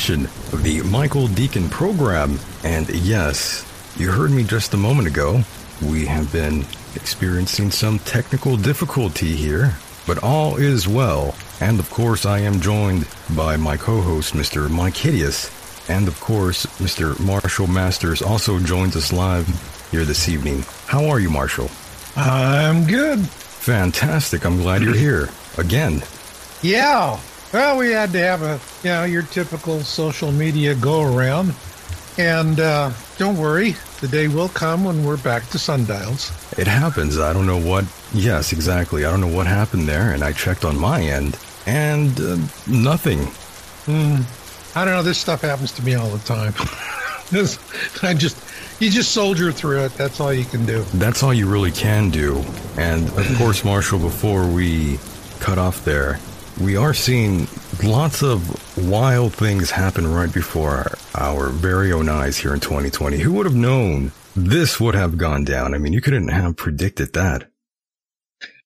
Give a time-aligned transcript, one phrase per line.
[0.00, 2.38] Edition of the Michael Decon program.
[2.64, 3.66] And yes,
[3.98, 5.42] you heard me just a moment ago.
[5.82, 9.74] We have been experiencing some technical difficulty here,
[10.06, 11.34] but all is well.
[11.60, 13.06] And of course, I am joined
[13.36, 14.70] by my co host, Mr.
[14.70, 15.50] Mike Hideous.
[15.90, 17.20] And of course, Mr.
[17.20, 19.46] Marshall Masters also joins us live
[19.90, 20.64] here this evening.
[20.86, 21.70] How are you, Marshall?
[22.16, 23.20] I'm good.
[23.28, 24.46] Fantastic.
[24.46, 25.28] I'm glad you're here
[25.58, 26.02] again.
[26.62, 27.20] Yeah.
[27.52, 31.54] Well, we had to have a, you know, your typical social media go around.
[32.18, 36.30] And uh, don't worry, the day will come when we're back to sundials.
[36.58, 37.18] It happens.
[37.18, 37.84] I don't know what.
[38.12, 39.04] Yes, exactly.
[39.04, 43.20] I don't know what happened there, and I checked on my end, and uh, nothing.
[43.86, 44.24] Mm,
[44.76, 45.02] I don't know.
[45.02, 46.52] This stuff happens to me all the time.
[47.30, 47.60] This-
[48.02, 48.36] I just,
[48.82, 49.92] you just soldier through it.
[49.94, 50.82] That's all you can do.
[50.94, 52.42] That's all you really can do.
[52.76, 54.98] And of course, Marshall, before we
[55.38, 56.18] cut off there,
[56.60, 57.48] we are seeing
[57.82, 63.18] lots of wild things happen right before our, our very own eyes here in 2020.
[63.18, 65.74] Who would have known this would have gone down?
[65.74, 67.48] I mean, you couldn't have predicted that.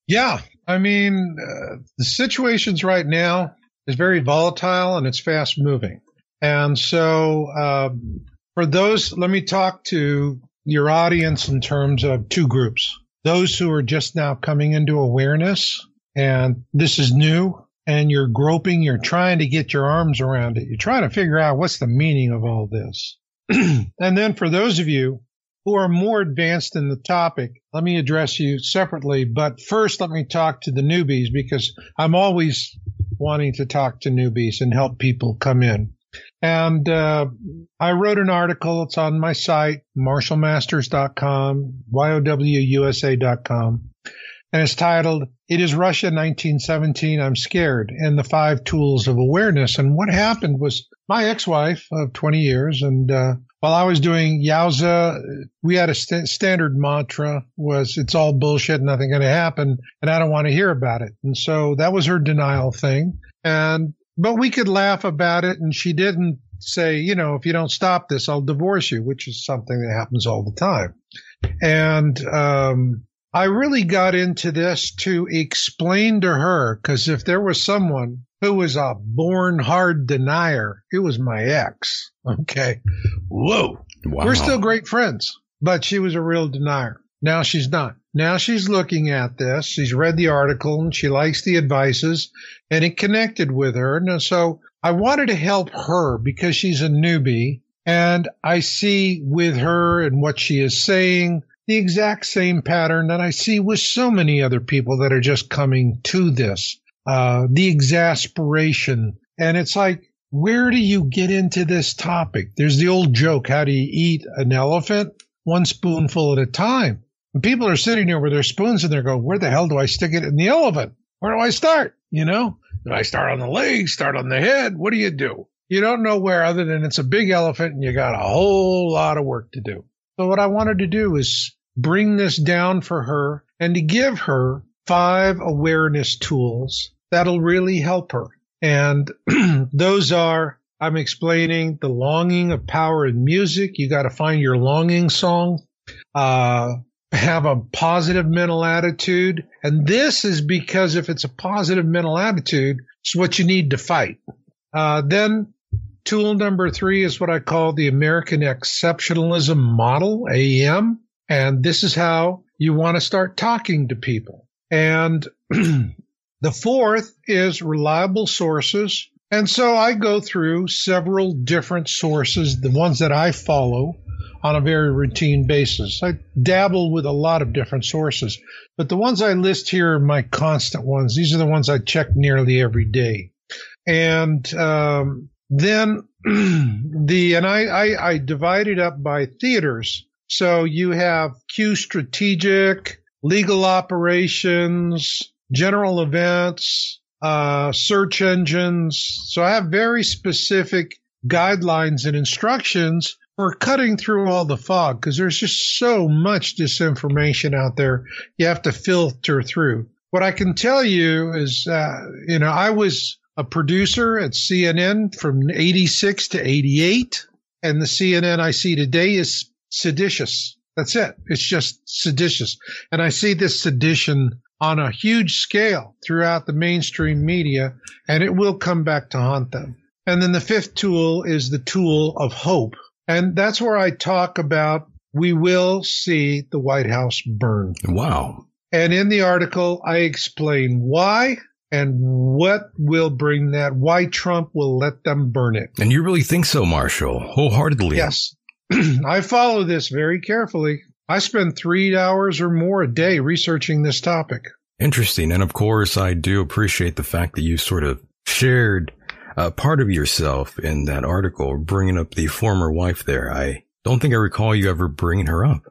[0.09, 0.41] Yeah.
[0.66, 3.55] I mean, uh, the situations right now
[3.87, 6.00] is very volatile and it's fast moving.
[6.43, 8.25] And so, um,
[8.55, 12.99] for those, let me talk to your audience in terms of two groups.
[13.22, 18.83] Those who are just now coming into awareness and this is new and you're groping,
[18.83, 20.67] you're trying to get your arms around it.
[20.69, 23.19] You're trying to figure out what's the meaning of all this.
[23.49, 25.21] and then for those of you
[25.65, 29.25] who are more advanced in the topic, let me address you separately.
[29.25, 32.77] But first, let me talk to the newbies because I'm always
[33.19, 35.94] wanting to talk to newbies and help people come in.
[36.43, 37.27] And uh,
[37.81, 38.83] I wrote an article.
[38.84, 43.91] It's on my site, marshallmasters.com, yowusa.com.
[44.53, 47.21] And it's titled, It is Russia 1917.
[47.21, 49.78] I'm Scared, and the Five Tools of Awareness.
[49.78, 54.43] And what happened was my ex-wife of 20 years, and uh, while I was doing
[54.43, 55.21] Yowza,
[55.62, 60.10] we had a st- standard mantra was, it's all bullshit, nothing going to happen, and
[60.10, 61.12] I don't want to hear about it.
[61.22, 63.19] And so that was her denial thing.
[63.43, 67.52] And, but we could laugh about it, and she didn't say, you know, if you
[67.52, 70.94] don't stop this, I'll divorce you, which is something that happens all the time.
[71.61, 77.60] And, um, I really got into this to explain to her because if there was
[77.60, 82.12] someone who was a born hard denier, it was my ex.
[82.25, 82.81] Okay.
[83.26, 83.84] Whoa.
[84.06, 84.26] Wow.
[84.26, 87.00] We're still great friends, but she was a real denier.
[87.20, 87.96] Now she's not.
[88.14, 89.66] Now she's looking at this.
[89.66, 92.31] She's read the article and she likes the advices
[92.70, 93.96] and it connected with her.
[93.96, 99.56] And so I wanted to help her because she's a newbie and I see with
[99.56, 104.11] her and what she is saying the exact same pattern that I see with so
[104.11, 106.78] many other people that are just coming to this.
[107.06, 109.19] uh, the exasperation.
[109.38, 112.56] And it's like, where do you get into this topic?
[112.56, 113.49] There's the old joke.
[113.49, 115.12] How do you eat an elephant?
[115.44, 117.05] One spoonful at a time.
[117.34, 119.76] And people are sitting there with their spoons and they're going, where the hell do
[119.78, 120.94] I stick it in the elephant?
[121.19, 121.96] Where do I start?
[122.10, 124.76] You know, do I start on the legs, start on the head?
[124.76, 125.46] What do you do?
[125.69, 128.93] You don't know where other than it's a big elephant and you got a whole
[128.93, 129.84] lot of work to do.
[130.19, 134.20] So what I wanted to do is bring this down for her and to give
[134.20, 138.26] her five awareness tools that'll really help her.
[138.62, 139.11] And
[139.72, 143.78] those are, I'm explaining the longing of power in music.
[143.78, 145.62] You got to find your longing song.
[146.14, 146.76] Uh,
[147.12, 149.46] have a positive mental attitude.
[149.62, 153.78] And this is because if it's a positive mental attitude, it's what you need to
[153.78, 154.19] fight.
[154.72, 155.54] Uh, then
[156.05, 160.99] tool number three is what I call the American Exceptionalism Model, AEM.
[161.29, 164.47] And this is how you want to start talking to people.
[164.71, 169.09] And the fourth is reliable sources.
[169.31, 173.97] And so I go through several different sources, the ones that I follow
[174.43, 176.03] on a very routine basis.
[176.03, 178.39] I dabble with a lot of different sources,
[178.77, 181.17] but the ones I list here are my constant ones.
[181.17, 183.33] These are the ones I check nearly every day.
[183.87, 190.06] And um, then the and I, I I divide it up by theaters.
[190.29, 199.26] So you have Q strategic, legal operations, general events, uh, search engines.
[199.29, 200.96] So I have very specific
[201.26, 207.55] guidelines and instructions for cutting through all the fog because there's just so much disinformation
[207.55, 208.05] out there.
[208.38, 209.88] You have to filter through.
[210.11, 215.14] What I can tell you is, uh, you know, I was a producer at CNN
[215.14, 217.26] from 86 to 88.
[217.62, 220.56] And the CNN I see today is seditious.
[220.76, 221.16] That's it.
[221.26, 222.58] It's just seditious.
[222.90, 227.75] And I see this sedition on a huge scale throughout the mainstream media,
[228.08, 229.76] and it will come back to haunt them.
[230.06, 232.75] And then the fifth tool is the tool of hope.
[233.08, 237.75] And that's where I talk about we will see the White House burn.
[237.86, 238.46] Wow.
[238.72, 241.38] And in the article, I explain why
[241.75, 245.71] and what will bring that, why Trump will let them burn it.
[245.81, 247.97] And you really think so, Marshall, wholeheartedly?
[247.97, 248.37] Yes.
[249.06, 250.82] I follow this very carefully.
[251.09, 254.44] I spend three hours or more a day researching this topic.
[254.79, 255.32] Interesting.
[255.32, 258.93] And of course, I do appreciate the fact that you sort of shared
[259.37, 263.32] uh, part of yourself in that article, bringing up the former wife there.
[263.32, 265.62] I don't think I recall you ever bringing her up.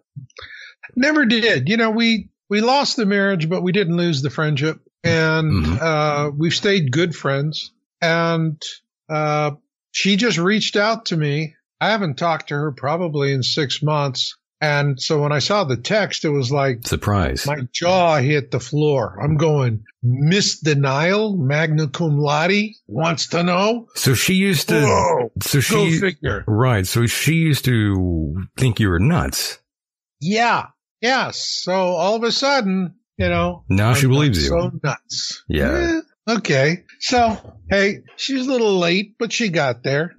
[0.97, 1.69] Never did.
[1.69, 4.79] You know, we, we lost the marriage, but we didn't lose the friendship.
[5.03, 5.77] And mm-hmm.
[5.81, 7.71] uh, we've stayed good friends.
[8.01, 8.61] And
[9.09, 9.51] uh,
[9.91, 11.55] she just reached out to me.
[11.79, 14.37] I haven't talked to her probably in six months.
[14.63, 17.45] And so when I saw the text, it was like surprise.
[17.45, 19.19] My jaw hit the floor.
[19.21, 23.89] I'm going, Miss Denial, magna cum laude, wants to know.
[23.95, 24.81] So she used to.
[24.81, 26.45] Whoa, so she figure.
[26.47, 26.87] right.
[26.87, 29.59] So she used to think you were nuts.
[30.21, 30.67] Yeah.
[31.01, 31.59] Yes.
[31.61, 33.63] So all of a sudden, you know.
[33.69, 34.49] Now she believes you.
[34.49, 35.43] So nuts.
[35.47, 36.01] Yeah.
[36.27, 36.35] yeah.
[36.35, 36.83] Okay.
[36.99, 37.37] So
[37.69, 40.15] hey, she's a little late, but she got there.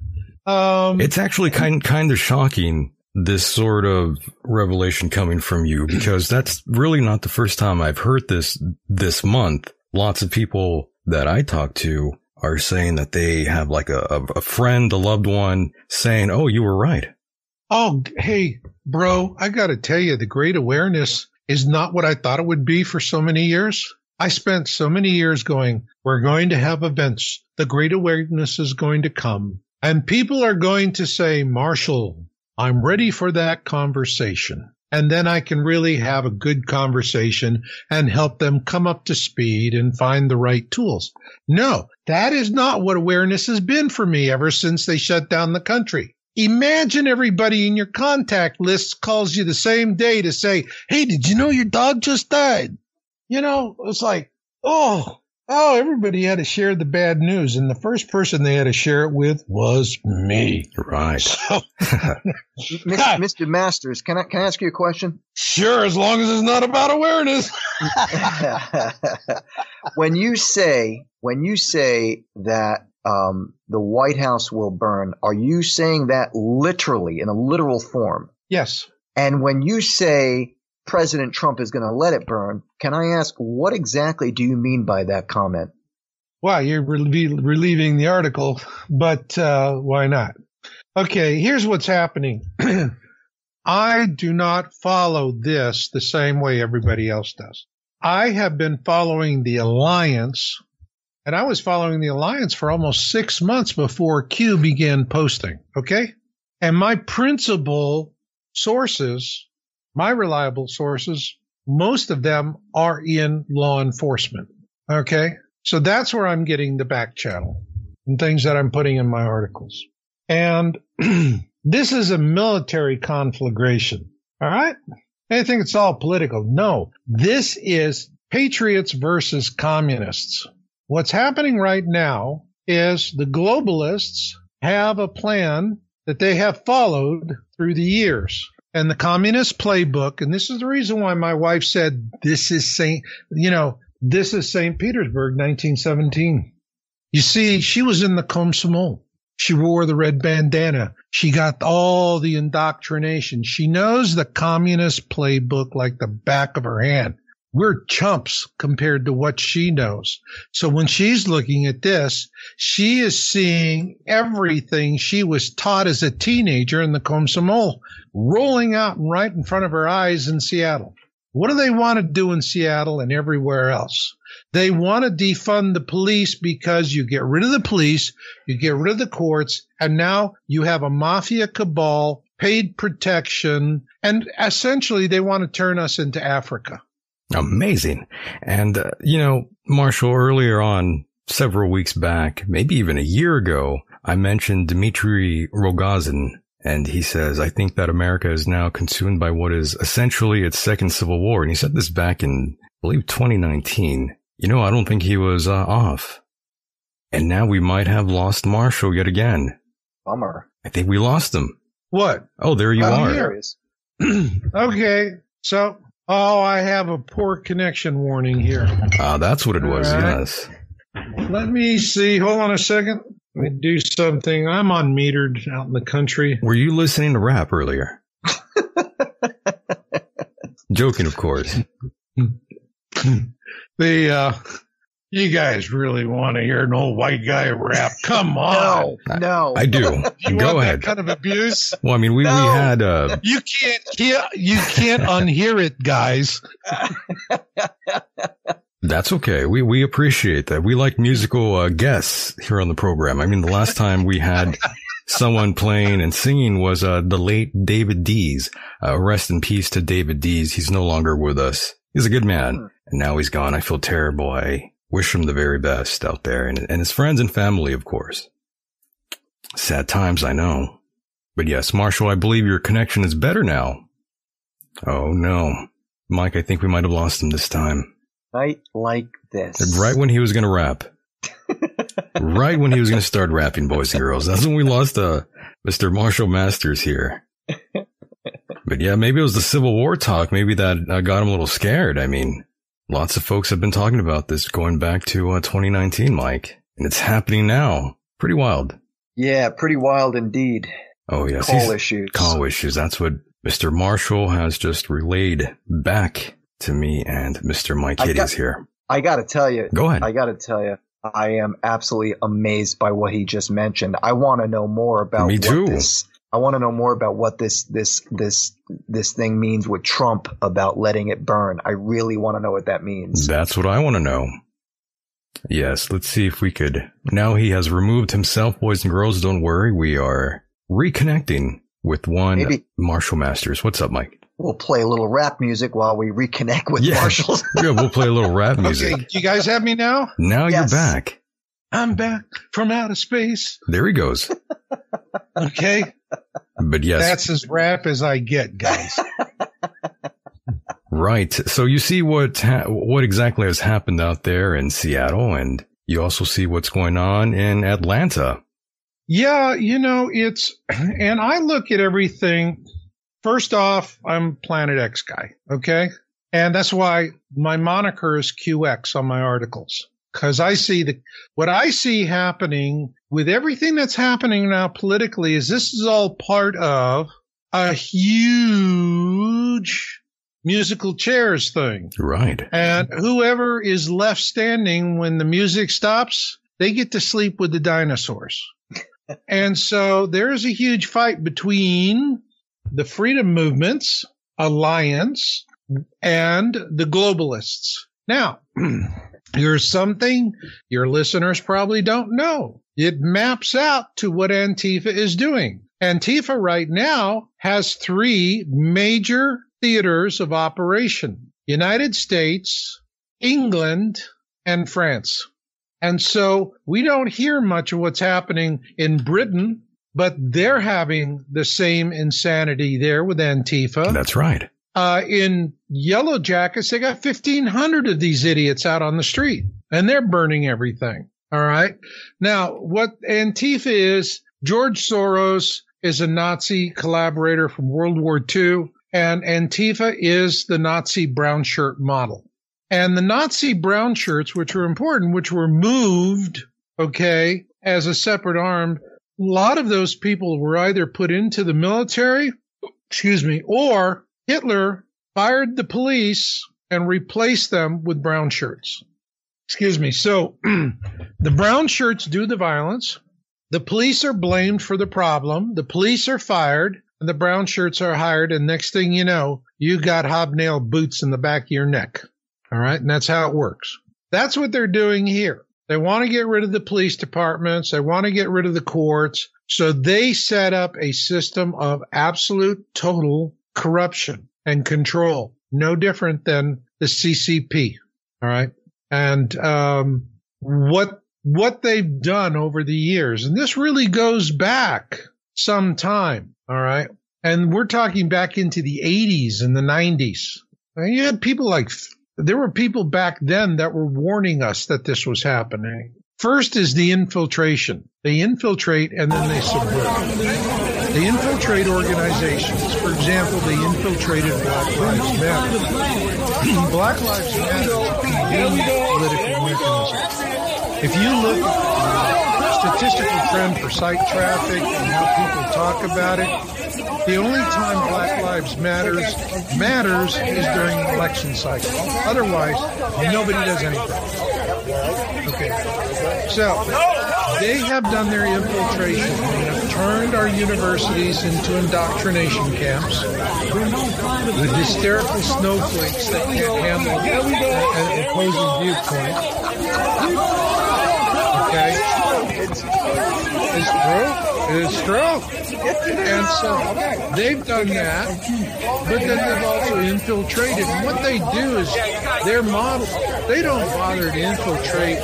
[0.47, 6.29] Um, it's actually kind kind of shocking this sort of revelation coming from you because
[6.29, 9.73] that's really not the first time I've heard this this month.
[9.93, 12.13] Lots of people that I talk to
[12.43, 16.63] are saying that they have like a, a friend, a loved one saying, Oh, you
[16.63, 17.09] were right.
[17.71, 22.15] Oh, hey, bro, I got to tell you, the great awareness is not what I
[22.15, 23.95] thought it would be for so many years.
[24.19, 27.45] I spent so many years going, we're going to have events.
[27.57, 32.25] The great awareness is going to come and people are going to say, Marshall,
[32.57, 34.73] I'm ready for that conversation.
[34.91, 39.15] And then I can really have a good conversation and help them come up to
[39.15, 41.13] speed and find the right tools.
[41.47, 45.53] No, that is not what awareness has been for me ever since they shut down
[45.53, 46.17] the country.
[46.37, 51.29] Imagine everybody in your contact list calls you the same day to say, Hey, did
[51.29, 52.77] you know your dog just died?
[53.29, 57.75] You know, it's like, oh, Oh, everybody had to share the bad news, and the
[57.75, 60.71] first person they had to share it with was me.
[60.77, 61.21] Right.
[61.45, 61.61] So,
[62.87, 63.47] Mr.
[63.47, 65.21] Masters, can I can I ask you a question?
[65.35, 67.51] Sure, as long as it's not about awareness.
[69.97, 75.63] when you say when you say that um, the White House will burn, are you
[75.63, 78.31] saying that literally in a literal form?
[78.49, 78.91] Yes.
[79.17, 80.55] And when you say
[80.87, 82.63] President Trump is going to let it burn.
[82.79, 85.71] Can I ask what exactly do you mean by that comment?
[86.43, 90.33] Well, you're relieving the article, but uh, why not?
[90.97, 92.43] Okay, here's what's happening.
[93.65, 97.67] I do not follow this the same way everybody else does.
[98.03, 100.61] I have been following the alliance
[101.27, 105.59] And I was following the alliance for almost six months before Q began posting.
[105.77, 106.13] Okay.
[106.61, 108.15] And my principal
[108.53, 109.47] sources,
[109.95, 114.49] my reliable sources, most of them are in law enforcement.
[114.91, 115.37] Okay.
[115.63, 117.63] So that's where I'm getting the back channel
[118.07, 119.83] and things that I'm putting in my articles.
[120.29, 120.79] And
[121.65, 124.11] this is a military conflagration.
[124.43, 124.77] All right.
[125.31, 126.45] I think it's all political.
[126.45, 130.47] No, this is patriots versus communists.
[130.87, 137.75] What's happening right now is the globalists have a plan that they have followed through
[137.75, 138.51] the years.
[138.75, 142.77] And the communist playbook, and this is the reason why my wife said this is
[142.77, 143.05] St.
[143.31, 144.79] You know, this is St.
[144.79, 146.53] Petersburg, 1917.
[147.13, 149.03] You see, she was in the Komsomol.
[149.37, 150.95] She wore the red bandana.
[151.11, 153.43] She got all the indoctrination.
[153.43, 157.15] She knows the communist playbook like the back of her hand.
[157.55, 160.21] We're chumps compared to what she knows.
[160.51, 166.11] So when she's looking at this, she is seeing everything she was taught as a
[166.11, 167.79] teenager in the Komsomol
[168.13, 170.97] rolling out right in front of her eyes in Seattle.
[171.31, 174.17] What do they want to do in Seattle and everywhere else?
[174.53, 178.15] They want to defund the police because you get rid of the police,
[178.49, 183.83] you get rid of the courts, and now you have a mafia cabal, paid protection,
[184.03, 186.83] and essentially they want to turn us into Africa.
[187.35, 188.07] Amazing.
[188.43, 193.81] And, uh, you know, Marshall, earlier on, several weeks back, maybe even a year ago,
[194.05, 199.31] I mentioned Dmitry Rogozin, and he says, I think that America is now consumed by
[199.31, 201.43] what is essentially its second civil war.
[201.43, 204.15] And he said this back in, I believe, 2019.
[204.39, 206.21] You know, I don't think he was uh, off.
[207.13, 209.59] And now we might have lost Marshall yet again.
[210.05, 210.51] Bummer.
[210.65, 211.59] I think we lost him.
[211.91, 212.27] What?
[212.39, 213.13] Oh, there you Oh, are.
[213.13, 213.57] There he is.
[214.55, 215.11] okay.
[215.43, 218.67] So, oh, I have a poor connection warning here.
[218.99, 219.93] Ah, that's what it was.
[219.93, 220.19] Right.
[220.19, 220.49] Yes.
[221.29, 222.19] Let me see.
[222.19, 223.01] Hold on a second.
[223.35, 224.47] Let me do something.
[224.49, 226.39] I'm unmetered out in the country.
[226.43, 228.01] Were you listening to rap earlier?
[230.73, 231.59] Joking, of course.
[233.77, 234.33] The uh
[235.15, 237.93] you guys really want to hear an old white guy rap?
[238.03, 238.97] Come on.
[239.09, 239.55] No, no.
[239.57, 240.03] I do.
[240.19, 240.81] You Go want ahead.
[240.81, 241.73] that kind of abuse?
[241.83, 242.53] Well, I mean, we, we No.
[242.53, 246.41] had, uh, You can't hear you can't unhear it, guys.
[248.83, 249.47] that's okay.
[249.47, 250.63] We, we appreciate that.
[250.63, 253.21] We like musical, uh, guests here on the program.
[253.21, 254.57] I mean, the last time we had
[255.07, 258.51] someone playing and singing was, uh, the late David Dees.
[258.83, 260.53] Uh, rest in peace to David Dees.
[260.55, 261.75] He's no longer with us.
[261.95, 262.69] He's a good man.
[262.87, 263.55] And now he's gone.
[263.55, 264.31] I feel terrible.
[264.31, 267.85] I wish him the very best out there and, and his friends and family, of
[267.85, 268.29] course.
[269.57, 270.79] Sad times, I know.
[271.35, 273.89] But yes, Marshall, I believe your connection is better now.
[274.87, 275.67] Oh no.
[276.09, 277.93] Mike, I think we might have lost him this time.
[278.33, 279.77] Right like this.
[279.77, 280.85] Right when he was going to rap.
[282.21, 284.27] right when he was going to start rapping, boys and girls.
[284.27, 285.23] That's when we lost, uh,
[285.67, 285.93] Mr.
[285.93, 287.25] Marshall Masters here.
[288.67, 290.31] But yeah, maybe it was the Civil War talk.
[290.31, 291.99] Maybe that uh, got him a little scared.
[291.99, 292.45] I mean,
[292.95, 296.57] lots of folks have been talking about this going back to uh, 2019, Mike.
[296.79, 297.99] And it's happening now.
[298.21, 298.79] Pretty wild.
[299.17, 300.69] Yeah, pretty wild indeed.
[301.09, 301.47] Oh, yes.
[301.47, 302.11] Call he's- issues.
[302.13, 302.75] call issues.
[302.75, 303.15] That's what
[303.47, 303.73] Mr.
[303.73, 307.77] Marshall has just relayed back to me and Mr.
[307.77, 308.67] Mike I Hitty got- is here.
[308.89, 310.03] I got to tell you, Go ahead.
[310.03, 313.97] I got to tell you, I am absolutely amazed by what he just mentioned.
[314.03, 315.67] I want to know more about Me too.
[315.67, 316.05] this.
[316.35, 318.57] I want to know more about what this this this
[318.89, 321.61] this thing means with Trump about letting it burn.
[321.65, 323.29] I really want to know what that means.
[323.29, 324.27] That's what I want to know.
[325.49, 326.91] Yes, let's see if we could.
[327.13, 329.21] Now he has removed himself, boys and girls.
[329.21, 329.71] Don't worry.
[329.73, 333.63] We are reconnecting with one Maybe- Marshall Masters.
[333.63, 334.21] What's up, Mike?
[334.37, 336.95] We'll play a little rap music while we reconnect with Yeah.
[337.01, 337.37] Marshall.
[337.63, 338.93] Yeah, we'll play a little rap music.
[338.93, 340.11] Okay, you guys have me now?
[340.19, 340.73] Now Yes.
[340.73, 341.21] you're back.
[341.71, 342.23] I'm back
[342.53, 343.61] from outer space.
[343.69, 344.31] There he goes.
[345.37, 345.95] Okay.
[346.57, 348.99] But yes, That's as rap as I get, guys.
[350.91, 351.33] right.
[351.33, 356.03] So you see what ha- what exactly has happened out there in Seattle, and you
[356.03, 358.43] also see what's going on in Atlanta.
[359.07, 362.65] Yeah, you know, it's, and I look at everything.
[363.23, 365.33] First off, I'm Planet X guy.
[365.51, 365.89] Okay.
[366.33, 369.89] And that's why my moniker is QX on my articles.
[370.15, 371.01] Cause I see the,
[371.35, 376.55] what I see happening with everything that's happening now politically is this is all part
[376.57, 377.11] of
[377.53, 378.85] a huge
[380.45, 381.91] musical chairs thing.
[381.99, 382.41] Right.
[382.53, 387.61] And whoever is left standing when the music stops, they get to sleep with the
[387.61, 388.45] dinosaurs.
[389.29, 392.23] and so there's a huge fight between
[392.71, 394.05] the freedom movements,
[394.39, 395.45] alliance,
[396.03, 397.87] and the globalists.
[398.07, 398.41] Now,
[399.35, 400.33] Here's something
[400.69, 402.63] your listeners probably don't know.
[402.77, 405.63] It maps out to what Antifa is doing.
[405.83, 412.81] Antifa right now has three major theaters of operation United States,
[413.21, 414.03] England,
[414.47, 415.27] and France.
[415.83, 419.63] And so we don't hear much of what's happening in Britain,
[419.95, 423.93] but they're having the same insanity there with Antifa.
[423.93, 424.49] That's right.
[424.75, 429.89] Uh, in Yellow Jackets, they got 1,500 of these idiots out on the street and
[429.89, 431.09] they're burning everything.
[431.33, 431.77] All right.
[432.21, 439.25] Now, what Antifa is, George Soros is a Nazi collaborator from World War II, and
[439.25, 442.25] Antifa is the Nazi brown shirt model.
[442.71, 446.45] And the Nazi brown shirts, which were important, which were moved,
[446.79, 448.79] okay, as a separate arm,
[449.21, 452.33] a lot of those people were either put into the military,
[452.89, 458.83] excuse me, or Hitler fired the police and replaced them with brown shirts.
[459.47, 459.91] Excuse me.
[459.91, 462.99] So the brown shirts do the violence.
[463.51, 465.55] The police are blamed for the problem.
[465.55, 468.33] The police are fired and the brown shirts are hired.
[468.33, 472.03] And next thing you know, you got hobnail boots in the back of your neck.
[472.51, 472.81] All right.
[472.81, 473.79] And that's how it works.
[474.11, 475.45] That's what they're doing here.
[475.69, 477.71] They want to get rid of the police departments.
[477.71, 479.29] They want to get rid of the courts.
[479.49, 486.63] So they set up a system of absolute total corruption and control, no different than
[486.81, 487.77] the CCP.
[488.23, 488.51] All right.
[488.91, 490.09] And um,
[490.41, 495.01] what what they've done over the years, and this really goes back
[495.35, 496.35] some time.
[496.49, 496.89] All right.
[497.23, 500.41] And we're talking back into the 80s and the 90s.
[500.77, 501.71] And you had people like,
[502.19, 505.95] there were people back then that were warning us that this was happening.
[506.19, 507.89] First is the infiltration.
[508.03, 510.64] They infiltrate and then they subvert.
[510.95, 512.73] They infiltrate organizations.
[512.77, 515.59] For example, they infiltrated Black Lives Matter.
[516.71, 517.83] Black Lives Matter
[518.33, 520.15] is a political mechanism.
[520.85, 526.21] If you look at the statistical trend for site traffic and how people talk about
[526.21, 526.29] it,
[527.09, 529.17] the only time Black Lives Matters
[529.59, 531.71] matters is during election cycle.
[532.07, 532.55] Otherwise,
[533.13, 535.35] nobody does anything.
[535.35, 536.29] Okay.
[536.29, 536.63] So
[537.41, 539.54] they have done their infiltration.
[539.75, 549.17] Turned our universities into indoctrination camps with hysterical snowflakes that can't handle an opposing viewpoint.
[551.49, 551.73] Okay?
[552.37, 552.61] It's
[553.71, 554.09] true.
[554.47, 555.17] It's true.
[555.91, 556.51] And so
[557.17, 558.07] they've done that,
[558.89, 560.67] but then they've also infiltrated.
[560.67, 561.75] And what they do is
[562.25, 562.87] their model,
[563.27, 564.99] they don't bother to infiltrate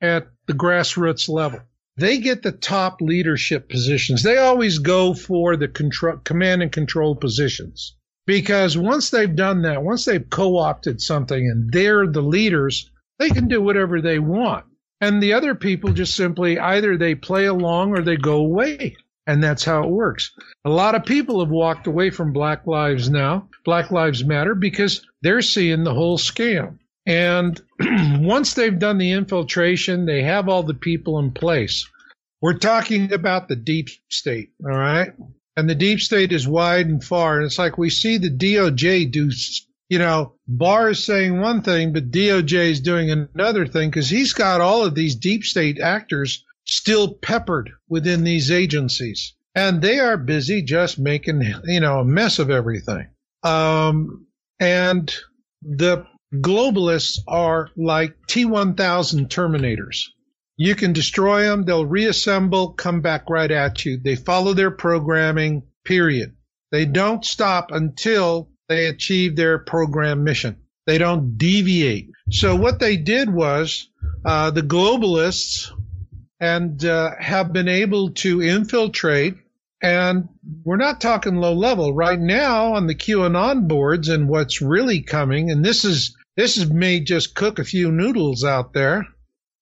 [0.00, 1.60] at the grassroots level.
[2.00, 4.22] They get the top leadership positions.
[4.22, 7.94] They always go for the control, command and control positions
[8.26, 13.48] because once they've done that, once they've co-opted something and they're the leaders, they can
[13.48, 14.64] do whatever they want.
[15.02, 18.96] And the other people just simply either they play along or they go away.
[19.26, 20.30] And that's how it works.
[20.64, 25.06] A lot of people have walked away from Black Lives now, Black Lives Matter, because
[25.20, 26.78] they're seeing the whole scam.
[27.04, 27.60] And
[28.20, 31.89] once they've done the infiltration, they have all the people in place.
[32.40, 35.12] We're talking about the deep state, all right?
[35.56, 37.36] And the deep state is wide and far.
[37.36, 39.30] And it's like we see the DOJ do,
[39.88, 44.32] you know, Barr is saying one thing, but DOJ is doing another thing because he's
[44.32, 49.34] got all of these deep state actors still peppered within these agencies.
[49.54, 53.08] And they are busy just making, you know, a mess of everything.
[53.42, 54.26] Um,
[54.60, 55.12] and
[55.62, 60.04] the globalists are like T1000 terminators.
[60.62, 63.96] You can destroy them, they'll reassemble, come back right at you.
[63.96, 66.36] They follow their programming, period.
[66.70, 70.58] They don't stop until they achieve their program mission.
[70.86, 72.10] They don't deviate.
[72.30, 73.88] So what they did was
[74.22, 75.72] uh, the globalists
[76.40, 79.36] and uh, have been able to infiltrate.
[79.82, 80.28] And
[80.62, 85.50] we're not talking low level right now on the QAnon boards and what's really coming.
[85.50, 89.06] And this is this is may just cook a few noodles out there.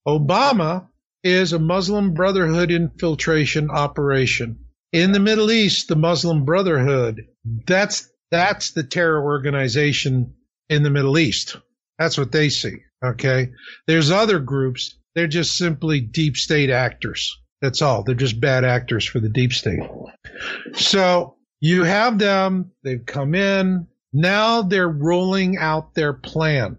[0.06, 0.87] Obama
[1.22, 4.58] is a Muslim Brotherhood infiltration operation.
[4.92, 7.26] In the Middle East, the Muslim Brotherhood,
[7.66, 10.34] that's that's the terror organization
[10.68, 11.56] in the Middle East.
[11.98, 12.78] That's what they see.
[13.04, 13.50] Okay.
[13.86, 14.96] There's other groups.
[15.14, 17.38] They're just simply deep state actors.
[17.60, 18.04] That's all.
[18.04, 19.80] They're just bad actors for the deep state.
[20.74, 22.72] So you have them.
[22.84, 23.86] They've come in.
[24.12, 26.78] Now they're rolling out their plan.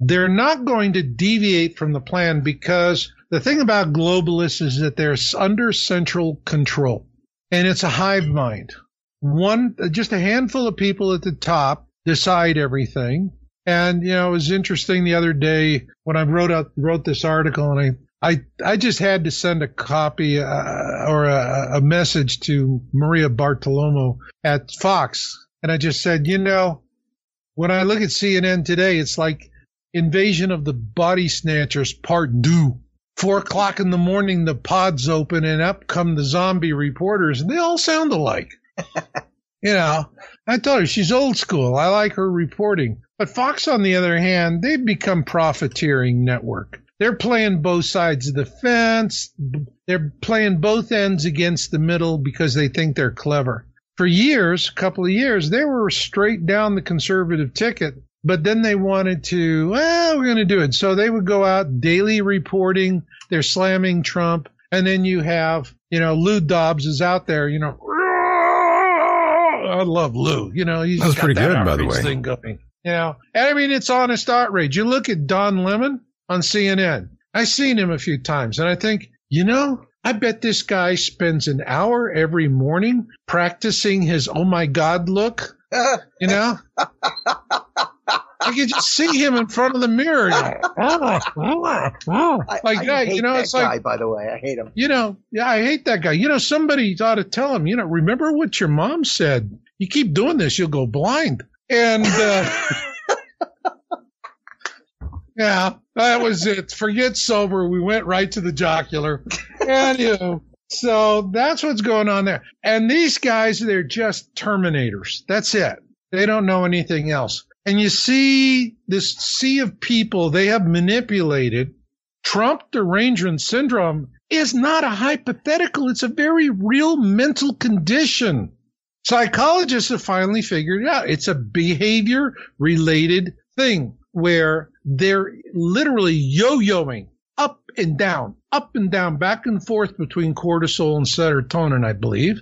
[0.00, 4.96] They're not going to deviate from the plan because the thing about globalists is that
[4.96, 7.06] they're under central control
[7.50, 8.74] and it's a hive mind.
[9.20, 13.32] One, just a handful of people at the top decide everything
[13.66, 17.72] And you know, it was interesting the other day when I wrote wrote this article,
[17.72, 22.40] and I I I just had to send a copy uh, or a, a message
[22.40, 26.82] to Maria Bartiromo at Fox, and I just said, you know,
[27.54, 29.50] when I look at CNN today, it's like
[29.94, 32.80] Invasion of the Body Snatchers Part Two.
[33.16, 37.50] Four o'clock in the morning, the pods open, and up come the zombie reporters, and
[37.50, 38.52] they all sound alike.
[39.62, 40.08] you know,
[40.46, 41.76] I told her she's old school.
[41.76, 43.02] I like her reporting.
[43.18, 46.82] But Fox, on the other hand, they've become profiteering network.
[46.98, 49.32] They're playing both sides of the fence.
[49.86, 53.66] They're playing both ends against the middle because they think they're clever.
[53.96, 58.62] For years, a couple of years, they were straight down the conservative ticket but then
[58.62, 60.74] they wanted to, well, we're going to do it.
[60.74, 63.02] So they would go out daily reporting.
[63.30, 64.48] They're slamming Trump.
[64.72, 67.78] And then you have, you know, Lou Dobbs is out there, you know,
[69.66, 70.52] I love Lou.
[70.54, 72.02] You know, he's that was pretty that good, by the way.
[72.02, 74.76] Thing going, you know, and I mean, it's honest outrage.
[74.76, 77.10] You look at Don Lemon on CNN.
[77.32, 80.96] I've seen him a few times, and I think, you know, I bet this guy
[80.96, 85.56] spends an hour every morning practicing his oh my God look.
[86.20, 86.56] You know?
[88.46, 90.30] I could just see him in front of the mirror.
[92.64, 94.72] like that, you know, it's guy, like, by the way, I hate him.
[94.74, 96.12] you know, yeah, I hate that guy.
[96.12, 99.58] You know, somebody ought to tell him, you know, remember what your mom said.
[99.78, 101.42] You keep doing this, you'll go blind.
[101.70, 102.50] And, uh,
[105.36, 106.70] yeah, that was it.
[106.70, 107.68] Forget sober.
[107.68, 109.24] We went right to the jocular.
[109.66, 112.42] And, you know, so that's what's going on there.
[112.62, 115.22] And these guys, they're just terminators.
[115.26, 115.78] That's it.
[116.12, 117.44] They don't know anything else.
[117.66, 121.74] And you see this sea of people they have manipulated.
[122.22, 125.88] Trump derangement syndrome is not a hypothetical.
[125.88, 128.52] It's a very real mental condition.
[129.06, 131.08] Psychologists have finally figured it out.
[131.08, 139.18] It's a behavior related thing where they're literally yo-yoing up and down, up and down,
[139.18, 142.40] back and forth between cortisol and serotonin, I believe.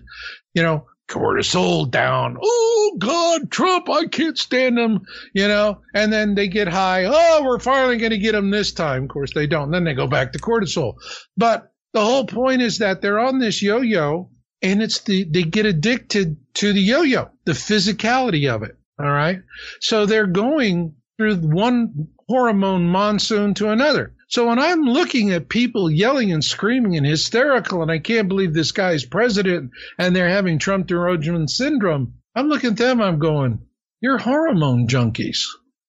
[0.55, 2.39] You know, cortisol down.
[2.43, 5.01] Oh God, Trump, I can't stand him,
[5.35, 7.05] you know, and then they get high.
[7.05, 9.05] Oh, we're finally going to get him this time.
[9.05, 9.71] Of course they don't.
[9.71, 10.95] Then they go back to cortisol.
[11.37, 14.31] But the whole point is that they're on this yo-yo
[14.63, 18.77] and it's the, they get addicted to the yo-yo, the physicality of it.
[18.99, 19.41] All right.
[19.81, 24.15] So they're going through one hormone monsoon to another.
[24.33, 28.55] So when I'm looking at people yelling and screaming and hysterical, and I can't believe
[28.55, 33.61] this guy's president and they're having Trump derangement syndrome, I'm looking at them, I'm going,
[34.01, 35.45] you're hormone junkies.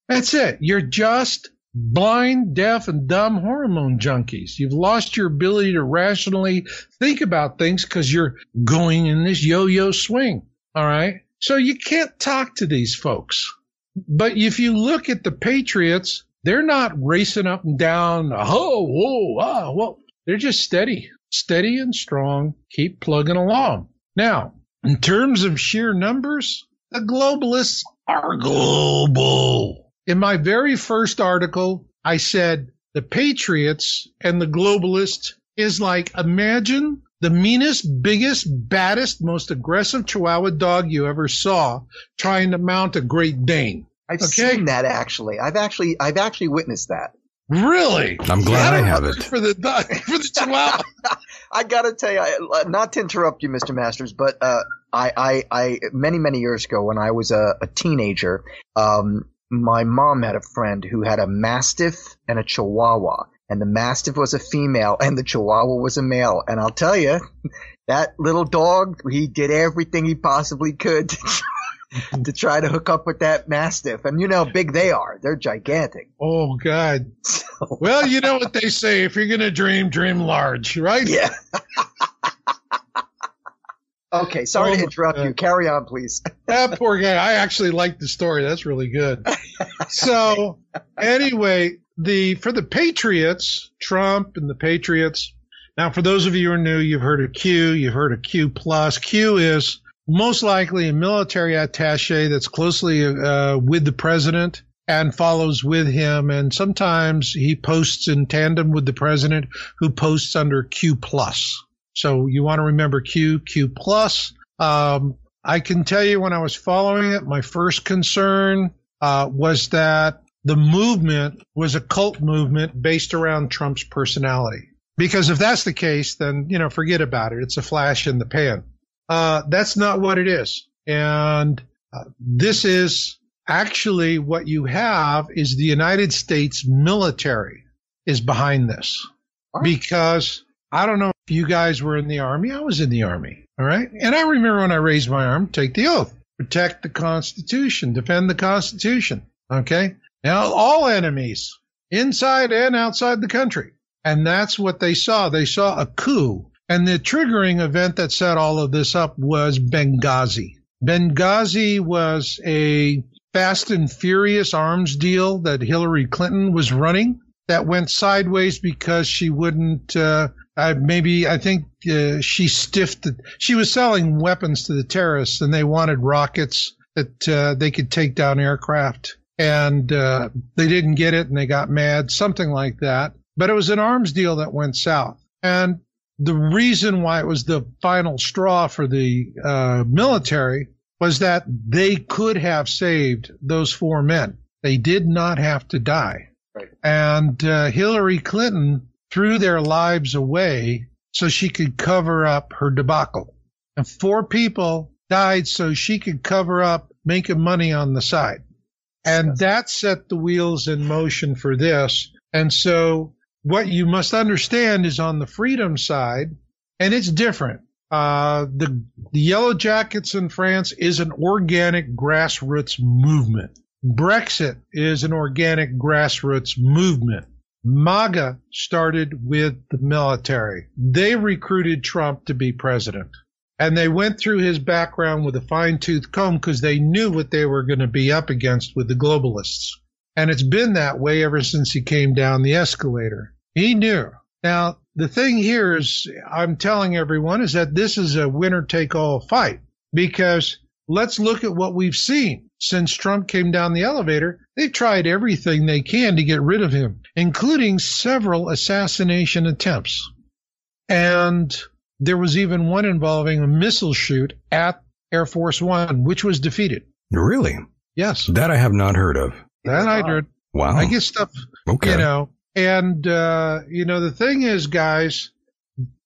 [0.10, 0.58] That's it.
[0.60, 4.60] You're just blind, deaf, and dumb hormone junkies.
[4.60, 6.68] You've lost your ability to rationally
[7.00, 10.48] think about things because you're going in this yo-yo swing.
[10.76, 11.22] All right.
[11.40, 13.56] So you can't talk to these folks.
[13.96, 18.32] But if you look at the Patriots, they're not racing up and down.
[18.36, 22.56] Oh, whoa, ah, well, they're just steady, steady and strong.
[22.72, 23.90] Keep plugging along.
[24.16, 24.54] Now,
[24.84, 29.92] in terms of sheer numbers, the globalists are global.
[30.06, 37.02] In my very first article, I said the Patriots and the globalists is like imagine
[37.22, 41.84] the meanest, biggest, baddest, most aggressive Chihuahua dog you ever saw
[42.18, 43.86] trying to mount a Great Dane.
[44.10, 44.26] I've Okay.
[44.56, 45.40] seen that actually.
[45.40, 47.12] I've actually I've actually witnessed that.
[47.50, 48.18] Really?
[48.22, 49.22] I'm glad I have it.
[49.24, 50.82] For the dog, for the Chihuahua.
[51.52, 53.76] I gotta tell you, not to interrupt you, Mr.
[53.76, 57.68] Masters, but uh, I, I, I, many, many years ago, when I was a, a
[57.68, 58.44] teenager,
[58.76, 63.66] um, my mom had a friend who had a Mastiff and a Chihuahua, and the
[63.68, 66.42] Mastiff was a female, and the Chihuahua was a male.
[66.48, 67.20] And I'll tell you,
[67.88, 71.12] that little dog, he did everything he possibly could
[72.24, 74.06] to try, to hook up with that Mastiff.
[74.06, 76.10] And you know how big they are; they're gigantic.
[76.22, 77.12] Oh God.
[77.80, 81.08] Well, you know what they say: if you're gonna dream, dream large, right?
[81.08, 81.30] Yeah.
[84.14, 85.34] okay, sorry Oh, to interrupt you.
[85.34, 86.22] Carry on, please.
[86.46, 87.14] That poor guy.
[87.14, 88.44] I actually like the story.
[88.44, 89.26] That's really good.
[89.88, 90.60] So
[91.00, 95.34] anyway, the for the Patriots, Trump and the Patriots.
[95.78, 97.72] Now, for those of you who are new, you've heard of Q.
[97.72, 98.98] You've heard of Q plus.
[98.98, 105.64] Q is most likely a military attaché that's closely uh, with the president and follows
[105.64, 106.30] with him.
[106.30, 109.48] And sometimes he posts in tandem with the president,
[109.80, 111.64] who posts under Q plus.
[111.94, 114.34] So you want to remember Q, Q plus.
[114.60, 119.70] Um, I can tell you when I was following it, my first concern uh, was
[119.70, 124.70] that the movement was a cult movement based around Trump's personality.
[124.98, 127.42] Because if that's the case, then you know, forget about it.
[127.42, 128.64] It's a flash in the pan.
[129.10, 131.62] Uh, that's not what it is, and
[131.92, 137.64] uh, this is actually what you have is the United States military
[138.06, 139.06] is behind this
[139.62, 142.52] because I don't know if you guys were in the army.
[142.52, 143.46] I was in the army.
[143.60, 143.90] All right.
[143.92, 148.30] And I remember when I raised my arm, take the oath, protect the Constitution, defend
[148.30, 149.24] the Constitution.
[149.52, 149.96] Okay.
[150.24, 151.60] Now, all enemies
[151.92, 153.74] inside and outside the country.
[154.04, 155.30] And that's what they saw.
[155.30, 156.50] They saw a coup.
[156.74, 160.56] And the triggering event that set all of this up was Benghazi.
[160.84, 167.92] Benghazi was a fast and furious arms deal that Hillary Clinton was running that went
[167.92, 173.04] sideways because she wouldn't uh, uh, maybe I think uh, she stiffed.
[173.04, 177.70] The, she was selling weapons to the terrorists, and they wanted rockets that uh, they
[177.70, 182.50] could take down aircraft, and uh, they didn't get it, and they got mad, something
[182.50, 183.14] like that.
[183.38, 185.80] But it was an arms deal that went south, and
[186.26, 191.96] the reason why it was the final straw for the uh, military was that they
[191.96, 194.38] could have saved those four men.
[194.62, 196.30] They did not have to die.
[196.56, 196.70] Right.
[196.84, 203.36] And uh, Hillary Clinton threw their lives away so she could cover up her debacle.
[203.76, 208.44] And four people died so she could cover up making money on the side.
[209.06, 212.12] And that set the wheels in motion for this.
[212.32, 216.36] And so what you must understand is on the freedom side,
[216.80, 217.62] and it's different.
[217.92, 223.60] Uh, the, the Yellow Jackets in France is an organic grassroots movement.
[223.86, 227.28] Brexit is an organic grassroots movement.
[227.66, 230.68] MAGA started with the military.
[230.78, 233.12] They recruited Trump to be president.
[233.60, 237.30] And they went through his background with a fine tooth comb because they knew what
[237.30, 239.70] they were going to be up against with the globalists.
[240.16, 243.33] And it's been that way ever since he came down the escalator.
[243.56, 244.12] He knew.
[244.44, 248.96] Now, the thing here is, I'm telling everyone, is that this is a winner take
[248.96, 249.62] all fight
[249.94, 255.06] because let's look at what we've seen since Trump came down the elevator, they've tried
[255.06, 260.10] everything they can to get rid of him, including several assassination attempts.
[260.88, 261.56] And
[262.00, 266.84] there was even one involving a missile shoot at Air Force One, which was defeated.
[267.12, 267.58] Really?
[267.96, 268.28] Yes.
[268.28, 269.34] That I have not heard of.
[269.66, 270.28] That I heard.
[270.54, 270.76] Wow.
[270.76, 271.32] I get stuff.
[271.68, 271.92] Okay.
[271.92, 275.32] You know, and, uh, you know, the thing is, guys,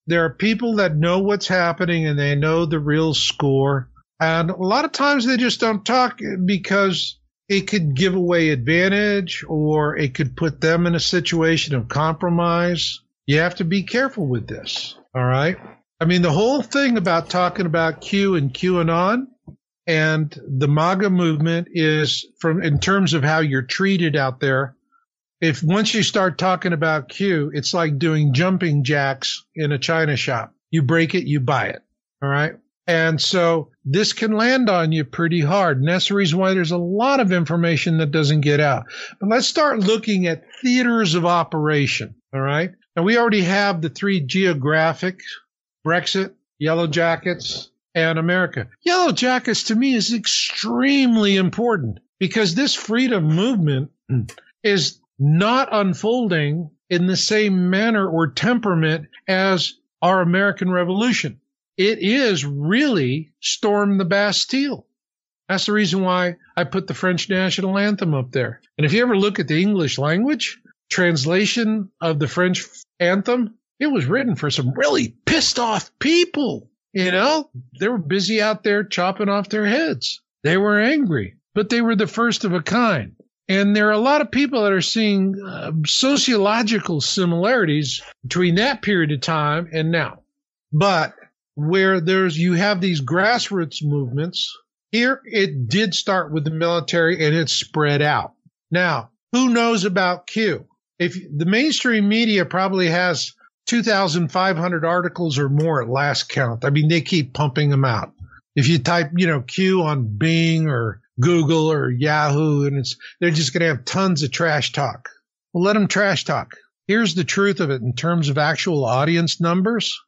[0.07, 3.89] there are people that know what's happening and they know the real score.
[4.19, 9.43] And a lot of times they just don't talk because it could give away advantage
[9.47, 13.01] or it could put them in a situation of compromise.
[13.25, 14.97] You have to be careful with this.
[15.13, 15.57] All right.
[15.99, 19.27] I mean, the whole thing about talking about Q and QAnon
[19.87, 24.75] and the MAGA movement is from in terms of how you're treated out there.
[25.39, 30.15] If once you start talking about Q, it's like doing jumping jacks in a china
[30.15, 30.53] shop.
[30.71, 31.81] You break it, you buy it.
[32.21, 32.53] All right.
[32.87, 35.79] And so this can land on you pretty hard.
[35.79, 38.85] And that's the reason why there's a lot of information that doesn't get out.
[39.19, 42.15] But let's start looking at theaters of operation.
[42.33, 42.71] All right.
[42.95, 45.19] Now we already have the three geographic
[45.85, 48.69] Brexit, Yellow Jackets, and America.
[48.83, 53.91] Yellow Jackets to me is extremely important because this freedom movement
[54.63, 61.39] is not unfolding in the same manner or temperament as our American Revolution
[61.77, 64.85] it is really storm the Bastille.
[65.47, 68.61] That's the reason why I put the French national anthem up there.
[68.77, 72.65] And if you ever look at the English language translation of the French
[72.99, 76.69] anthem, it was written for some really pissed off people.
[76.93, 77.49] You know,
[77.79, 80.21] they were busy out there chopping off their heads.
[80.43, 83.15] They were angry, but they were the first of a kind.
[83.49, 88.81] And there are a lot of people that are seeing uh, sociological similarities between that
[88.81, 90.19] period of time and now.
[90.73, 91.13] But
[91.55, 94.55] where there's you have these grassroots movements.
[94.91, 98.33] Here it did start with the military and it spread out.
[98.69, 100.65] Now, who knows about Q?
[100.99, 103.33] If the mainstream media probably has
[103.67, 106.65] 2,500 articles or more at last count.
[106.65, 108.13] I mean, they keep pumping them out.
[108.55, 113.31] If you type, you know, Q on Bing or Google or Yahoo, and it's, they're
[113.31, 115.09] just going to have tons of trash talk.
[115.53, 116.55] Well, let them trash talk.
[116.87, 119.99] Here's the truth of it in terms of actual audience numbers.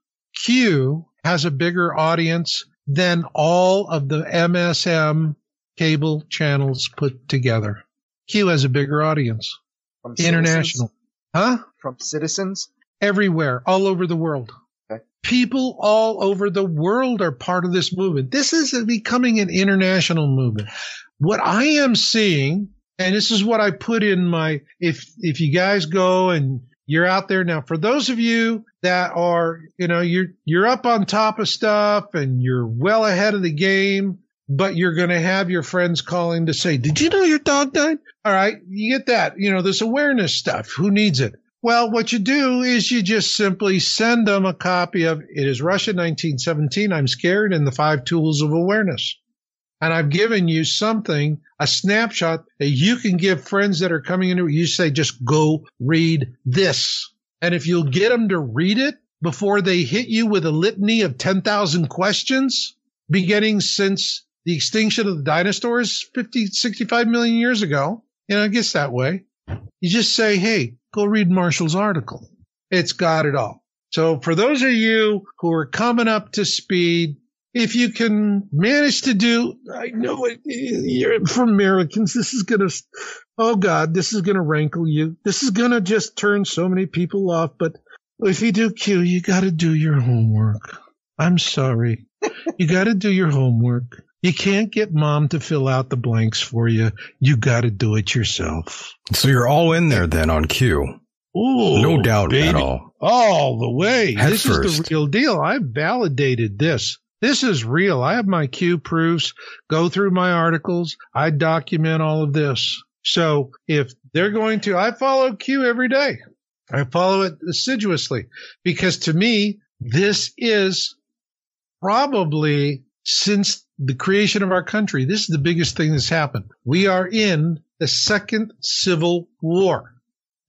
[0.43, 5.35] Q has a bigger audience than all of the MSM
[5.77, 7.83] cable channels put together.
[8.27, 9.57] Q has a bigger audience.
[10.01, 10.91] From International.
[11.35, 11.59] Huh?
[11.81, 12.69] From citizens?
[13.01, 14.51] Everywhere, all over the world.
[15.23, 18.31] People all over the world are part of this movement.
[18.31, 20.69] This is becoming an international movement.
[21.19, 25.53] What I am seeing, and this is what I put in my, if, if you
[25.53, 27.61] guys go and you're out there now.
[27.61, 32.13] For those of you that are, you know, you're, you're up on top of stuff
[32.15, 34.19] and you're well ahead of the game.
[34.49, 37.71] but you're going to have your friends calling to say, Did you know your dog
[37.73, 37.99] died?
[38.25, 39.35] All right, you get that.
[39.37, 40.71] You know, this awareness stuff.
[40.71, 41.35] Who needs it?
[41.61, 45.61] Well, what you do is you just simply send them a copy of It is
[45.61, 49.17] Russia 1917, I'm Scared, and the Five Tools of Awareness.
[49.81, 54.29] And I've given you something, a snapshot that you can give friends that are coming
[54.29, 57.11] into You say, just go read this.
[57.41, 61.01] And if you'll get them to read it before they hit you with a litany
[61.01, 62.77] of 10,000 questions,
[63.09, 68.53] beginning since the extinction of the dinosaurs 50, 65 million years ago, you know, it
[68.53, 69.25] gets that way.
[69.81, 72.27] You just say, hey, go read Marshall's article.
[72.71, 73.63] It's got it all.
[73.91, 77.17] So for those of you who are coming up to speed,
[77.53, 82.67] if you can manage to do, I know it, you're for Americans, this is going
[82.67, 82.83] to,
[83.37, 85.17] oh God, this is going to rankle you.
[85.25, 87.51] This is going to just turn so many people off.
[87.57, 87.77] But
[88.19, 90.77] if you do Q, you got to do your homework.
[91.17, 92.05] I'm sorry.
[92.57, 94.03] you got to do your homework.
[94.21, 96.91] You can't get mom to fill out the blanks for you.
[97.19, 98.93] You got to do it yourself.
[99.13, 100.99] So you're all in there then on Q.
[101.37, 102.49] Ooh, no doubt baby.
[102.49, 102.93] at all.
[102.99, 104.15] All the way.
[104.15, 104.65] Head this first.
[104.65, 105.39] is the real deal.
[105.39, 106.97] I've validated this.
[107.21, 108.01] This is real.
[108.01, 109.33] I have my Q proofs,
[109.69, 110.97] go through my articles.
[111.13, 112.81] I document all of this.
[113.03, 116.17] So if they're going to, I follow Q every day.
[116.71, 118.25] I follow it assiduously
[118.63, 120.95] because to me, this is
[121.81, 126.51] probably since the creation of our country, this is the biggest thing that's happened.
[126.65, 129.93] We are in the second civil war.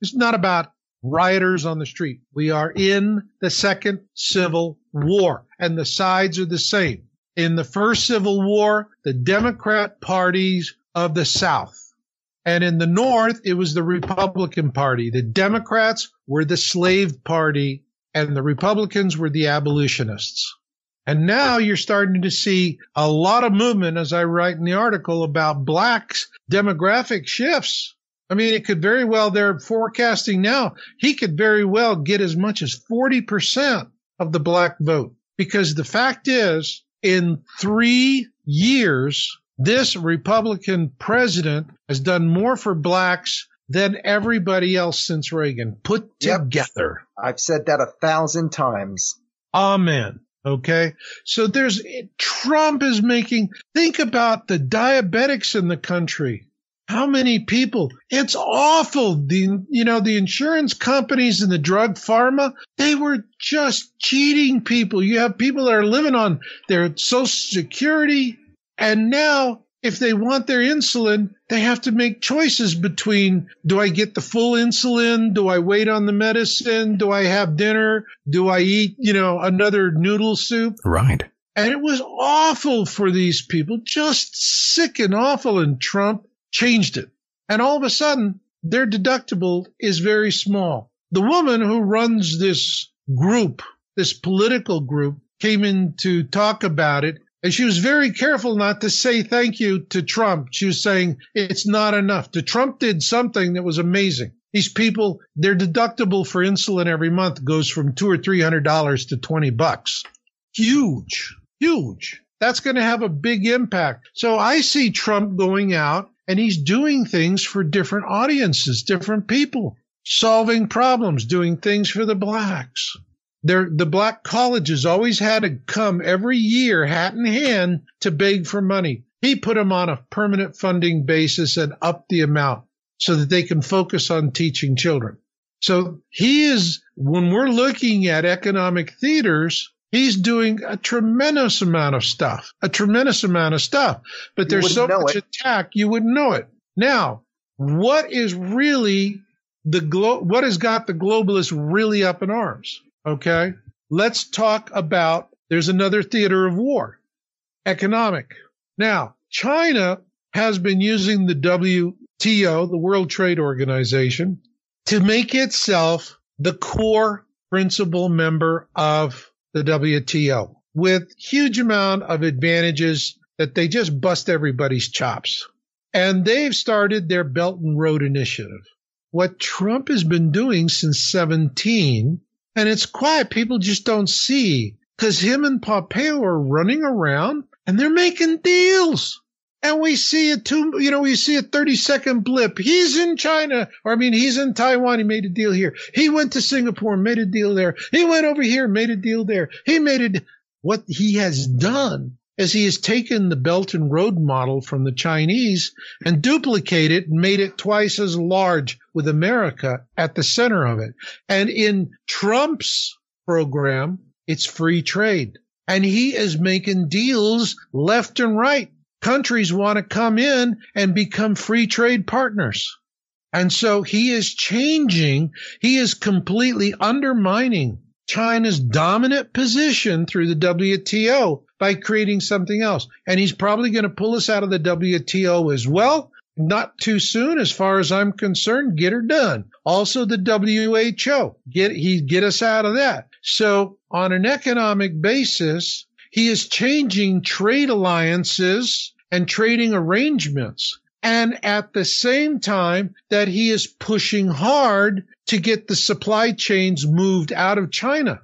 [0.00, 2.22] It's not about rioters on the street.
[2.34, 7.04] We are in the second civil war and the sides are the same.
[7.36, 11.76] In the first civil war, the Democrat parties of the South.
[12.44, 15.10] And in the North, it was the Republican Party.
[15.10, 20.56] The Democrats were the slave party and the Republicans were the abolitionists.
[21.10, 24.74] And now you're starting to see a lot of movement, as I write in the
[24.74, 27.96] article, about blacks demographic shifts.
[28.30, 32.36] I mean, it could very well, they're forecasting now, he could very well get as
[32.36, 35.12] much as 40% of the black vote.
[35.36, 43.48] Because the fact is, in three years, this Republican president has done more for blacks
[43.68, 46.42] than everybody else since Reagan put Yep.
[46.42, 47.02] together.
[47.20, 49.16] I've said that a thousand times.
[49.52, 50.20] Amen.
[50.44, 50.94] Okay.
[51.24, 51.82] So there's
[52.18, 56.46] Trump is making, think about the diabetics in the country.
[56.88, 57.92] How many people?
[58.08, 59.14] It's awful.
[59.14, 65.00] The, you know, the insurance companies and the drug pharma, they were just cheating people.
[65.00, 68.38] You have people that are living on their social security.
[68.76, 73.88] And now if they want their insulin, they have to make choices between do I
[73.88, 75.34] get the full insulin?
[75.34, 76.98] Do I wait on the medicine?
[76.98, 78.06] Do I have dinner?
[78.28, 80.78] Do I eat, you know, another noodle soup?
[80.84, 81.22] Right.
[81.56, 85.58] And it was awful for these people, just sick and awful.
[85.58, 87.08] And Trump changed it.
[87.48, 90.90] And all of a sudden, their deductible is very small.
[91.10, 93.62] The woman who runs this group,
[93.96, 97.18] this political group, came in to talk about it.
[97.42, 100.48] And she was very careful not to say thank you to Trump.
[100.52, 102.30] She was saying it's not enough.
[102.32, 104.32] The Trump did something that was amazing.
[104.52, 109.06] These people, their deductible for insulin every month goes from two or three hundred dollars
[109.06, 110.02] to twenty bucks.
[110.54, 112.20] Huge, huge.
[112.40, 114.08] That's going to have a big impact.
[114.14, 119.76] So I see Trump going out and he's doing things for different audiences, different people,
[120.04, 122.96] solving problems, doing things for the blacks.
[123.42, 128.46] They're, the black colleges always had to come every year, hat in hand, to beg
[128.46, 129.04] for money.
[129.22, 132.64] He put them on a permanent funding basis and upped the amount
[132.98, 135.18] so that they can focus on teaching children.
[135.62, 142.04] So he is, when we're looking at economic theaters, he's doing a tremendous amount of
[142.04, 144.00] stuff, a tremendous amount of stuff.
[144.36, 145.24] But You there's so much it.
[145.24, 146.48] attack, you wouldn't know it.
[146.76, 147.22] Now,
[147.56, 149.20] what is really
[149.64, 152.80] the glo- what has got the globalists really up in arms?
[153.06, 153.54] Okay.
[153.90, 157.00] Let's talk about there's another theater of war,
[157.66, 158.34] economic.
[158.78, 160.00] Now, China
[160.32, 164.42] has been using the WTO, the World Trade Organization,
[164.86, 173.18] to make itself the core principal member of the WTO with huge amount of advantages
[173.38, 175.48] that they just bust everybody's chops.
[175.92, 178.62] And they've started their Belt and Road Initiative.
[179.10, 182.20] What Trump has been doing since 17,
[182.56, 187.78] and it's quiet, people just don't see, because him and Pompeo are running around and
[187.78, 189.22] they're making deals.
[189.62, 192.58] And we see a two, you know, we see a 30 second blip.
[192.58, 194.98] He's in China, or I mean, he's in Taiwan.
[194.98, 195.76] He made a deal here.
[195.92, 197.76] He went to Singapore, made a deal there.
[197.92, 199.50] He went over here, made a deal there.
[199.66, 200.24] He made it.
[200.62, 204.92] What he has done is he has taken the Belt and Road model from the
[204.92, 205.74] Chinese
[206.06, 210.94] and duplicated and made it twice as large with America at the center of it.
[211.28, 215.34] And in Trump's program, it's free trade.
[215.68, 218.72] And he is making deals left and right.
[219.02, 222.74] Countries want to come in and become free trade partners.
[223.34, 225.32] And so he is changing.
[225.60, 232.88] He is completely undermining China's dominant position through the WTO by creating something else.
[233.06, 236.10] And he's probably going to pull us out of the WTO as well.
[236.36, 238.78] Not too soon, as far as I'm concerned.
[238.78, 239.44] Get her done.
[239.64, 241.36] Also, the WHO.
[241.48, 243.08] Get he get us out of that.
[243.20, 251.72] So, on an economic basis, he is changing trade alliances and trading arrangements and at
[251.72, 257.58] the same time that he is pushing hard to get the supply chains moved out
[257.58, 258.20] of China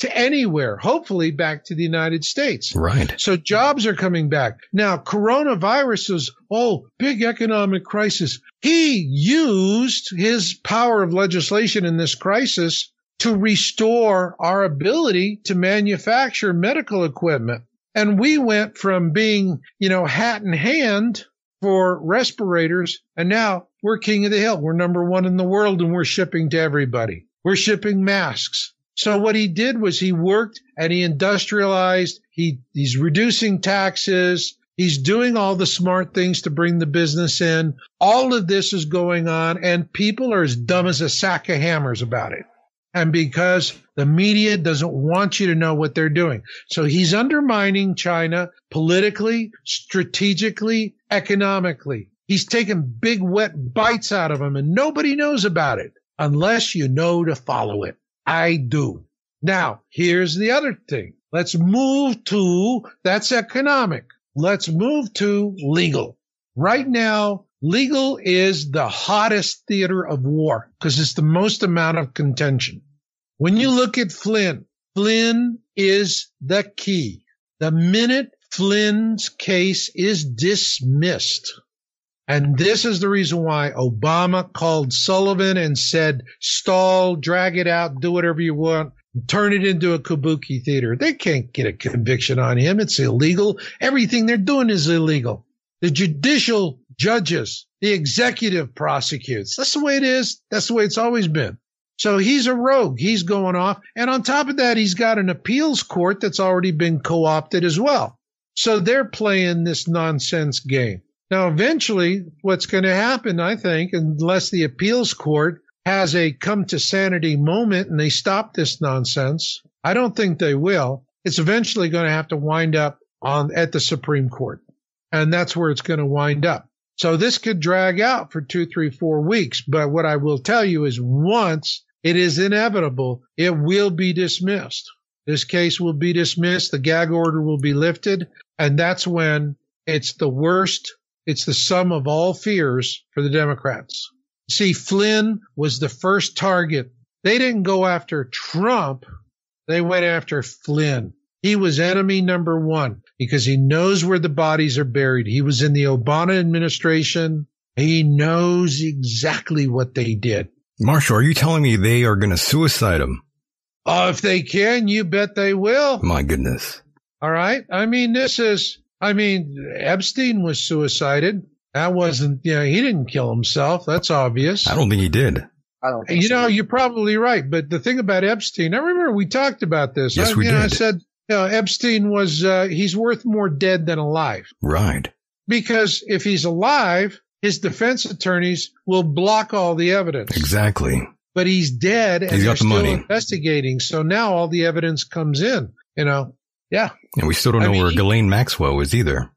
[0.00, 2.74] to anywhere, hopefully back to the United States.
[2.74, 3.14] Right.
[3.18, 4.60] So jobs are coming back.
[4.72, 8.40] Now, coronavirus is, oh, big economic crisis.
[8.60, 12.90] He used his power of legislation in this crisis
[13.20, 17.64] to restore our ability to manufacture medical equipment.
[17.94, 21.24] And we went from being, you know, hat in hand
[21.60, 23.00] for respirators.
[23.16, 24.58] And now we're king of the hill.
[24.58, 27.26] We're number one in the world and we're shipping to everybody.
[27.44, 28.72] We're shipping masks.
[29.00, 32.20] So what he did was he worked and he industrialized.
[32.28, 34.58] He, he's reducing taxes.
[34.76, 37.76] He's doing all the smart things to bring the business in.
[37.98, 41.56] All of this is going on and people are as dumb as a sack of
[41.56, 42.44] hammers about it.
[42.92, 46.42] And because the media doesn't want you to know what they're doing.
[46.68, 52.10] So he's undermining China politically, strategically, economically.
[52.26, 56.86] He's taking big wet bites out of them and nobody knows about it unless you
[56.86, 57.96] know to follow it.
[58.30, 59.06] I do.
[59.42, 61.14] Now, here's the other thing.
[61.32, 64.04] Let's move to, that's economic.
[64.36, 66.16] Let's move to legal.
[66.54, 72.14] Right now, legal is the hottest theater of war because it's the most amount of
[72.14, 72.82] contention.
[73.38, 74.64] When you look at Flynn,
[74.94, 77.24] Flynn is the key.
[77.58, 81.60] The minute Flynn's case is dismissed,
[82.30, 88.00] and this is the reason why Obama called Sullivan and said, stall, drag it out,
[88.00, 88.92] do whatever you want,
[89.26, 90.96] turn it into a kabuki theater.
[90.96, 92.78] They can't get a conviction on him.
[92.78, 93.58] It's illegal.
[93.80, 95.44] Everything they're doing is illegal.
[95.80, 99.56] The judicial judges, the executive prosecutes.
[99.56, 100.40] That's the way it is.
[100.52, 101.58] That's the way it's always been.
[101.98, 102.98] So he's a rogue.
[102.98, 103.80] He's going off.
[103.96, 107.64] And on top of that, he's got an appeals court that's already been co opted
[107.64, 108.18] as well.
[108.54, 111.02] So they're playing this nonsense game.
[111.30, 116.64] Now, eventually, what's going to happen, I think, unless the appeals court has a come
[116.66, 121.04] to sanity moment and they stop this nonsense, I don't think they will.
[121.24, 124.60] It's eventually going to have to wind up on at the Supreme Court.
[125.12, 126.68] And that's where it's going to wind up.
[126.96, 129.62] So this could drag out for two, three, four weeks.
[129.62, 133.22] But what I will tell you is once it is inevitable.
[133.36, 134.90] It will be dismissed.
[135.26, 136.70] This case will be dismissed.
[136.70, 138.28] The gag order will be lifted.
[138.58, 139.56] And that's when
[139.86, 140.94] it's the worst.
[141.26, 144.10] It's the sum of all fears for the Democrats.
[144.50, 146.92] See, Flynn was the first target.
[147.22, 149.04] They didn't go after Trump.
[149.68, 151.12] They went after Flynn.
[151.42, 155.26] He was enemy number one because he knows where the bodies are buried.
[155.26, 157.46] He was in the Obama administration.
[157.76, 160.48] He knows exactly what they did.
[160.78, 163.22] Marshall, are you telling me they are going to suicide him?
[163.86, 166.02] Oh, if they can, you bet they will.
[166.02, 166.82] My goodness.
[167.22, 167.64] All right.
[167.70, 171.46] I mean, this is, I mean, Epstein was suicided.
[171.74, 173.84] That wasn't, you know, he didn't kill himself.
[173.86, 174.66] That's obvious.
[174.68, 175.38] I don't think he did.
[175.82, 176.10] I don't.
[176.10, 176.34] you so.
[176.42, 177.48] know, you're probably right.
[177.48, 180.16] But the thing about Epstein, I remember we talked about this.
[180.16, 180.96] Yes, I, we you know, I said,
[181.28, 185.08] you know, Epstein was, uh, he's worth more dead than alive Right.
[185.48, 190.36] because if he's alive, his defense attorneys will block all the evidence.
[190.36, 191.00] Exactly.
[191.34, 192.92] But he's dead and He's they're got the still money.
[192.92, 193.78] investigating.
[193.80, 196.34] So now all the evidence comes in, you know.
[196.70, 196.90] Yeah.
[197.16, 199.30] And we still don't I know mean, where he- Ghislaine Maxwell is either.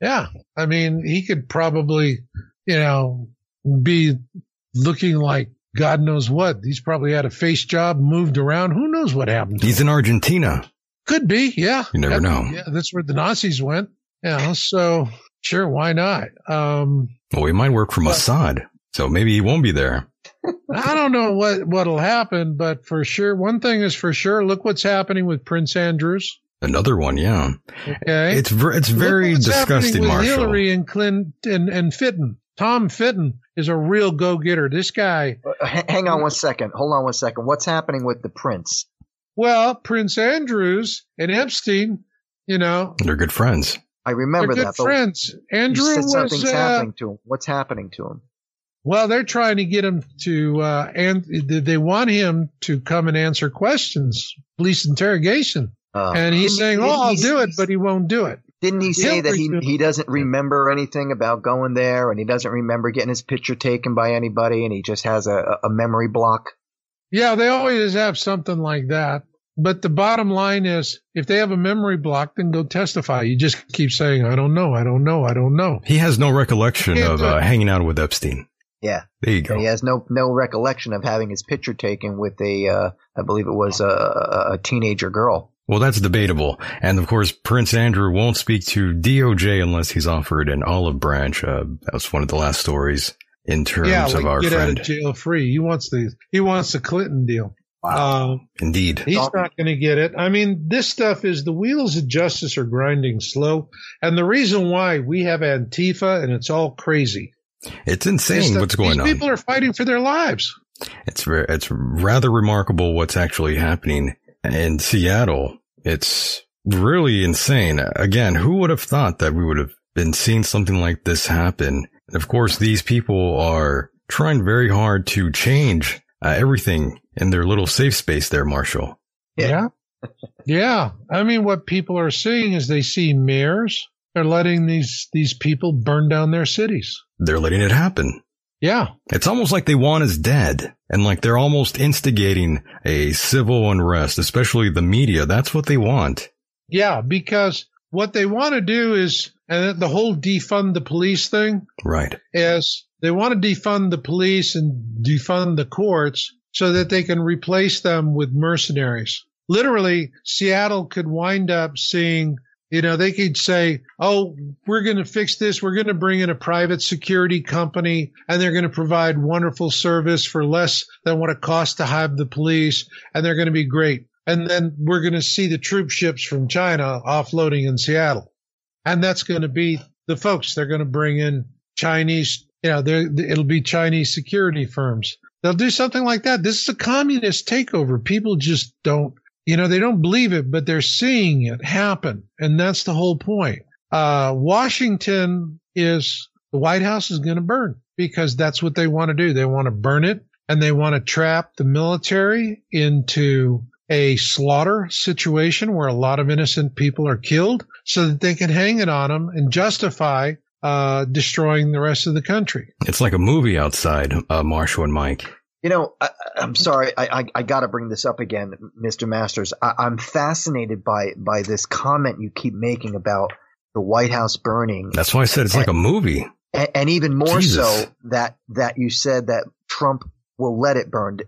[0.00, 0.26] Yeah.
[0.56, 2.20] I mean, he could probably,
[2.66, 3.28] you know,
[3.82, 4.16] be
[4.74, 6.58] looking like God knows what.
[6.64, 8.72] He's probably had a face job, moved around.
[8.72, 9.60] Who knows what happened?
[9.60, 9.86] to He's him?
[9.88, 10.68] in Argentina.
[11.06, 11.52] Could be.
[11.56, 11.84] Yeah.
[11.94, 12.44] You never That- know.
[12.52, 12.62] Yeah.
[12.72, 13.90] That's where the Nazis went.
[14.22, 14.52] Yeah.
[14.52, 15.08] So
[15.42, 15.68] sure.
[15.68, 16.28] Why not?
[16.48, 18.66] Um, Well, he might work for Mossad.
[18.94, 20.08] So maybe he won't be there.
[20.74, 24.44] I don't know what, what'll happen, but for sure, one thing is for sure.
[24.44, 26.40] Look what's happening with Prince Andrews.
[26.62, 27.52] Another one, yeah.
[27.88, 28.36] Okay.
[28.36, 30.30] It's ver- it's Look very what's disgusting, with Marshall.
[30.30, 32.36] Hillary and Clinton and, and Fitton.
[32.58, 34.68] Tom Fitton is a real go getter.
[34.68, 36.72] This guy, Uh, hang on one second.
[36.74, 37.46] Hold on one second.
[37.46, 38.86] What's happening with the prince?
[39.36, 42.04] well, Prince Andrews and Epstein,
[42.46, 43.78] You know, They're good friends.
[44.04, 44.74] I remember they're good that.
[44.76, 45.32] but friends.
[45.34, 46.12] you Andrew said was.
[46.12, 47.18] something's uh, happening to him.
[47.24, 48.20] What's happening to him?
[48.84, 53.16] Well, they're trying to get him to, uh, and they want him to come and
[53.16, 55.72] answer questions, police interrogation.
[55.94, 58.40] Uh, and he's saying, didn't "Oh, I'll do it," but he won't do it.
[58.60, 62.18] Didn't he say He'll that he redo he doesn't remember anything about going there, and
[62.18, 65.70] he doesn't remember getting his picture taken by anybody, and he just has a, a
[65.70, 66.50] memory block?
[67.10, 69.24] Yeah, they always have something like that.
[69.56, 73.22] But the bottom line is, if they have a memory block, then go testify.
[73.22, 76.18] You just keep saying, "I don't know, I don't know, I don't know." He has
[76.18, 78.46] no recollection of uh, hanging out with Epstein.
[78.82, 79.54] Yeah, There you go.
[79.54, 83.22] and he has no no recollection of having his picture taken with a, uh, I
[83.22, 85.49] believe it was a, a, a teenager girl.
[85.70, 86.60] Well, that's debatable.
[86.82, 91.44] And of course, Prince Andrew won't speak to DOJ unless he's offered an olive branch.
[91.44, 93.14] Uh, that was one of the last stories
[93.44, 95.48] in terms yeah, of like our get out of jail free.
[95.48, 97.54] He wants the he wants the Clinton deal.
[97.84, 98.98] Uh, Indeed.
[98.98, 100.12] he's not going to get it.
[100.18, 103.70] I mean, this stuff is the wheels of justice are grinding slow,
[104.02, 107.32] and the reason why we have Antifa and it's all crazy.
[107.86, 109.06] It's insane that what's going these on.
[109.06, 110.52] people are fighting for their lives.
[111.06, 115.59] It's very, it's rather remarkable what's actually happening in Seattle.
[115.84, 117.80] It's really insane.
[117.96, 121.86] Again, who would have thought that we would have been seeing something like this happen?
[122.08, 127.44] And of course, these people are trying very hard to change uh, everything in their
[127.44, 129.00] little safe space there, Marshall.
[129.36, 129.68] Yeah.
[130.46, 130.92] Yeah.
[131.10, 133.88] I mean, what people are seeing is they see mayors.
[134.14, 137.00] They're letting these, these people burn down their cities.
[137.18, 138.22] They're letting it happen.
[138.60, 138.88] Yeah.
[139.12, 144.18] It's almost like they want us dead and like they're almost instigating a civil unrest,
[144.18, 145.24] especially the media.
[145.24, 146.28] That's what they want.
[146.68, 147.00] Yeah.
[147.00, 152.14] Because what they want to do is, and the whole defund the police thing Right.
[152.34, 157.20] is they want to defund the police and defund the courts so that they can
[157.20, 159.24] replace them with mercenaries.
[159.48, 162.36] Literally, Seattle could wind up seeing,
[162.70, 165.62] you know, they could say, oh, we're going to fix this.
[165.62, 169.70] We're going to bring in a private security company and they're going to provide wonderful
[169.70, 172.88] service for less than what it costs to have the police.
[173.12, 174.06] And they're going to be great.
[174.26, 178.32] And then we're going to see the troop ships from China offloading in Seattle.
[178.84, 180.54] And that's going to be the folks.
[180.54, 181.46] They're going to bring in
[181.76, 185.16] Chinese, you know, it'll be Chinese security firms.
[185.42, 186.42] They'll do something like that.
[186.42, 188.02] This is a communist takeover.
[188.02, 189.14] People just don't,
[189.46, 192.24] you know, they don't believe it, but they're seeing it happen.
[192.38, 193.62] And that's the whole point.
[193.90, 199.08] Uh, Washington is, the White House is going to burn because that's what they want
[199.08, 199.32] to do.
[199.32, 204.88] They want to burn it and they want to trap the military into a slaughter
[204.90, 208.88] situation where a lot of innocent people are killed so that they can hang it
[208.88, 212.72] on them and justify uh, destroying the rest of the country.
[212.86, 215.32] It's like a movie outside, uh, Marshall and Mike.
[215.62, 219.06] You know, I, I'm sorry, I, I, I got to bring this up again, Mr.
[219.06, 219.52] Masters.
[219.60, 223.32] I, I'm fascinated by by this comment you keep making about
[223.74, 226.26] the White House burning, That's why I said it's like a movie.
[226.52, 227.64] and, and even more Jesus.
[227.64, 230.02] so that that you said that Trump
[230.38, 231.18] will let it burn.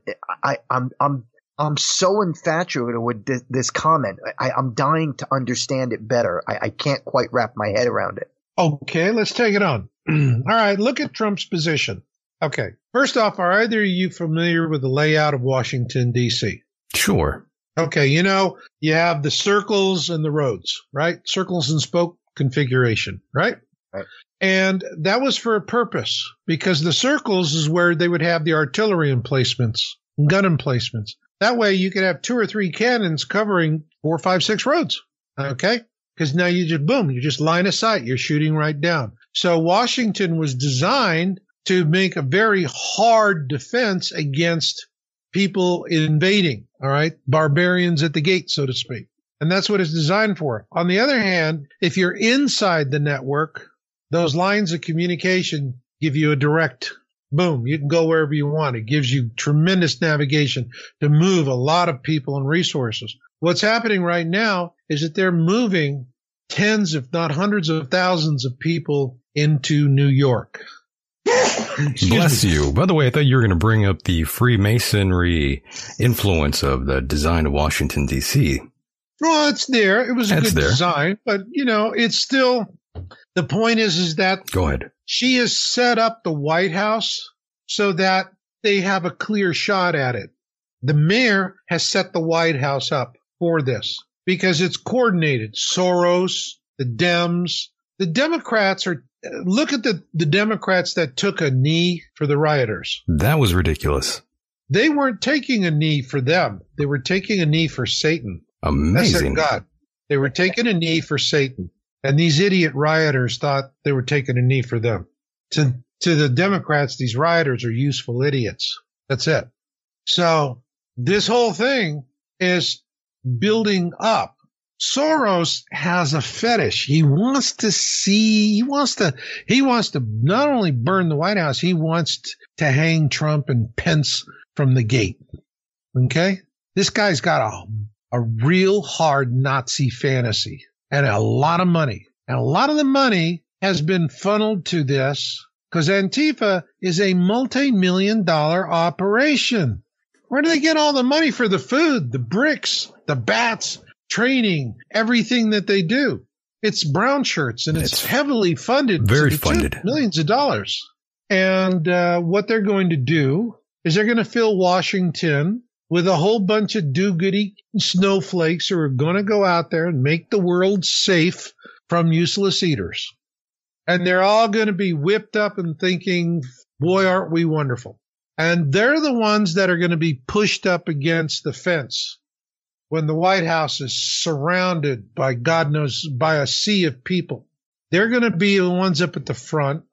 [0.42, 1.26] I, I'm I'm
[1.58, 4.18] I'm so infatuated with this, this comment.
[4.38, 6.42] I, I'm dying to understand it better.
[6.48, 8.30] I, I can't quite wrap my head around it.
[8.58, 9.88] Okay, let's take it on.
[10.08, 12.02] All right, look at Trump's position.
[12.42, 16.62] Okay, first off, are either of you familiar with the layout of Washington, D.C.?
[16.94, 17.46] Sure.
[17.78, 21.20] Okay, you know, you have the circles and the roads, right?
[21.24, 23.56] Circles and spoke configuration, right?
[23.94, 24.06] Right.
[24.40, 28.54] And that was for a purpose because the circles is where they would have the
[28.54, 31.16] artillery emplacements, gun emplacements.
[31.40, 35.00] That way you could have two or three cannons covering four, five, six roads.
[35.38, 35.80] Okay.
[36.16, 39.12] Because now you just boom, you just line of sight, you're shooting right down.
[39.32, 44.86] So Washington was designed to make a very hard defense against
[45.32, 47.12] people invading, all right?
[47.26, 49.08] Barbarians at the gate, so to speak.
[49.40, 50.66] And that's what it's designed for.
[50.70, 53.68] On the other hand, if you're inside the network,
[54.10, 56.92] those lines of communication give you a direct
[57.32, 57.66] boom.
[57.66, 58.76] You can go wherever you want.
[58.76, 63.16] It gives you tremendous navigation to move a lot of people and resources.
[63.40, 66.06] What's happening right now is that they're moving
[66.48, 70.62] tens, if not hundreds of thousands of people into New York.
[72.08, 72.72] Bless you.
[72.72, 75.62] By the way, I thought you were going to bring up the Freemasonry
[75.98, 78.60] influence of the design of Washington, D.C.
[79.20, 80.08] Well, it's there.
[80.08, 80.68] It was a good there.
[80.70, 82.66] design, but you know, it's still
[83.34, 84.90] the point is is that Go ahead.
[85.04, 87.20] she has set up the White House
[87.66, 88.26] so that
[88.62, 90.30] they have a clear shot at it.
[90.82, 93.96] The mayor has set the White House up for this
[94.26, 95.54] because it's coordinated.
[95.54, 97.68] Soros, the Dems,
[98.00, 103.02] the Democrats are look at the, the Democrats that took a knee for the rioters.
[103.08, 104.22] That was ridiculous.
[104.70, 106.62] They weren't taking a knee for them.
[106.78, 108.42] They were taking a knee for Satan.
[108.62, 109.34] Amazing.
[109.34, 109.64] God.
[110.08, 111.70] They were taking a knee for Satan.
[112.02, 115.06] And these idiot rioters thought they were taking a knee for them.
[115.52, 118.80] To, to the Democrats, these rioters are useful idiots.
[119.08, 119.48] That's it.
[120.06, 120.62] So
[120.96, 122.04] this whole thing
[122.40, 122.82] is
[123.38, 124.36] building up.
[124.82, 126.86] Soros has a fetish.
[126.86, 129.14] He wants to see, he wants to,
[129.46, 133.74] he wants to not only burn the White House, he wants to hang Trump and
[133.76, 134.24] Pence
[134.56, 135.20] from the gate.
[135.96, 136.40] Okay.
[136.74, 142.08] This guy's got a, a real hard Nazi fantasy and a lot of money.
[142.26, 147.14] And a lot of the money has been funneled to this because Antifa is a
[147.14, 149.84] multi-million dollar operation.
[150.26, 153.78] Where do they get all the money for the food, the bricks, the bats,
[154.12, 156.24] training, everything that they do?
[156.62, 159.08] It's brown shirts and it's, it's heavily funded.
[159.08, 159.80] Very funded.
[159.84, 160.86] Millions of dollars.
[161.30, 166.16] And uh, what they're going to do is they're going to fill Washington with a
[166.16, 170.40] whole bunch of do-goody snowflakes who are going to go out there and make the
[170.40, 171.52] world safe
[171.88, 173.08] from useless eaters.
[173.86, 176.42] And they're all going to be whipped up and thinking,
[176.78, 177.98] boy, aren't we wonderful.
[178.38, 182.18] And they're the ones that are going to be pushed up against the fence
[182.92, 187.46] when the White House is surrounded by God knows by a sea of people.
[187.90, 189.84] They're going to be the ones up at the front.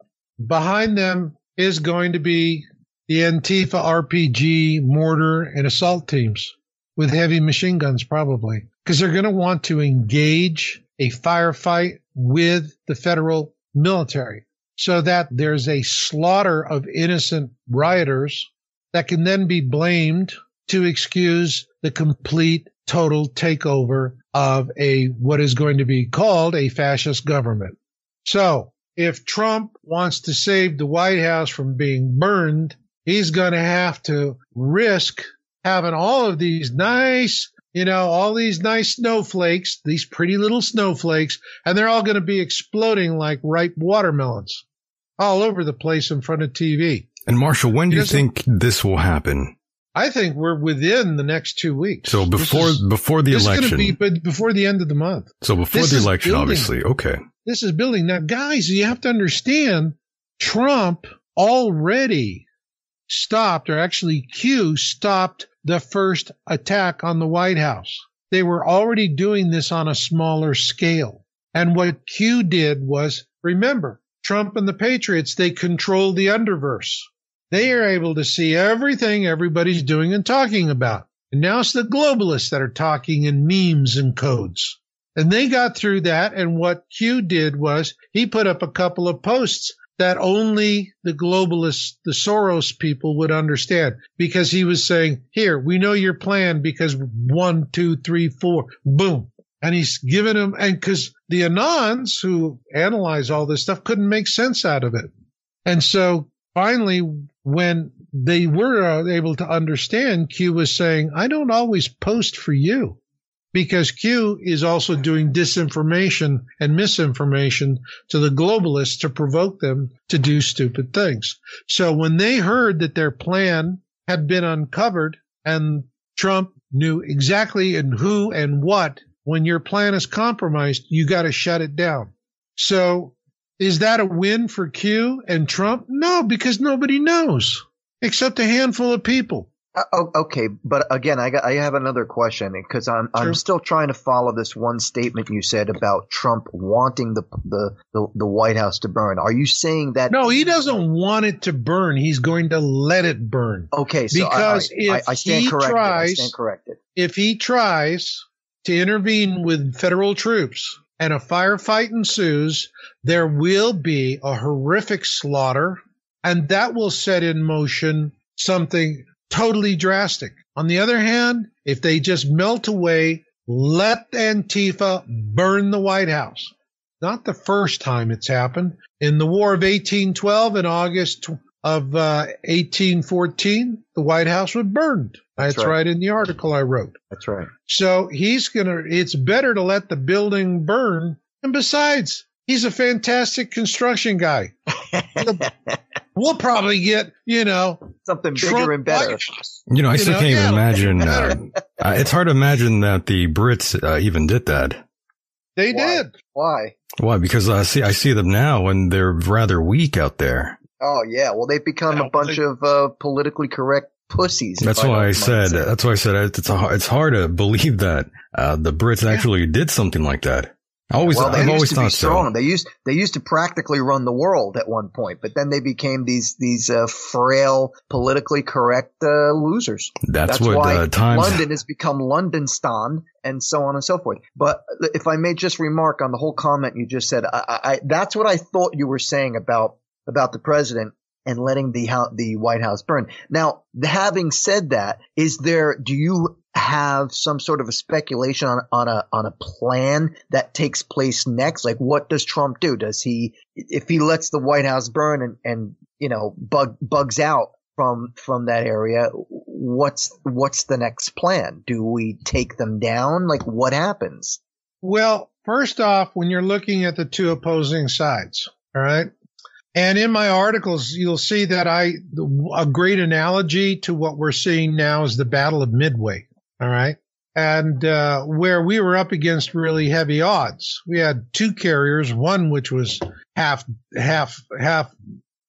[0.45, 2.65] Behind them is going to be
[3.07, 6.53] the Antifa RPG, mortar, and assault teams
[6.97, 12.75] with heavy machine guns, probably, because they're going to want to engage a firefight with
[12.85, 14.43] the federal military
[14.75, 18.51] so that there's a slaughter of innocent rioters
[18.91, 20.33] that can then be blamed
[20.67, 26.69] to excuse the complete total takeover of a what is going to be called a
[26.69, 27.77] fascist government.
[28.25, 32.75] So if Trump wants to save the White House from being burned,
[33.05, 35.23] he's going to have to risk
[35.63, 41.39] having all of these nice, you know, all these nice snowflakes, these pretty little snowflakes,
[41.65, 44.65] and they're all going to be exploding like ripe watermelons
[45.19, 47.07] all over the place in front of TV.
[47.27, 49.55] And Marshall, when do you think this will happen?
[49.95, 52.11] I think we're within the next two weeks.
[52.11, 55.31] So before is, before the election, be, but before the end of the month.
[55.41, 56.41] So before this the election, building.
[56.43, 57.17] obviously, okay.
[57.45, 58.69] This is building now, guys.
[58.69, 59.95] You have to understand,
[60.39, 62.45] Trump already
[63.07, 67.97] stopped, or actually Q stopped the first attack on the White House.
[68.31, 71.25] They were already doing this on a smaller scale.
[71.53, 76.99] And what Q did was, remember, Trump and the Patriots, they control the underverse.
[77.51, 81.07] They are able to see everything everybody's doing and talking about.
[81.31, 84.79] And now it's the globalists that are talking in memes and codes.
[85.15, 86.33] And they got through that.
[86.33, 91.13] And what Q did was he put up a couple of posts that only the
[91.13, 96.61] globalists, the Soros people would understand because he was saying, here, we know your plan
[96.61, 99.31] because one, two, three, four, boom.
[99.61, 104.29] And he's given them, and because the Anons who analyze all this stuff couldn't make
[104.29, 105.11] sense out of it.
[105.65, 107.01] And so finally,
[107.43, 112.53] when they were uh, able to understand, Q was saying, I don't always post for
[112.53, 112.99] you
[113.53, 117.79] because Q is also doing disinformation and misinformation
[118.09, 121.39] to the globalists to provoke them to do stupid things.
[121.67, 125.83] So when they heard that their plan had been uncovered and
[126.17, 131.31] Trump knew exactly and who and what, when your plan is compromised, you got to
[131.31, 132.13] shut it down.
[132.55, 133.15] So
[133.59, 135.85] is that a win for Q and Trump?
[135.89, 137.65] No, because nobody knows
[138.01, 139.49] except a handful of people.
[139.75, 143.89] Uh, okay, but again, I got, I have another question because I'm I'm still trying
[143.89, 148.57] to follow this one statement you said about Trump wanting the, the the the White
[148.57, 149.19] House to burn.
[149.19, 150.11] Are you saying that?
[150.11, 151.97] No, he doesn't want it to burn.
[151.97, 153.69] He's going to let it burn.
[153.71, 155.71] Okay, so because I, if I, I stand he corrected.
[155.71, 156.77] tries, I stand corrected.
[156.95, 158.25] If he tries
[158.65, 162.69] to intervene with federal troops and a firefight ensues,
[163.03, 165.77] there will be a horrific slaughter,
[166.23, 170.33] and that will set in motion something totally drastic.
[170.55, 176.53] On the other hand, if they just melt away, let Antifa burn the White House.
[177.01, 178.77] Not the first time it's happened.
[178.99, 181.29] In the War of 1812 in August
[181.63, 185.17] of uh, 1814, the White House was burned.
[185.37, 185.73] That's, That's right.
[185.73, 185.87] right.
[185.87, 186.97] in the article I wrote.
[187.09, 187.47] That's right.
[187.67, 191.17] So he's going to, it's better to let the building burn.
[191.43, 194.53] And besides, he's a fantastic construction guy.
[196.15, 199.17] we'll probably get, you know, something bigger and better.
[199.67, 201.01] You know, I still know, can't yeah, even imagine.
[201.01, 201.35] Uh,
[201.79, 204.89] uh, it's hard to imagine that the Brits uh, even did that.
[205.55, 205.97] They Why?
[205.97, 206.15] did.
[206.33, 206.75] Why?
[206.99, 207.17] Why?
[207.17, 210.58] Because I see, I see them now, and they're rather weak out there.
[210.81, 214.59] Oh yeah, well they've become a bunch think- of uh, politically correct pussies.
[214.59, 215.49] That's why I said.
[215.49, 215.65] Say.
[215.65, 219.11] That's why I said it's a, it's hard to believe that uh, the Brits yeah.
[219.11, 220.55] actually did something like that.
[220.91, 222.29] I always, well, I've always thought strong.
[222.29, 222.33] so.
[222.33, 225.59] They used they used to practically run the world at one point, but then they
[225.59, 229.91] became these these uh, frail, politically correct uh, losers.
[230.07, 233.99] That's, That's what why uh, times London has become Londonstan, and so on and so
[233.99, 234.17] forth.
[234.35, 234.63] But
[234.95, 238.15] if I may just remark on the whole comment you just said, I, I, that's
[238.15, 239.75] what I thought you were saying about
[240.07, 240.93] about the president
[241.25, 243.07] and letting the the White House burn.
[243.29, 245.77] Now, having said that, is there?
[245.77, 250.53] Do you have some sort of a speculation on, on a on a plan that
[250.53, 251.65] takes place next?
[251.65, 252.77] Like, what does Trump do?
[252.77, 257.19] Does he, if he lets the White House burn and and you know bug bugs
[257.19, 261.63] out from from that area, what's what's the next plan?
[261.65, 263.27] Do we take them down?
[263.27, 264.39] Like, what happens?
[264.81, 269.11] Well, first off, when you're looking at the two opposing sides, all right.
[269.75, 271.93] And in my articles, you'll see that I,
[272.55, 276.27] a great analogy to what we're seeing now is the Battle of Midway.
[276.59, 276.97] All right.
[277.35, 282.49] And uh, where we were up against really heavy odds, we had two carriers, one
[282.49, 282.99] which was
[283.35, 283.63] half,
[283.95, 284.91] half, half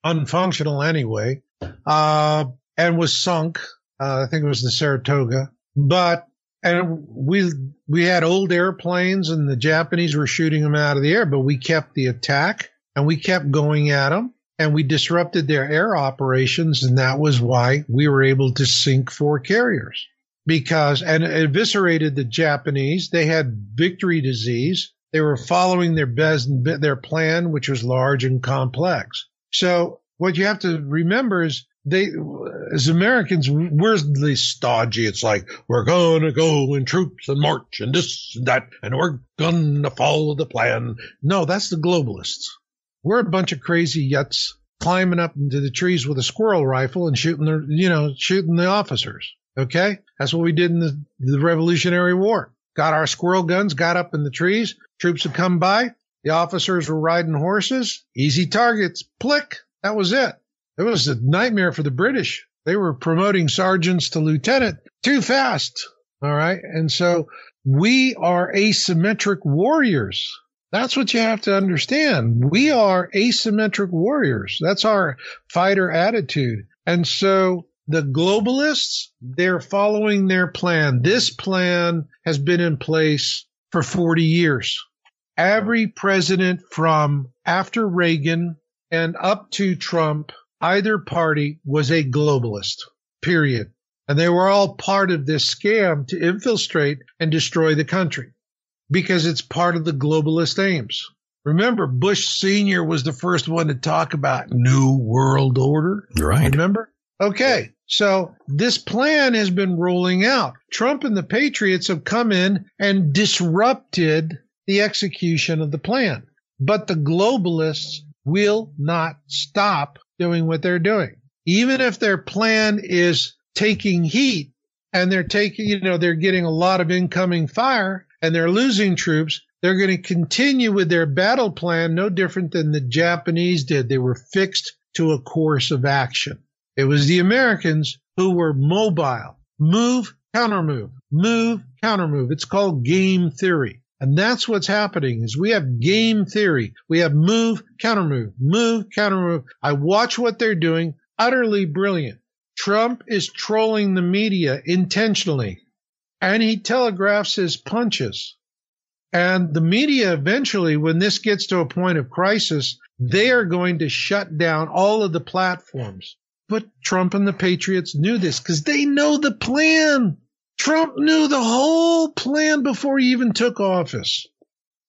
[0.05, 1.43] unfunctional anyway,
[1.87, 2.45] uh,
[2.77, 3.59] and was sunk.
[3.99, 6.27] Uh, I think it was the Saratoga, but
[6.63, 7.51] and we
[7.89, 11.41] we had old airplanes, and the Japanese were shooting them out of the air, but
[11.41, 15.97] we kept the attack and we kept going at them, and we disrupted their air
[15.97, 20.07] operations, and that was why we were able to sink four carriers
[20.45, 23.09] because and eviscerated the Japanese.
[23.09, 24.93] They had victory disease.
[25.15, 29.27] They were following their best their plan, which was large and complex.
[29.51, 32.09] So what you have to remember is they,
[32.75, 35.07] as Americans, we're the stodgy.
[35.07, 39.21] It's like we're gonna go in troops and march and this and that, and we're
[39.39, 40.97] gonna follow the plan.
[41.23, 42.49] No, that's the globalists.
[43.03, 47.07] We're a bunch of crazy yuts climbing up into the trees with a squirrel rifle
[47.07, 49.35] and shooting the, you know, shooting the officers.
[49.59, 49.99] Okay.
[50.19, 52.53] That's what we did in the, the Revolutionary War.
[52.77, 54.77] Got our squirrel guns, got up in the trees.
[55.01, 55.91] Troops would come by.
[56.25, 58.05] The officers were riding horses.
[58.17, 59.05] Easy targets.
[59.19, 59.57] Plick.
[59.83, 60.35] That was it.
[60.79, 62.47] It was a nightmare for the British.
[62.65, 65.87] They were promoting sergeants to lieutenant too fast.
[66.23, 66.61] All right.
[66.63, 67.29] And so
[67.65, 70.31] we are asymmetric warriors.
[70.73, 72.49] That's what you have to understand.
[72.49, 74.59] We are asymmetric warriors.
[74.63, 75.17] That's our
[75.49, 76.67] fighter attitude.
[76.87, 81.03] And so the globalists, they're following their plan.
[81.03, 84.81] This plan has been in place for 40 years.
[85.37, 88.57] Every president from after Reagan
[88.93, 92.77] and up to Trump, either party was a globalist,
[93.23, 93.73] period.
[94.07, 98.35] And they were all part of this scam to infiltrate and destroy the country
[98.91, 101.07] because it's part of the globalist aims.
[101.45, 102.85] Remember, Bush Sr.
[102.85, 106.07] was the first one to talk about New World Order.
[106.19, 106.51] Right.
[106.51, 106.93] Remember?
[107.21, 107.71] Okay.
[107.87, 110.55] So this plan has been rolling out.
[110.71, 116.27] Trump and the Patriots have come in and disrupted the execution of the plan.
[116.61, 121.17] But the globalists will not stop doing what they're doing.
[121.47, 124.53] Even if their plan is taking heat
[124.93, 128.97] and they're taking, you know, they're getting a lot of incoming fire and they're losing
[128.97, 133.89] troops, they're going to continue with their battle plan no different than the Japanese did.
[133.89, 136.43] They were fixed to a course of action.
[136.77, 139.37] It was the Americans who were mobile.
[139.59, 142.33] Move, countermove, move, countermove.
[142.33, 143.83] It's called game theory.
[144.01, 146.73] And that's what's happening is we have game theory.
[146.89, 149.45] We have move, countermove, move, countermove.
[149.63, 150.95] I watch what they're doing.
[151.19, 152.19] Utterly brilliant.
[152.57, 155.61] Trump is trolling the media intentionally
[156.21, 158.37] and he telegraphs his punches.
[159.13, 163.81] And the media eventually, when this gets to a point of crisis, they are going
[163.81, 166.17] to shut down all of the platforms.
[166.49, 170.19] But Trump and the Patriots knew this because they know the plan.
[170.59, 174.27] Trump knew the whole plan before he even took office.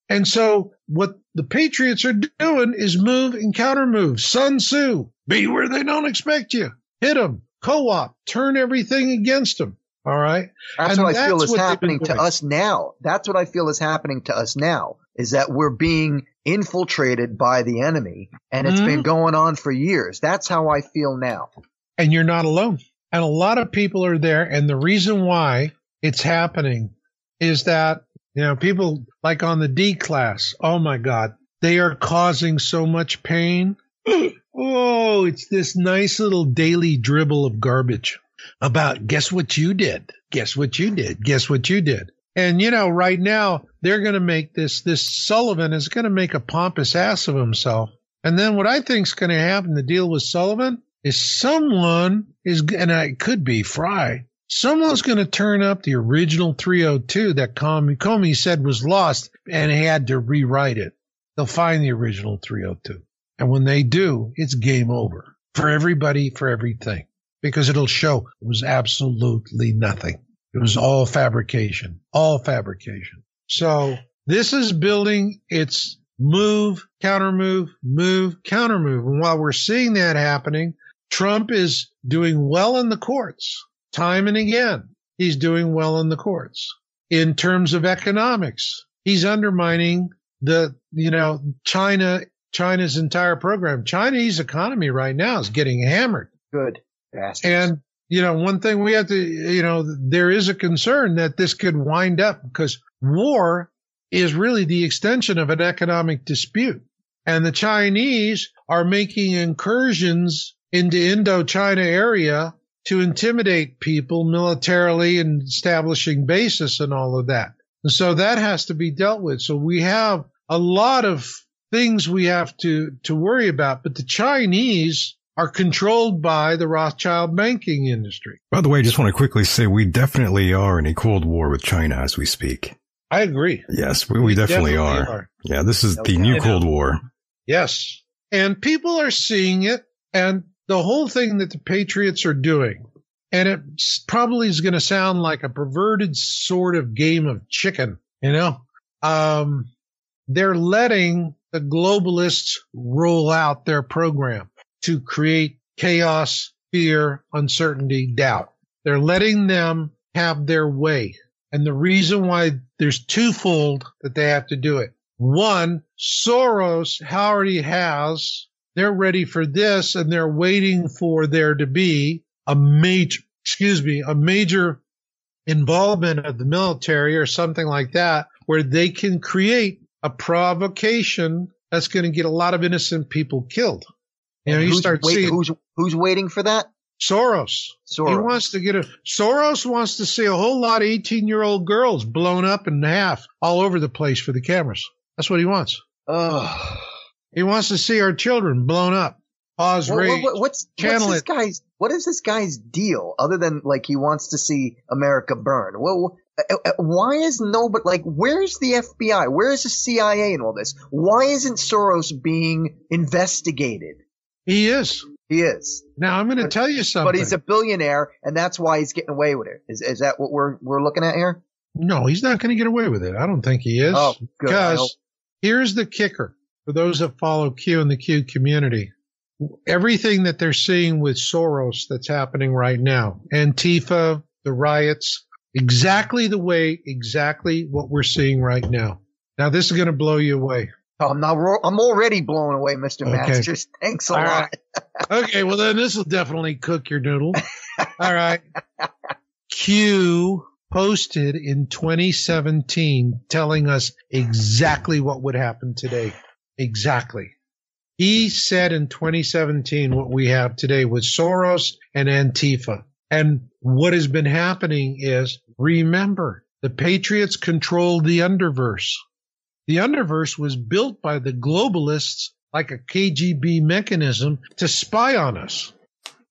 [0.09, 4.19] And so what the Patriots are doing is move and counter move.
[4.19, 6.71] Sun Tzu, be where they don't expect you.
[6.99, 7.43] Hit them.
[7.61, 8.15] Co-op.
[8.25, 9.77] Turn everything against them.
[10.05, 10.49] All right.
[10.77, 12.93] That's and what I feel is happening to us now.
[13.01, 17.61] That's what I feel is happening to us now is that we're being infiltrated by
[17.63, 18.87] the enemy and it's mm-hmm.
[18.87, 20.19] been going on for years.
[20.19, 21.49] That's how I feel now.
[21.97, 22.79] And you're not alone.
[23.11, 24.43] And a lot of people are there.
[24.43, 26.95] And the reason why it's happening
[27.39, 31.93] is that, you know, people like on the D class, oh my God, they are
[31.93, 33.75] causing so much pain.
[34.55, 38.19] oh, it's this nice little daily dribble of garbage
[38.61, 40.11] about guess what you did?
[40.31, 41.23] Guess what you did?
[41.23, 42.11] Guess what you did?
[42.35, 46.09] And you know, right now they're going to make this this Sullivan is going to
[46.09, 47.89] make a pompous ass of himself.
[48.23, 52.27] And then what I think is going to happen, the deal with Sullivan, is someone
[52.45, 57.55] is, and it could be Fry, someone's going to turn up the original 302 that
[57.55, 60.93] Comey, Comey said was lost and had to rewrite it.
[61.35, 63.01] They'll find the original 302.
[63.39, 67.07] And when they do, it's game over for everybody, for everything,
[67.41, 70.23] because it'll show it was absolutely nothing.
[70.53, 73.23] It was all fabrication, all fabrication.
[73.47, 79.05] So this is building its move, counter move, move, counter move.
[79.05, 80.75] And while we're seeing that happening,
[81.09, 84.89] Trump is doing well in the courts time and again.
[85.17, 86.73] He's doing well in the courts.
[87.09, 90.09] In terms of economics, he's undermining
[90.41, 92.21] the, you know, China,
[92.53, 93.83] China's entire program.
[93.83, 96.29] Chinese economy right now is getting hammered.
[96.53, 96.79] Good.
[97.13, 97.45] Bastards.
[97.45, 101.37] And, you know, one thing we have to, you know, there is a concern that
[101.37, 103.71] this could wind up because war
[104.11, 106.83] is really the extension of an economic dispute.
[107.25, 112.55] And the Chinese are making incursions into Indochina area
[112.85, 117.53] to intimidate people militarily and establishing bases and all of that.
[117.83, 119.41] And so that has to be dealt with.
[119.41, 121.29] So we have a lot of
[121.71, 127.35] things we have to, to worry about, but the Chinese are controlled by the Rothschild
[127.35, 128.39] banking industry.
[128.51, 131.25] By the way, I just want to quickly say we definitely are in a Cold
[131.25, 132.75] War with China as we speak.
[133.09, 133.63] I agree.
[133.69, 135.09] Yes, we, we definitely, definitely are.
[135.09, 135.29] are.
[135.43, 136.99] Yeah, this is the new Cold War.
[137.47, 138.03] Yes.
[138.31, 139.83] And people are seeing it.
[140.13, 142.85] And the whole thing that the Patriots are doing,
[143.31, 143.61] and it
[144.07, 148.61] probably is going to sound like a perverted sort of game of chicken, you know,
[149.01, 149.69] um,
[150.27, 154.49] they're letting the globalists roll out their program
[154.81, 158.53] to create chaos, fear, uncertainty, doubt.
[158.83, 161.15] They're letting them have their way.
[161.51, 164.93] And the reason why there's twofold that they have to do it.
[165.17, 172.23] One, Soros already has they're ready for this and they're waiting for there to be
[172.47, 174.81] a major, excuse me, a major
[175.45, 181.87] involvement of the military or something like that where they can create a provocation that's
[181.87, 183.85] going to get a lot of innocent people killed.
[184.45, 186.65] You know, you start wait, seeing who's who's waiting for that?
[187.01, 187.69] Soros.
[187.85, 188.09] Soros.
[188.09, 191.41] He wants to get a Soros wants to see a whole lot of 18 year
[191.41, 194.87] old girls blown up in half all over the place for the cameras.
[195.17, 195.81] That's what he wants.
[196.07, 196.79] Oh.
[197.33, 199.19] He wants to see our children blown up.
[199.57, 203.61] Pause what, what, what, what's, what's this guy's what is this guy's deal other than
[203.63, 205.75] like he wants to see America burn?
[205.77, 209.31] Well, uh, uh, why is nobody like where's the FBI?
[209.31, 210.75] Where's the CIA and all this?
[210.89, 213.97] Why isn't Soros being investigated?
[214.45, 215.05] He is.
[215.29, 215.83] He is.
[215.97, 217.07] Now I'm going to tell you something.
[217.07, 219.63] But he's a billionaire, and that's why he's getting away with it.
[219.69, 221.41] Is is that what we're we're looking at here?
[221.73, 223.15] No, he's not going to get away with it.
[223.15, 223.93] I don't think he is.
[223.95, 224.97] Oh, because
[225.41, 226.35] here's the kicker:
[226.65, 228.91] for those that follow Q and the Q community,
[229.65, 235.25] everything that they're seeing with Soros that's happening right now, Antifa, the riots,
[235.55, 238.99] exactly the way, exactly what we're seeing right now.
[239.37, 240.71] Now, this is going to blow you away.
[241.09, 241.35] I'm not.
[241.63, 243.17] I'm already blown away, Mister okay.
[243.17, 243.67] Masters.
[243.81, 244.55] Thanks a All lot.
[245.09, 245.23] Right.
[245.23, 247.33] okay, well then this will definitely cook your noodle.
[247.99, 248.41] All right.
[249.49, 256.13] Q posted in 2017 telling us exactly what would happen today.
[256.57, 257.31] Exactly.
[257.97, 262.83] He said in 2017 what we have today with Soros and Antifa.
[263.11, 268.93] And what has been happening is remember, the Patriots controlled the underverse.
[269.67, 275.71] The underverse was built by the globalists like a KGB mechanism to spy on us.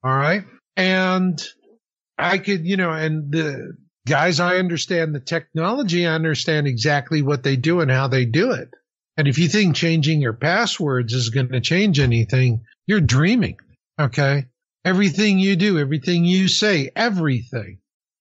[0.02, 0.44] All right.
[0.76, 1.42] And
[2.18, 3.76] I could, you know, and the
[4.06, 6.06] guys, I understand the technology.
[6.06, 8.68] I understand exactly what they do and how they do it.
[9.16, 13.58] And if you think changing your passwords is going to change anything, you're dreaming.
[14.00, 14.46] Okay.
[14.84, 17.79] Everything you do, everything you say, everything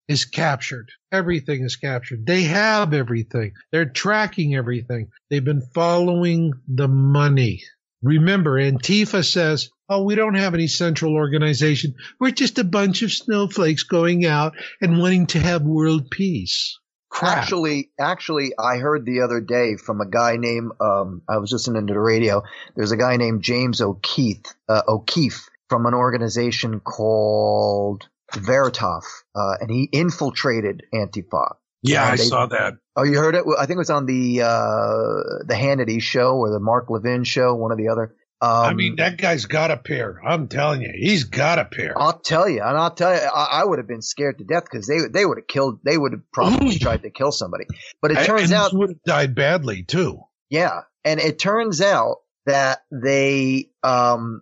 [0.10, 0.89] is captured.
[1.12, 2.26] Everything is captured.
[2.26, 3.53] They have everything.
[3.72, 5.10] They're tracking everything.
[5.30, 7.62] They've been following the money.
[8.01, 11.95] Remember, Antifa says, Oh, we don't have any central organization.
[12.20, 16.80] We're just a bunch of snowflakes going out and wanting to have world peace.
[17.10, 17.38] Crap.
[17.38, 21.88] Actually, actually, I heard the other day from a guy named um, I was listening
[21.88, 22.43] to the radio.
[22.76, 29.70] There's a guy named James O'Keefe, uh, O'Keefe from an organization called Veritas, uh, and
[29.70, 31.56] he infiltrated Antifa.
[31.82, 32.76] Yeah, I saw that.
[32.96, 33.46] Oh, you heard it?
[33.58, 37.56] I think it was on the uh, the Hannity show or the Mark Levin show,
[37.56, 38.16] one or the other.
[38.42, 40.22] Um, I mean, that guy's got a pair.
[40.26, 41.98] I'm telling you, he's got a pair.
[41.98, 44.64] I'll tell you, and I'll tell you, I, I would have been scared to death
[44.64, 45.80] because they they would have killed.
[45.84, 47.66] They would have probably tried to kill somebody.
[48.02, 50.22] But it turns and out would have died badly too.
[50.50, 54.42] Yeah, and it turns out that they um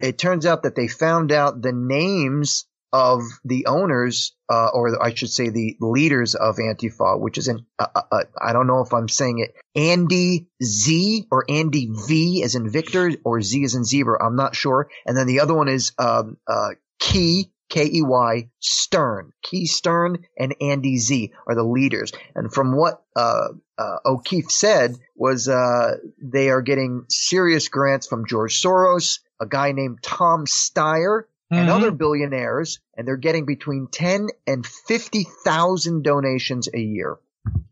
[0.00, 2.64] it turns out that they found out the names
[2.96, 7.66] of the owners, uh, or I should say the leaders of Antifa, which is an,
[7.78, 12.42] uh, uh, uh, I don't know if I'm saying it, Andy Z or Andy V
[12.42, 14.24] as in Victor or Z as in zebra.
[14.24, 14.88] I'm not sure.
[15.04, 19.32] And then the other one is, um, uh, Key, K-E-Y, Stern.
[19.42, 22.12] Key Stern and Andy Z are the leaders.
[22.34, 28.26] And from what, uh, uh, O'Keefe said was, uh, they are getting serious grants from
[28.26, 31.72] George Soros, a guy named Tom Steyer, and Mhm.
[31.72, 37.16] other billionaires, and they're getting between 10 and 50,000 donations a year.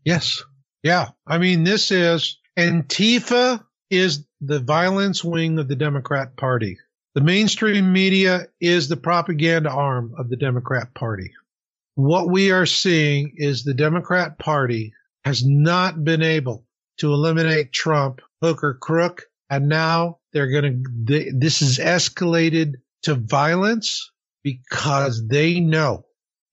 [0.03, 0.43] Yes.
[0.83, 1.09] Yeah.
[1.27, 6.77] I mean, this is Antifa is the violence wing of the Democrat Party.
[7.15, 11.31] The mainstream media is the propaganda arm of the Democrat Party.
[11.95, 16.65] What we are seeing is the Democrat Party has not been able
[16.99, 22.75] to eliminate Trump, hook or crook, and now they're going to, this is escalated
[23.05, 24.11] to violence
[24.43, 26.05] because they know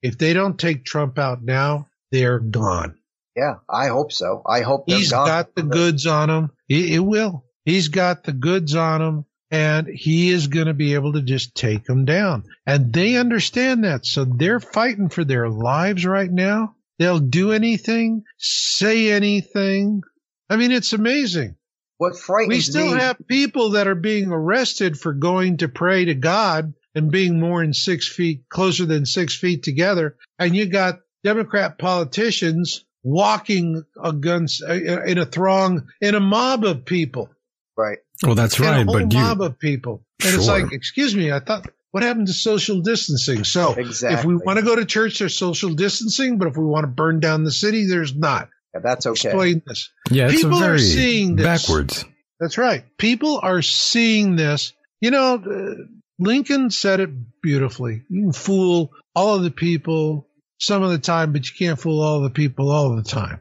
[0.03, 2.97] if they don't take Trump out now, they're gone.
[3.37, 4.43] Yeah, I hope so.
[4.47, 5.27] I hope He's gone.
[5.27, 6.51] got the goods on him.
[6.67, 7.45] He, it will.
[7.65, 11.55] He's got the goods on him and he is going to be able to just
[11.55, 12.45] take them down.
[12.67, 14.05] And they understand that.
[14.05, 16.75] So they're fighting for their lives right now.
[16.99, 20.03] They'll do anything, say anything.
[20.51, 21.57] I mean, it's amazing.
[22.03, 26.05] What frightens We still me, have people that are being arrested for going to pray
[26.07, 30.17] to God and being more than six feet, closer than six feet together.
[30.37, 36.85] And you got Democrat politicians walking against uh, in a throng, in a mob of
[36.85, 37.31] people.
[37.77, 37.99] right?
[38.25, 38.81] Well, that's In right.
[38.81, 40.05] a whole But you, a mob of people.
[40.25, 43.45] And it's like, excuse me, I thought, what happened to social distancing?
[43.45, 44.19] So Exactly.
[44.19, 46.89] if we want to go to church, there's social distancing, but if we want to
[46.89, 48.49] burn down the city, there's not.
[48.75, 49.29] Yeah, that's okay.
[49.29, 49.91] Explain this.
[50.11, 51.45] yeah, it's people a are very seeing this.
[51.45, 52.05] backwards.
[52.41, 52.85] That's right.
[52.99, 54.73] People are seeing this.
[55.01, 55.85] You know, uh,
[56.19, 57.11] Lincoln said it
[57.43, 58.03] beautifully.
[58.09, 62.03] You can fool all of the people some of the time, but you can't fool
[62.03, 63.41] all the people all the time.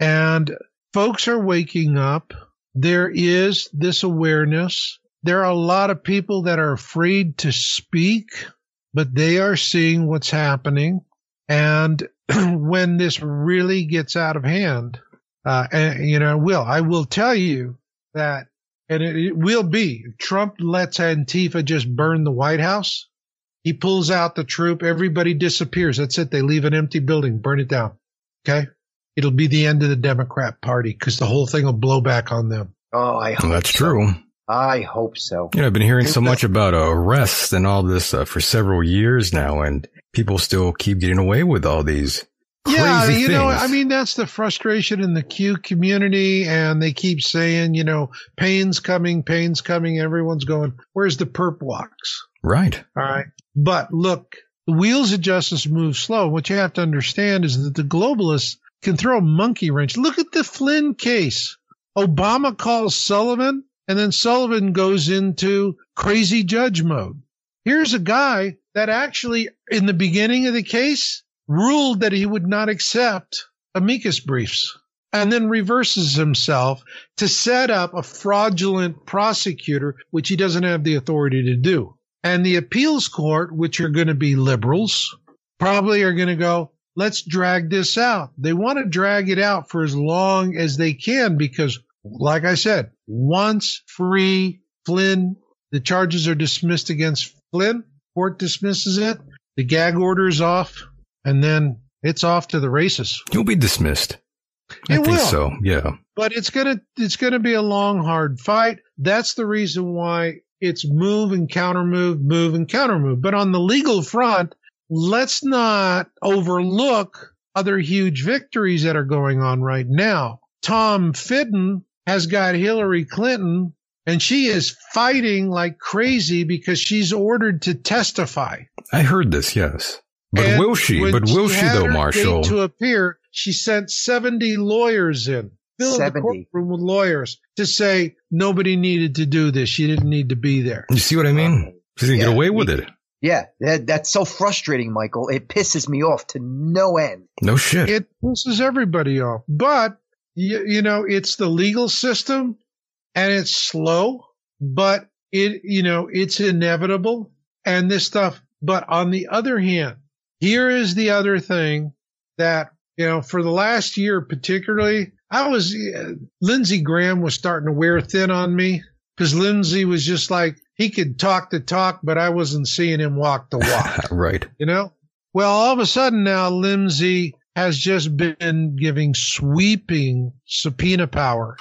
[0.00, 0.56] And
[0.92, 2.32] folks are waking up.
[2.74, 4.98] There is this awareness.
[5.22, 8.30] There are a lot of people that are afraid to speak,
[8.94, 11.00] but they are seeing what's happening.
[11.48, 15.00] And when this really gets out of hand,
[15.44, 17.78] uh, and, you know, it will, I will tell you
[18.14, 18.48] that,
[18.88, 23.06] and it, it will be, if Trump lets Antifa just burn the White House.
[23.64, 24.82] He pulls out the troop.
[24.82, 25.96] Everybody disappears.
[25.98, 26.30] That's it.
[26.30, 27.92] They leave an empty building, burn it down.
[28.48, 28.68] Okay.
[29.16, 32.30] It'll be the end of the Democrat party because the whole thing will blow back
[32.32, 32.72] on them.
[32.92, 33.78] Oh, I hope Well, that's so.
[33.78, 34.14] true.
[34.48, 35.50] I hope so.
[35.54, 38.82] You know, I've been hearing so much about arrests and all this uh, for several
[38.82, 42.24] years now, and people still keep getting away with all these
[42.64, 43.28] crazy yeah, you things.
[43.30, 47.84] know, I mean, that's the frustration in the Q community, and they keep saying, you
[47.84, 49.98] know, pain's coming, pain's coming.
[49.98, 52.26] Everyone's going, where's the perp walks?
[52.42, 52.82] right?
[52.96, 53.26] All right.
[53.54, 54.36] But look,
[54.66, 56.28] the wheels of justice move slow.
[56.28, 59.96] What you have to understand is that the globalists can throw a monkey wrench.
[59.96, 61.56] Look at the Flynn case.
[61.96, 67.22] Obama calls Sullivan, and then Sullivan goes into crazy judge mode.
[67.64, 72.46] Here's a guy that actually, in the beginning of the case, ruled that he would
[72.46, 74.78] not accept amicus briefs
[75.12, 76.82] and then reverses himself
[77.16, 81.96] to set up a fraudulent prosecutor, which he doesn't have the authority to do.
[82.22, 85.16] And the appeals court, which are going to be liberals,
[85.58, 88.32] probably are going to go, let's drag this out.
[88.36, 91.78] They want to drag it out for as long as they can because,
[92.12, 95.36] like I said, once free Flynn,
[95.72, 97.84] the charges are dismissed against Flynn,
[98.14, 99.18] court dismisses it,
[99.56, 100.82] the gag order is off,
[101.24, 103.22] and then it's off to the races.
[103.30, 104.18] He'll be dismissed.
[104.88, 105.16] I It think will.
[105.18, 105.50] so.
[105.62, 105.92] Yeah.
[106.14, 108.80] But it's gonna it's gonna be a long, hard fight.
[108.98, 113.22] That's the reason why it's move and counter move, move and counter move.
[113.22, 114.54] But on the legal front,
[114.90, 120.40] let's not overlook other huge victories that are going on right now.
[120.62, 123.74] Tom Fitton has got Hillary Clinton
[124.06, 128.62] and she is fighting like crazy because she's ordered to testify.
[128.92, 130.00] I heard this, yes.
[130.32, 131.10] But And will she?
[131.10, 132.42] But will she, had though, her Marshall?
[132.42, 136.20] date To appear, she sent 70 lawyers in, filled the 70.
[136.22, 139.68] courtroom with lawyers to say nobody needed to do this.
[139.68, 140.86] She didn't need to be there.
[140.90, 141.78] You see what I mean?
[141.98, 142.24] She didn't Yeah.
[142.26, 142.88] get away with it.
[143.20, 145.28] Yeah, that, that's so frustrating, Michael.
[145.28, 147.24] It pisses me off to no end.
[147.42, 147.88] No shit.
[147.90, 149.42] It pisses everybody off.
[149.48, 149.98] But,
[150.38, 152.56] you, you know, it's the legal system
[153.16, 154.24] and it's slow,
[154.60, 157.32] but it, you know, it's inevitable
[157.64, 158.40] and this stuff.
[158.62, 159.96] But on the other hand,
[160.38, 161.92] here is the other thing
[162.36, 167.66] that, you know, for the last year particularly, I was, uh, Lindsey Graham was starting
[167.66, 168.84] to wear thin on me
[169.16, 173.16] because Lindsey was just like, he could talk the talk, but I wasn't seeing him
[173.16, 174.04] walk the walk.
[174.12, 174.46] right.
[174.58, 174.92] You know?
[175.34, 181.56] Well, all of a sudden now, Lindsey has just been giving sweeping subpoena power,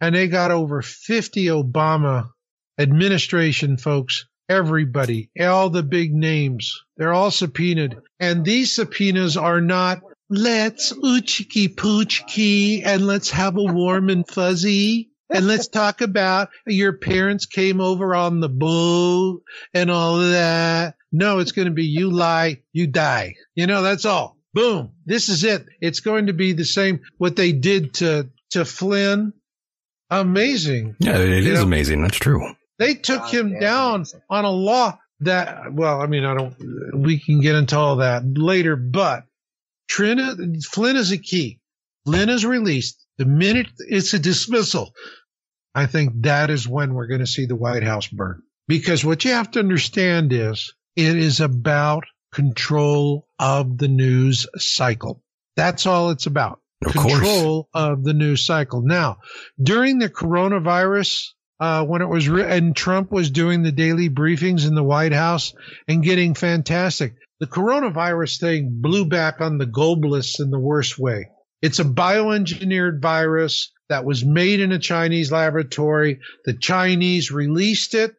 [0.00, 2.30] and they got over 50 Obama
[2.78, 6.80] administration folks, everybody, all the big names.
[6.96, 7.96] They're all subpoenaed.
[8.20, 15.10] And these subpoenas are not let's oochiki poochiki and let's have a warm and fuzzy
[15.30, 19.42] and let's talk about your parents came over on the boat
[19.74, 20.94] and all of that.
[21.10, 23.34] No, it's going to be you lie, you die.
[23.56, 24.39] You know, that's all.
[24.52, 24.92] Boom.
[25.06, 25.66] This is it.
[25.80, 29.32] It's going to be the same what they did to to Flynn.
[30.10, 30.96] Amazing.
[30.98, 32.02] Yeah, it You is know, amazing.
[32.02, 32.54] That's true.
[32.78, 36.54] They took God him damn down on a law that, well, I mean, I don't,
[36.94, 39.24] we can get into all that later, but
[39.88, 40.34] Trina,
[40.68, 41.60] Flynn is a key.
[42.06, 43.04] Flynn is released.
[43.18, 44.94] The minute it's a dismissal,
[45.74, 48.42] I think that is when we're going to see the White House burn.
[48.66, 55.22] Because what you have to understand is it is about control of the news cycle.
[55.56, 57.14] That's all it's about Of course.
[57.14, 58.82] control of the news cycle.
[58.82, 59.16] Now,
[59.60, 61.24] during the coronavirus,
[61.58, 65.12] uh, when it was re- and Trump was doing the daily briefings in the White
[65.12, 65.52] House
[65.88, 71.28] and getting fantastic, the coronavirus thing blew back on the globalists in the worst way.
[71.62, 76.20] It's a bioengineered virus that was made in a Chinese laboratory.
[76.44, 78.12] The Chinese released it.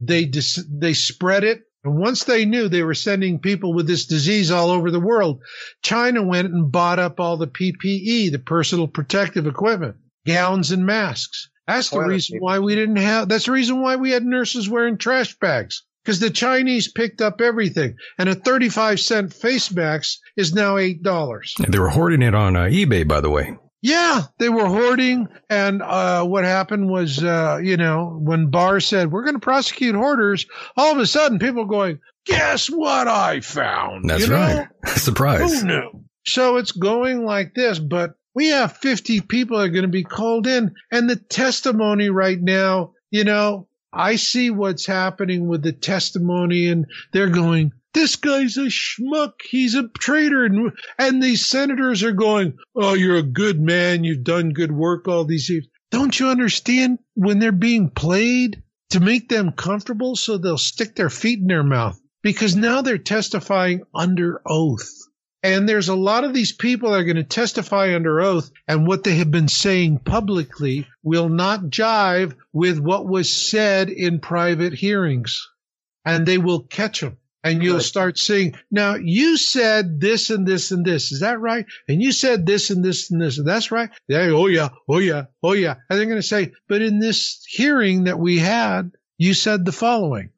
[0.00, 1.62] They dis- they spread it.
[1.84, 5.42] And once they knew they were sending people with this disease all over the world,
[5.82, 11.48] China went and bought up all the PPE, the personal protective equipment, gowns and masks.
[11.66, 14.96] That's the reason why we didn't have, that's the reason why we had nurses wearing
[14.96, 15.84] trash bags.
[16.02, 17.96] Because the Chinese picked up everything.
[18.18, 21.68] And a 35 cent face mask is now $8.
[21.68, 23.58] They were hoarding it on uh, eBay, by the way.
[23.80, 25.28] Yeah, they were hoarding.
[25.48, 29.94] And uh, what happened was, uh, you know, when Barr said, we're going to prosecute
[29.94, 34.10] hoarders, all of a sudden people are going, guess what I found?
[34.10, 34.36] That's You know?
[34.36, 34.68] right.
[34.96, 35.60] Surprise.
[35.60, 35.90] Who knew?
[36.26, 40.04] So it's going like this, but we have 50 people that are going to be
[40.04, 40.74] called in.
[40.90, 43.67] And the testimony right now, you know,
[43.98, 49.32] I see what's happening with the testimony and they're going, this guy's a schmuck.
[49.42, 50.44] He's a traitor.
[50.44, 50.70] And,
[51.00, 54.04] and these senators are going, oh, you're a good man.
[54.04, 55.66] You've done good work all these years.
[55.90, 61.10] Don't you understand when they're being played to make them comfortable so they'll stick their
[61.10, 61.98] feet in their mouth?
[62.22, 65.07] Because now they're testifying under oath.
[65.42, 68.86] And there's a lot of these people that are going to testify under oath, and
[68.86, 74.72] what they have been saying publicly will not jive with what was said in private
[74.72, 75.48] hearings.
[76.04, 77.18] And they will catch them.
[77.44, 77.84] And you'll Good.
[77.84, 81.12] start seeing, now you said this and this and this.
[81.12, 81.66] Is that right?
[81.86, 83.38] And you said this and this and this.
[83.38, 83.90] And that's right.
[84.08, 84.30] Yeah.
[84.30, 84.70] Oh, yeah.
[84.88, 85.26] Oh, yeah.
[85.42, 85.76] Oh, yeah.
[85.88, 89.72] And they're going to say, but in this hearing that we had, you said the
[89.72, 90.30] following.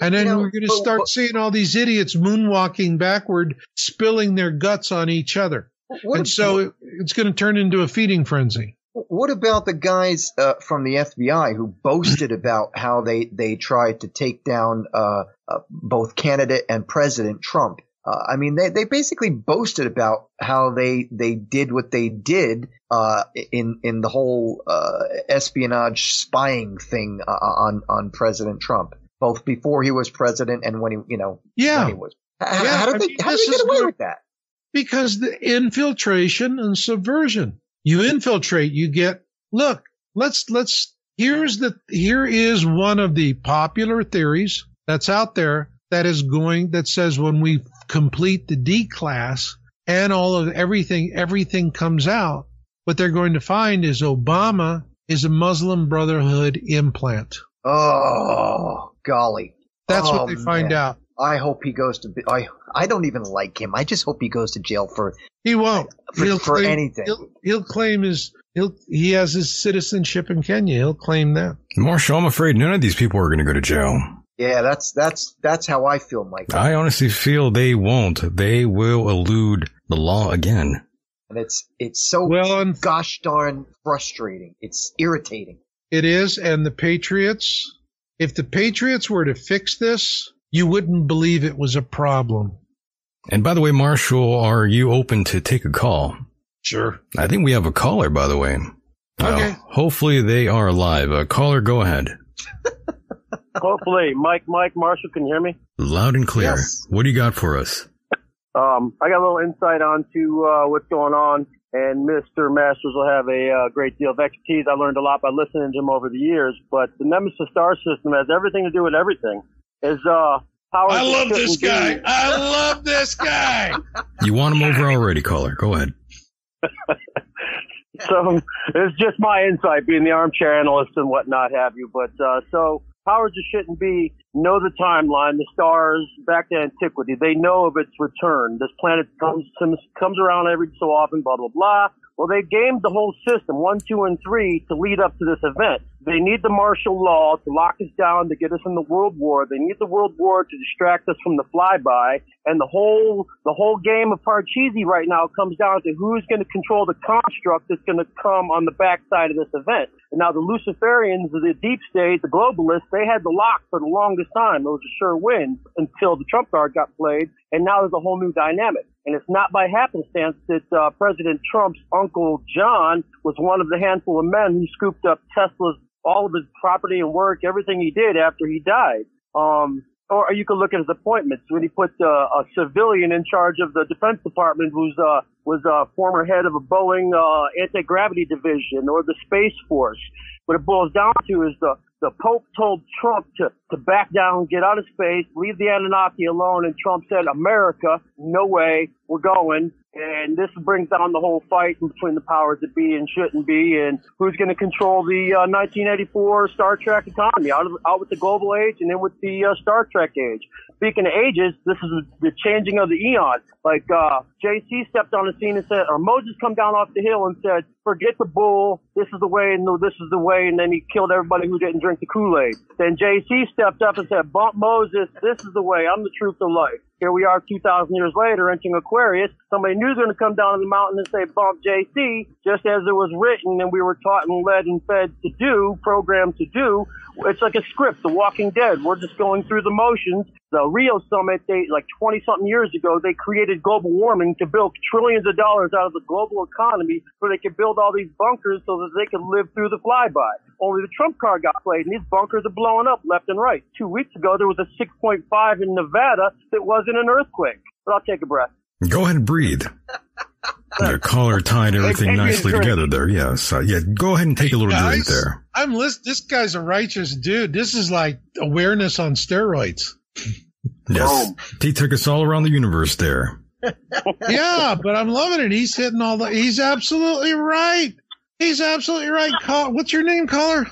[0.00, 3.56] And then You know, we're going to start but- seeing all these idiots moonwalking backward,
[3.74, 5.70] spilling their guts on each other.
[6.02, 8.76] What, and so it, it's going to turn into a feeding frenzy.
[8.92, 14.00] what about the guys uh, from the FBI who boasted about how they, they tried
[14.00, 17.80] to take down uh, uh, both candidate and President Trump?
[18.04, 22.68] Uh, I mean, they, they basically boasted about how they they did what they did
[22.88, 29.82] uh, in in the whole uh, espionage spying thing on on President Trump, both before
[29.82, 31.84] he was president and when he you know Yeah.
[31.84, 32.14] when he was.
[32.40, 34.18] How, Yeah, how did they mean, how did they get away where- with that?
[34.72, 37.60] because the infiltration and subversion.
[37.84, 44.02] You infiltrate, you get, look, let's, let's, here's the, here is one of the popular
[44.04, 49.56] theories that's out there that is going, that says when we complete the D class
[49.86, 52.48] and all of everything, everything comes out,
[52.84, 57.36] what they're going to find is Obama is a Muslim Brotherhood implant.
[57.64, 59.54] Oh golly,
[59.88, 60.76] That's Oh, what they find man.
[60.78, 60.96] out.
[61.18, 62.08] I hope he goes to.
[62.28, 63.74] I I don't even like him.
[63.74, 65.14] I just hope he goes to jail for
[65.44, 65.88] He won't.
[66.14, 67.04] For- he'll for claim, anything.
[67.06, 68.32] He'll, he'll claim his.
[68.54, 68.74] He'll.
[68.88, 70.74] He has his citizenship in Kenya.
[70.76, 71.56] He'll claim that.
[71.76, 73.98] Marshall, I'm afraid none of these people are going to go to jail.
[74.36, 76.52] Yeah, that's that's that's how I feel, Mike.
[76.52, 78.36] I honestly feel they won't.
[78.36, 80.82] They will elude the law again.
[81.30, 84.54] And it's it's so Well, and gosh darn frustrating.
[84.60, 85.58] It's irritating.
[85.90, 86.36] it is.
[86.36, 87.72] And the Patriots.
[88.18, 92.58] If the Patriots were to fix this, you wouldn't believe it was a problem.
[93.30, 96.16] And by the way, Marshall, are you open to take a call?
[96.62, 97.00] Sure.
[97.18, 98.58] I think we have a caller, by the way.
[99.20, 99.50] Okay.
[99.50, 101.10] Uh, hopefully they are alive.
[101.10, 102.18] Uh, caller, go ahead.
[103.56, 105.56] Hopefully, Mike, Mike, Marshall can you hear me.
[105.78, 106.50] Loud and clear.
[106.50, 106.86] Yes.
[106.90, 107.88] What do you got for us?
[108.54, 111.46] Um, I got a little insight onto uh, what's going on,
[111.76, 112.52] and Mr.
[112.52, 114.64] Masters will have a uh, great deal of expertise.
[114.70, 116.54] I learned a lot by listening to him over the years.
[116.70, 119.42] But the Nemesis star system has everything to do with everything.
[119.82, 120.38] Is uh,
[120.72, 120.90] power.
[120.90, 121.94] I love this guy.
[121.94, 123.74] be- I love this guy.
[124.22, 125.54] You want him over already, caller.
[125.54, 125.92] Go ahead.
[128.08, 128.40] so
[128.74, 131.90] it's just my insight, being the armchair analyst and whatnot have you.
[131.92, 137.14] But uh, so powers just shouldn't be know the timeline, the stars back to antiquity.
[137.18, 138.58] They know of its return.
[138.60, 139.44] This planet comes,
[139.98, 141.22] comes around every so often.
[141.22, 141.88] Blah blah blah.
[142.16, 145.42] Well, they gamed the whole system, one, two, and three, to lead up to this
[145.42, 145.82] event.
[146.06, 149.18] They need the martial law to lock us down to get us in the world
[149.18, 149.44] war.
[149.44, 152.22] They need the world war to distract us from the flyby.
[152.46, 156.38] And the whole, the whole game of Parcheesi right now comes down to who's going
[156.38, 159.90] to control the construct that's going to come on the backside of this event.
[160.12, 163.90] And now the Luciferians, the deep state, the globalists, they had the lock for the
[163.90, 164.62] longest time.
[164.62, 167.30] It was a sure win until the Trump card got played.
[167.52, 168.86] And now there's a whole new dynamic.
[169.06, 173.78] And it's not by happenstance that uh, President Trump's uncle John was one of the
[173.78, 177.90] handful of men who scooped up Tesla's all of his property and work, everything he
[177.90, 179.06] did after he died.
[179.34, 183.24] Um, or you could look at his appointments when he put uh, a civilian in
[183.28, 187.46] charge of the Defense Department, who's uh, was a former head of a Boeing uh,
[187.60, 189.98] anti-gravity division or the Space Force.
[190.46, 191.74] What it boils down to is the
[192.06, 196.26] the Pope told Trump to, to back down, get out of space, leave the Anunnaki
[196.26, 199.72] alone, and Trump said, America, no way, we're going.
[199.92, 203.76] And this brings down the whole fight between the powers that be and shouldn't be,
[203.76, 208.10] and who's going to control the uh, 1984 Star Trek economy, out, of, out with
[208.10, 210.42] the global age and in with the uh, Star Trek age.
[210.76, 213.40] Speaking of ages, this is the changing of the eon.
[213.64, 217.02] Like uh, JC stepped on the scene and said, or Moses come down off the
[217.02, 218.80] hill and said, "Forget the bull.
[218.94, 221.58] This is the way, and this is the way." And then he killed everybody who
[221.58, 222.54] didn't drink the Kool Aid.
[222.78, 225.08] Then JC stepped up and said, "Bump Moses.
[225.20, 225.86] This is the way.
[225.88, 229.30] I'm the truth of life." Here we are 2,000 years later entering Aquarius.
[229.50, 232.64] Somebody new is going to come down on the mountain and say, bump JC, just
[232.64, 236.38] as it was written and we were taught and led and fed to do, programmed
[236.38, 236.86] to do.
[237.26, 238.82] It's like a script, The Walking Dead.
[238.82, 240.24] We're just going through the motions.
[240.52, 244.76] The Rio Summit, they, like 20 something years ago, they created global warming to build
[244.90, 248.62] trillions of dollars out of the global economy so they could build all these bunkers
[248.64, 250.32] so that they could live through the flyby.
[250.60, 253.64] Only the Trump card got played and these bunkers are blowing up left and right.
[253.76, 257.58] Two weeks ago, there was a 6.5 in Nevada that wasn't an earthquake.
[257.84, 258.50] But I'll take a breath.
[258.88, 259.66] Go ahead and breathe.
[260.78, 263.08] The caller tied everything Take me a nicely together there.
[263.08, 263.50] Yes.
[263.50, 263.80] Uh, yeah.
[263.80, 265.42] Go ahead and take a little drink there.
[265.54, 266.04] I'm list.
[266.04, 267.54] This guy's a righteous dude.
[267.54, 269.94] This is like awareness on steroids.
[270.88, 271.32] Yes.
[271.60, 273.40] He took us all around the universe there.
[274.28, 275.52] yeah, but I'm loving it.
[275.52, 276.30] He's hitting all the.
[276.30, 277.92] He's absolutely right.
[278.38, 279.32] He's absolutely right.
[279.42, 280.66] Call, what's your name, caller?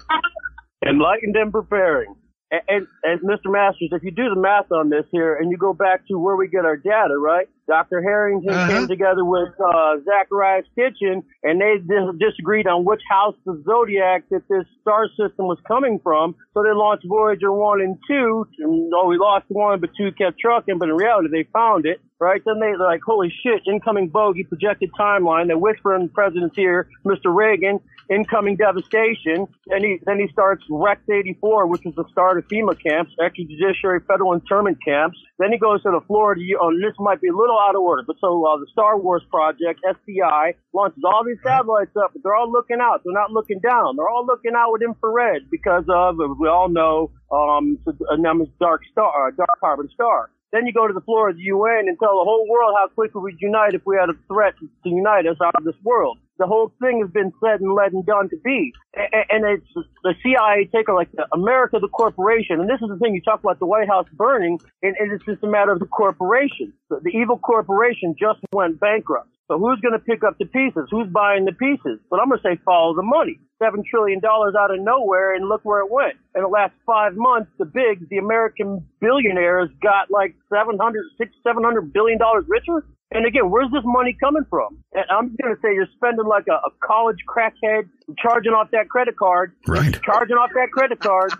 [0.87, 2.15] enlightened and preparing.
[2.55, 3.51] And, and, and Mr.
[3.51, 6.37] Masters, if you do the math on this here and you go back to where
[6.37, 7.49] we get our data, right?
[7.67, 8.03] Dr.
[8.03, 8.67] Harrington Uh-huh.
[8.69, 14.25] came together with uh, Zecharia Sitchin and they dis- disagreed on which house of zodiac
[14.31, 16.35] that this star system was coming from.
[16.53, 18.47] So they launched Voyager 1 and 2.
[18.59, 22.01] And, oh, we lost one, but 2 kept trucking, but in reality they found it.
[22.21, 22.41] Right?
[22.45, 25.49] Then they, they're like, holy shit, incoming bogey, projected timeline.
[25.49, 27.35] They whisper in the president's ear, Mr.
[27.35, 29.47] Reagan, incoming devastation.
[29.67, 34.07] Then he then he starts Rex 84, which is the start of FEMA camps, extrajudiciary
[34.07, 35.19] federal internment camps.
[35.39, 36.41] Then he goes to the Florida.
[36.61, 39.23] Oh, this might be a little out of order, but so uh, the Star Wars
[39.31, 43.03] project, SDI, launches all these satellites up, but they're all looking out.
[43.05, 43.97] They're not looking down.
[43.97, 47.79] They're all looking out with infrared because of we all know um,
[48.19, 50.31] name is dark star, uh, dark carbon star.
[50.55, 52.87] Then you go to the floor of the UN and tell the whole world how
[52.87, 56.19] quickly we'd unite if we had a threat to unite us out of this world.
[56.39, 58.73] The whole thing has been said and led and done to be.
[58.95, 59.67] And it's
[60.05, 62.61] the CIA take like the America, the corporation.
[62.61, 65.43] And this is the thing you talk about the White House burning, and it's just
[65.43, 66.73] a matter of the corporation.
[66.89, 69.31] The evil corporation just went bankrupt.
[69.49, 70.87] So who's going to pick up the pieces?
[70.91, 71.99] Who's buying the pieces?
[72.09, 73.41] But I'm going to say follow the money.
[73.65, 76.15] Seven trillion dollars out of nowhere, and look where it went.
[76.35, 81.33] In the last five months, the bigs, the American billionaires, got like seven hundred, six,
[81.43, 82.85] seven hundred billion dollars richer.
[83.11, 84.83] And again, where's this money coming from?
[84.93, 87.89] And I'm going to say you're spending like a, a college crackhead,
[88.21, 89.97] charging off that credit card, Right.
[90.03, 91.33] charging off that credit card.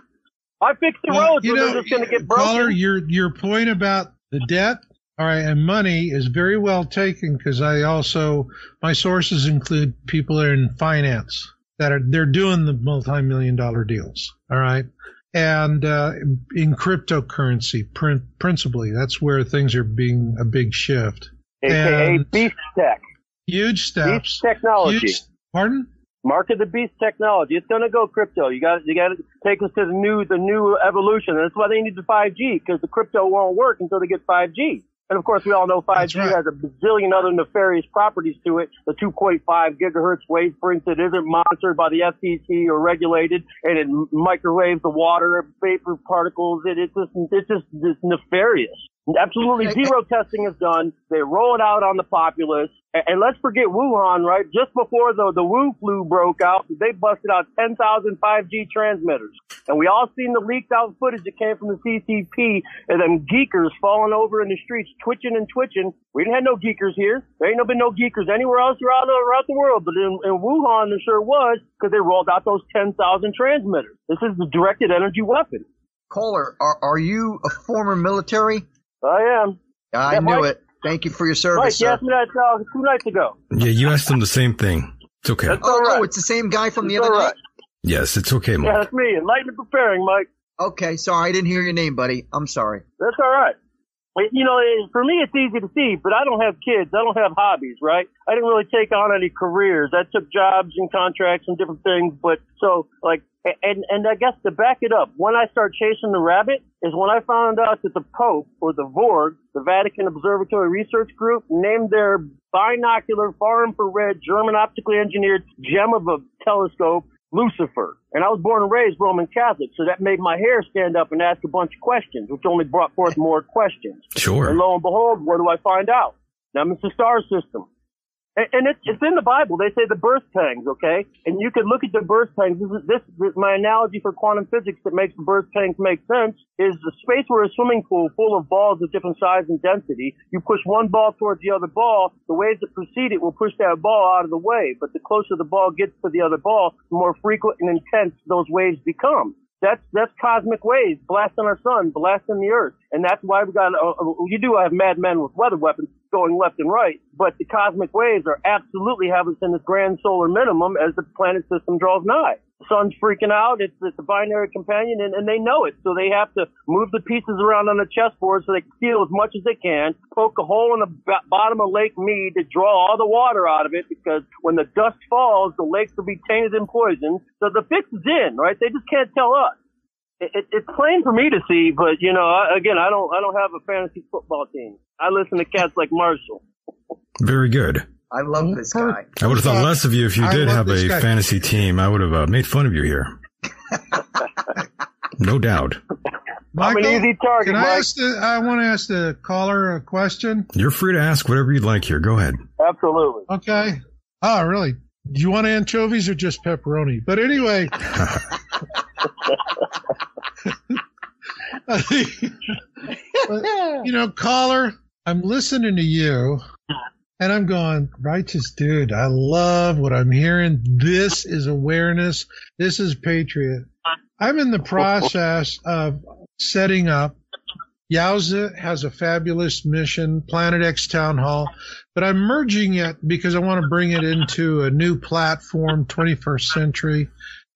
[0.61, 2.45] I fixed the Well, roads, so they're just going to get uh, broken.
[2.45, 4.77] caller, your your point about the debt,
[5.19, 8.47] all right, and money is very well taken because I also
[8.81, 14.57] my sources include people in finance that are they're doing the multi-million dollar deals, all
[14.57, 14.85] right,
[15.33, 16.13] and uh,
[16.55, 21.29] in cryptocurrency, prin- principally, that's where things are being a big shift.
[21.63, 23.01] AKA and- beast tech,
[23.47, 24.99] Huge steps beast technology.
[24.99, 25.21] Huge,
[25.53, 25.87] pardon?
[26.23, 27.55] Mark of the beast technology.
[27.55, 28.49] It's gonna go crypto.
[28.49, 31.35] You got you got to take us to the new the new evolution.
[31.35, 34.25] And that's why they need the 5G because the crypto won't work until they get
[34.25, 34.83] 5G.
[35.09, 36.35] And of course, we all know 5G right.
[36.35, 38.69] has a bazillion other nefarious properties to it.
[38.87, 44.81] The 2.5 gigahertz waveform that isn't monitored by the FCC or regulated, and it microwaves
[44.81, 46.63] the water, and vapor particles.
[46.65, 48.71] It, it's just, it's just it's nefarious.
[49.05, 50.91] Absolutely zero testing is done.
[51.11, 52.73] They roll it out on the populace.
[52.91, 54.45] And, and let's forget Wuhan, right?
[54.49, 57.77] Just before the, the Wu flu broke out, they busted out 10,000
[58.17, 59.37] 5G transmitters.
[59.67, 63.25] And we all seen the leaked out footage that came from the CCP and them
[63.29, 65.93] geekers falling over in the streets, twitching and twitching.
[66.13, 67.21] We didn't have no geekers here.
[67.39, 69.85] There ain't no been no geekers anywhere else around, around the world.
[69.85, 72.97] But in, in Wuhan, there sure was because they rolled out those 10,000
[73.37, 73.97] transmitters.
[74.09, 75.65] This is the directed energy weapon.
[76.09, 78.65] Caller, are, are you a former military?
[79.05, 79.59] I am.
[79.93, 80.61] I Yeah, knew Mike- it.
[80.83, 81.93] Thank you for your Mike, service, you sir.
[81.93, 83.37] asked me that uh, two nights ago.
[83.51, 84.93] Yeah, you asked them the same thing.
[85.23, 85.47] It's okay.
[85.47, 85.99] That's Oh, all right.
[85.99, 87.33] oh, it's the same guy from the other all night?
[87.81, 88.67] Yes, it's okay, Mike.
[88.67, 89.17] Yeah, that's me.
[89.17, 90.27] Enlightenment preparing, Mike.
[90.59, 92.27] Okay, sorry, I didn't hear your name, buddy.
[92.31, 92.81] I'm sorry.
[92.99, 93.55] That's all right.
[94.31, 94.57] You know,
[94.93, 96.89] for me, it's easy to see, but I don't have kids.
[96.93, 98.07] I don't have hobbies, right?
[98.29, 99.91] I didn't really take on any careers.
[99.93, 103.23] I took jobs and contracts and different things, but so like,
[103.61, 106.93] and and I guess to back it up, when I start chasing the rabbit is
[106.93, 111.45] when I found out that the Pope or the Vorg, the Vatican Observatory Research Group,
[111.49, 112.19] named their
[112.51, 117.97] binocular far infrared German optically engineered gem of a telescope Lucifer.
[118.13, 121.11] And I was born and raised Roman Catholic, so that made my hair stand up
[121.11, 124.01] and ask a bunch of questions, which only brought forth more questions.
[124.15, 124.49] Sure.
[124.49, 126.15] And lo and behold, what do I find out?
[126.53, 127.67] Now it's the star system.
[128.35, 129.57] And, and it's, it's in the Bible.
[129.57, 131.05] They say the birth pangs, okay?
[131.25, 132.59] And you can look at the birth pangs.
[132.59, 135.99] This is, this is my analogy for quantum physics that makes the birth pangs make
[136.07, 139.61] sense is the space where a swimming pool full of balls of different size and
[139.61, 140.15] density.
[140.31, 142.13] You push one ball towards the other ball.
[142.27, 144.75] The waves that precede it will push that ball out of the way.
[144.79, 148.13] But the closer the ball gets to the other ball, the more frequent and intense
[148.27, 149.35] those waves become.
[149.61, 153.73] That's that's cosmic waves blasting our sun, blasting the earth, and that's why we got.
[153.73, 157.45] Uh, uh, you do have madmen with weather weapons going left and right, but the
[157.45, 161.77] cosmic waves are absolutely having us in this grand solar minimum as the planet system
[161.77, 162.35] draws nigh.
[162.69, 163.59] Sun's freaking out.
[163.59, 166.89] It's it's a binary companion, and, and they know it, so they have to move
[166.91, 169.93] the pieces around on the chessboard so they can steal as much as they can,
[170.13, 173.47] poke a hole in the b- bottom of Lake Mead to draw all the water
[173.47, 177.19] out of it, because when the dust falls, the lakes will be tainted and poisoned.
[177.39, 178.57] So the fix is in, right?
[178.59, 179.59] They just can't tell us
[180.19, 183.13] it, it, it's plain for me to see, but you know, I, again, I don't,
[183.13, 184.77] I don't have a fantasy football team.
[184.99, 186.43] I listen to cats like Marshall.
[187.21, 187.85] Very good.
[188.11, 189.05] I love this guy.
[189.21, 190.99] I would have thought less of you if you I did have a guy.
[191.01, 191.79] fantasy team.
[191.79, 193.19] I would have uh, made fun of you here.
[195.19, 195.75] no doubt.
[196.57, 197.67] I'm an easy target, Can I Mike.
[197.79, 200.45] ask the, I want to ask the caller a question.
[200.53, 201.99] You're free to ask whatever you'd like here.
[201.99, 202.35] Go ahead.
[202.65, 203.23] Absolutely.
[203.29, 203.81] Okay.
[204.21, 204.73] Oh, really?
[205.11, 206.99] Do you want anchovies or just pepperoni?
[207.05, 207.67] But anyway,
[213.83, 214.73] you know, caller,
[215.05, 216.39] I'm listening to you
[217.19, 220.61] and I'm going, righteous dude, I love what I'm hearing.
[220.63, 222.25] This is awareness.
[222.57, 223.65] This is patriot.
[224.19, 226.03] I'm in the process of
[226.39, 227.15] setting up.
[227.91, 231.47] YOWUSA has a fabulous mission, Planet X Town Hall,
[231.93, 236.41] but I'm merging it because I want to bring it into a new platform, 21st
[236.41, 237.09] century.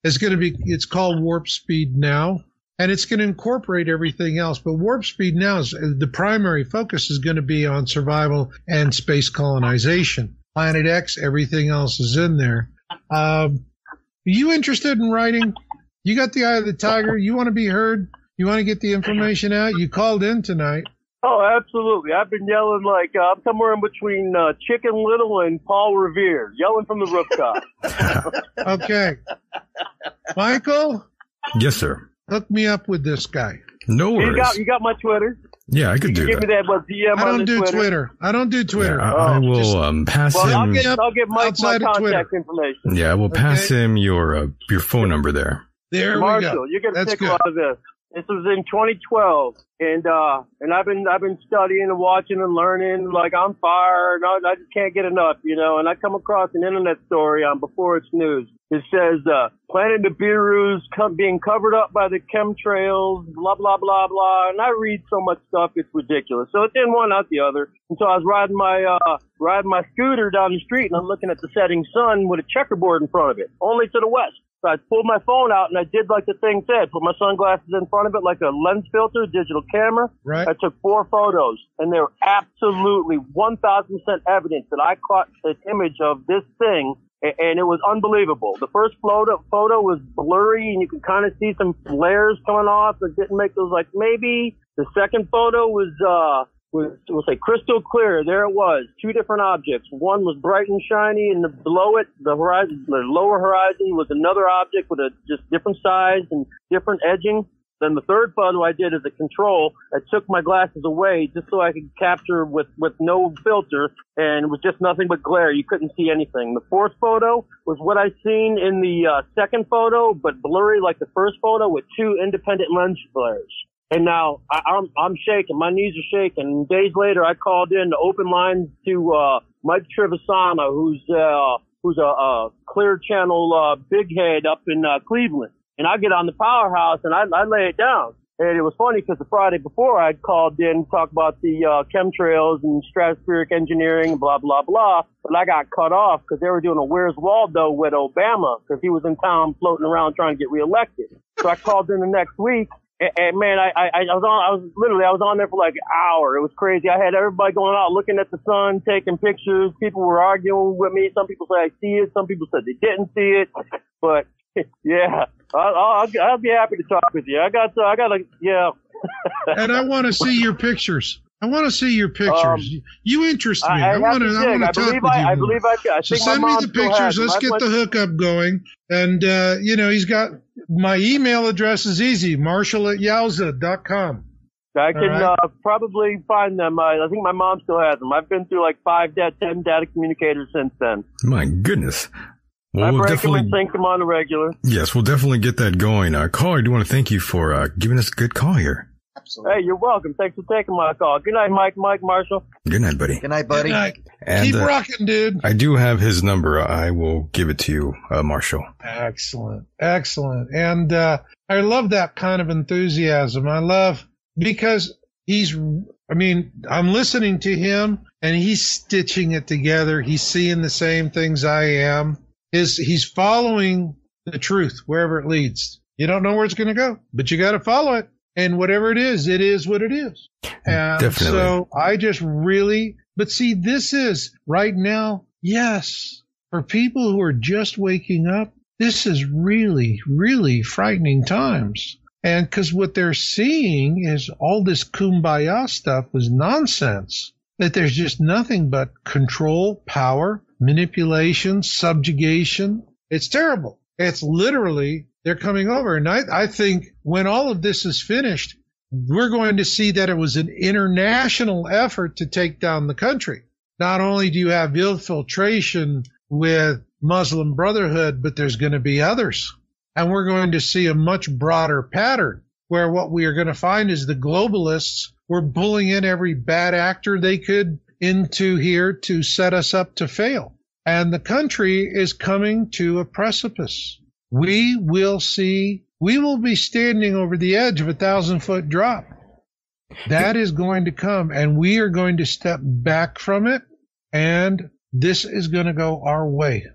[0.04, 2.42] It's going to be, it's called Warp Speed Now,
[2.80, 4.58] and it's going to incorporate everything else.
[4.58, 8.96] But Warp Speed Now is the primary focus is going to be on survival and
[8.96, 10.38] space colonization.
[10.56, 12.70] Planet X, everything else is in there.
[13.12, 15.54] Um, are you interested in writing?
[16.04, 17.18] You got the eye of the tiger.
[17.18, 18.10] You want to be heard.
[18.38, 19.78] You want to get the information out.
[19.78, 20.86] You called in tonight.
[21.22, 22.14] Oh, absolutely.
[22.14, 26.54] I've been yelling like uh, I'm somewhere in between uh, Chicken Little and Paul Revere,
[26.58, 28.34] yelling from the rooftop.
[28.60, 29.18] Okay.
[30.36, 31.06] Michael,
[31.60, 32.09] Yes, sir.
[32.30, 33.60] Hook me up with this guy.
[33.88, 34.36] No you worries.
[34.36, 35.38] got, you got my Twitter.
[35.72, 36.64] Yeah, I could You do give me that.
[36.64, 37.72] that what DM I don't the do Twitter.
[37.78, 38.12] Twitter.
[38.22, 39.02] I don't do Yeah, Twitter.
[39.02, 40.74] I, I Oh, will just- um, pass Well, I'll him.
[40.74, 42.16] get, I'll get Mike my outside of Twitter.
[42.16, 42.96] contact information.
[42.96, 43.84] Yeah, we'll pass Okay.
[43.84, 45.64] him your uh, your phone number there.
[45.92, 46.66] There we Marshall, go.
[46.70, 47.30] you're gonna That's take good.
[47.30, 47.78] a lot of this.
[48.12, 52.56] This was in 2012, and uh, and I've been I've been studying and watching and
[52.56, 54.16] learning like on fire.
[54.16, 55.78] And I, I just can't get enough, you know.
[55.78, 58.50] And I come across an internet story on Before It's News.
[58.72, 64.08] It says uh, Planet Nibiru's co- being covered up by the chemtrails, blah blah blah
[64.08, 64.50] blah.
[64.50, 66.50] And I read so much stuff, it's ridiculous.
[66.52, 67.70] So it's in one out the other.
[67.92, 71.06] And so I was riding my uh, riding my scooter down the street, and I'm
[71.06, 74.08] looking at the setting sun with a checkerboard in front of it, only to the
[74.08, 74.42] west.
[74.62, 77.14] So I pulled my phone out and I did like the thing said, put my
[77.18, 80.10] sunglasses in front of it like a lens filter, digital camera.
[80.24, 80.48] Right.
[80.48, 83.58] I took four photos and they were absolutely 1000%
[84.28, 88.58] evidence that I caught an image of this thing and it was unbelievable.
[88.60, 92.68] The first photo, photo was blurry and you could kind of see some flares coming
[92.68, 94.58] off that didn't make those like maybe.
[94.78, 98.24] The second photo was, uh, was like crystal clear.
[98.24, 99.88] There it was, two different objects.
[99.92, 104.08] One was bright and shiny, and the, below it, the horizon, the lower horizon, was
[104.10, 107.46] another object with a just different size and different edging.
[107.82, 111.50] Then the third photo I did as a control, I took my glasses away just
[111.50, 115.52] so I could capture with, with no filter and it was just nothing but glare.
[115.52, 116.56] You couldn't see anything.
[116.56, 121.00] The fourth photo was what I seen in the uh, second photo, but blurry like
[121.00, 123.54] the first photo with two independent lens flares.
[123.92, 125.58] And now I, I'm I'm shaking.
[125.58, 126.68] My knees are shaking.
[126.70, 131.98] Days later, I called in the open lines to uh, Mike Trivisonno, who's uh, who's
[131.98, 135.54] a, a clear channel uh, big head up in uh, Cleveland.
[135.78, 138.14] And I get on the powerhouse and I, I lay it down.
[138.38, 141.66] And it was funny because the Friday before I'd called in to talk about the
[141.66, 145.04] uh, chemtrails and stratospheric engineering, blah blah blah.
[145.24, 148.82] But I got cut off because they were doing a Where's Waldo with Obama because
[148.82, 151.08] he was in town floating around trying to get reelected.
[151.42, 154.52] So I called in the next week and, man, I, I, I was on, I
[154.52, 156.36] was literally, I was on there for like an hour.
[156.36, 156.90] It was crazy.
[156.90, 159.72] I had everybody going out looking at the sun, taking pictures.
[159.80, 161.10] People were arguing with me.
[161.14, 162.12] Some people said I see it.
[162.14, 163.50] Some people said they didn't see it.
[164.02, 164.28] But
[164.84, 167.40] yeah, I'll, I'll, I'll be happy to talk with you.
[167.40, 168.72] I got, I got a, yeah.
[169.48, 171.22] and I want to see your pictures.
[171.42, 172.44] I want to see your pictures.
[172.44, 173.70] Um, you interest me.
[173.70, 174.28] I, I, I want to.
[174.28, 175.28] I want to talk with I, you.
[175.28, 175.76] I believe I.
[175.90, 177.18] I so send me the pictures.
[177.18, 178.66] Let's get the hookup going.
[178.90, 180.32] And uh, you know, he's got
[180.68, 182.36] my email address is easy.
[182.36, 184.26] Marshall at yowusa.com.
[184.78, 185.24] I can right.
[185.24, 186.78] uh, probably find them.
[186.78, 188.14] Uh, I think my mom still has them.
[188.14, 191.04] I've been through like five, da- ten data communicators since then.
[191.24, 192.08] My goodness.
[192.74, 194.54] Well, I we'll break definitely, them and sync them on the regular.
[194.64, 196.14] Yes, we'll definitely get that going.
[196.14, 198.54] Uh, caller, I do want to thank you for uh, giving us a good call
[198.54, 198.89] here.
[199.20, 199.54] Absolutely.
[199.56, 200.14] Hey, you're welcome.
[200.14, 201.20] Thanks for taking my call.
[201.20, 201.76] Good night, Mike.
[201.76, 202.46] Mike Marshall.
[202.68, 203.20] Good night, buddy.
[203.20, 203.70] Good night, buddy.
[203.70, 203.98] Good night.
[204.22, 205.42] And, Keep uh, rocking, dude.
[205.44, 206.60] I do have his number.
[206.60, 208.66] I will give it to you, uh, Marshall.
[208.82, 209.68] Excellent.
[209.80, 210.56] Excellent.
[210.56, 211.20] And uh,
[211.50, 213.48] I love that kind of enthusiasm.
[213.48, 220.02] I love because he's, I mean, I'm listening to him and he's stitching it together.
[220.02, 222.18] He's seeing the same things I am.
[222.52, 225.82] His, he's following the truth wherever it leads.
[225.98, 228.58] You don't know where it's going to go, but you got to follow it and
[228.58, 230.30] whatever it is, it is what it is.
[230.66, 231.38] And Definitely.
[231.38, 237.34] so I just really, but see, this is right now, yes, for people who are
[237.34, 241.98] just waking up, this is really, really frightening times.
[242.24, 248.20] And because what they're seeing is all this kumbaya stuff was nonsense, that there's just
[248.20, 252.84] nothing but control, power, manipulation, subjugation.
[253.10, 253.80] It's terrible.
[253.98, 255.96] It's literally they're coming over.
[255.96, 258.58] And I, I think when all of this is finished,
[258.92, 263.44] we're going to see that it was an international effort to take down the country.
[263.80, 269.54] Not only do you have infiltration with Muslim Brotherhood, but there's going to be others.
[269.96, 273.54] And we're going to see a much broader pattern where what we are going to
[273.54, 279.24] find is the globalists were pulling in every bad actor they could into here to
[279.24, 280.56] set us up to fail.
[280.86, 283.99] And the country is coming to a precipice
[284.32, 289.06] we will see, we will be standing over the edge of a thousand foot drop.
[290.08, 293.64] That is going to come, and we are going to step back from it,
[294.14, 296.66] and this is going to go our way.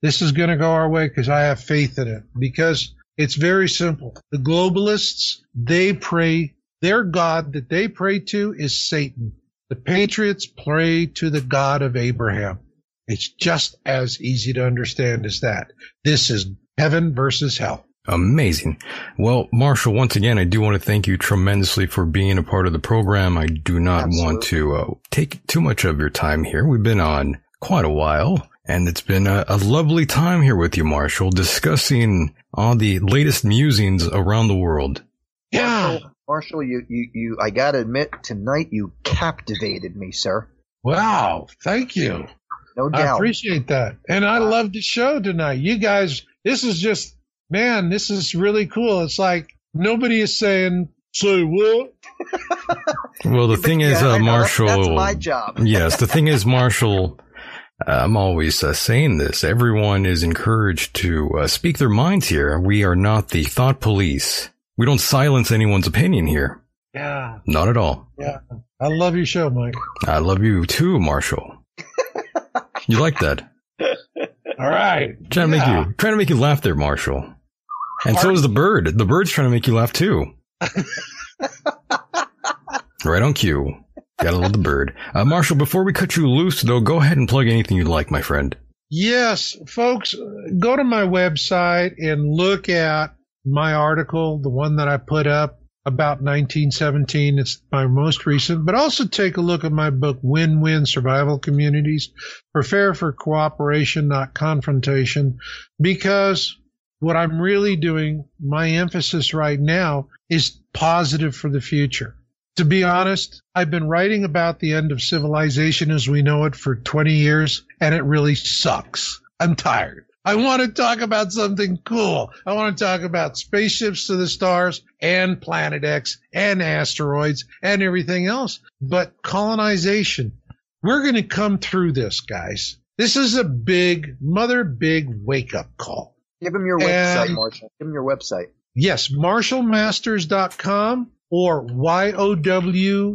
[0.00, 2.24] This is going to go our way because I have faith in it.
[2.36, 4.16] Because it's very simple.
[4.30, 9.32] The globalists, they pray, their God that they pray to is Satan.
[9.68, 12.60] The patriots pray to the God of Abraham.
[13.06, 15.72] It's just as easy to understand as that.
[16.04, 16.46] This is
[16.78, 17.84] heaven versus hell.
[18.08, 18.78] Amazing.
[19.16, 22.66] Well, Marshall, once again, I do want to thank you tremendously for being a part
[22.66, 23.38] of the program.
[23.38, 24.24] I do not Absolutely.
[24.24, 26.66] want to uh, take too much of your time here.
[26.66, 30.76] We've been on quite a while, and it's been a, a lovely time here with
[30.76, 35.02] you, Marshall, discussing all the latest musings around the world.
[35.52, 36.00] Yeah.
[36.26, 40.48] Marshall, you, you, you, I gotta admit, tonight you captivated me, sir.
[40.82, 41.46] Wow.
[41.62, 42.26] Thank you.
[42.76, 43.00] No doubt.
[43.00, 43.96] I appreciate that.
[44.08, 45.58] And I love the show tonight.
[45.60, 47.16] You guys this is just,
[47.50, 49.02] man, this is really cool.
[49.02, 51.94] It's like nobody is saying, say what?
[53.24, 54.66] well, the thing is, uh, Marshall.
[54.66, 55.58] That's my job.
[55.62, 57.18] yes, the thing is, Marshall.
[57.86, 59.42] I'm always uh, saying this.
[59.42, 62.58] Everyone is encouraged to uh, speak their minds here.
[62.60, 64.50] We are not the thought police.
[64.76, 66.62] We don't silence anyone's opinion here.
[66.94, 67.38] Yeah.
[67.46, 68.08] Not at all.
[68.18, 68.38] Yeah.
[68.80, 69.74] I love your show, Mike.
[70.06, 71.64] I love you too, Marshall.
[72.86, 73.51] you like that?
[74.62, 75.16] All right.
[75.30, 75.76] Trying to yeah.
[75.80, 77.34] make you trying to make you laugh there, Marshall.
[78.04, 78.96] And so is the bird.
[78.96, 80.34] The bird's trying to make you laugh too.
[83.04, 83.76] right on cue.
[84.20, 84.94] Gotta love the bird.
[85.14, 88.10] Uh, Marshall, before we cut you loose, though, go ahead and plug anything you'd like,
[88.10, 88.56] my friend.
[88.88, 90.14] Yes, folks,
[90.58, 93.14] go to my website and look at
[93.44, 97.38] my article, the one that I put up about 1917.
[97.38, 101.38] It's my most recent, but also take a look at my book, Win Win Survival
[101.38, 102.10] Communities.
[102.52, 105.38] Prepare for cooperation, not confrontation,
[105.80, 106.56] because
[107.00, 112.16] what I'm really doing, my emphasis right now is positive for the future.
[112.56, 116.54] To be honest, I've been writing about the end of civilization as we know it
[116.54, 119.20] for 20 years, and it really sucks.
[119.40, 120.04] I'm tired.
[120.24, 122.30] I want to talk about something cool.
[122.46, 127.82] I want to talk about spaceships to the stars and Planet X and asteroids and
[127.82, 128.60] everything else.
[128.80, 130.38] But colonization,
[130.82, 132.76] we're going to come through this, guys.
[132.98, 136.14] This is a big, mother big wake up call.
[136.40, 137.72] Give them your website, and, Marshall.
[137.78, 138.50] Give them your website.
[138.74, 143.14] Yes, marshallmasters.com or YOWUSA.com.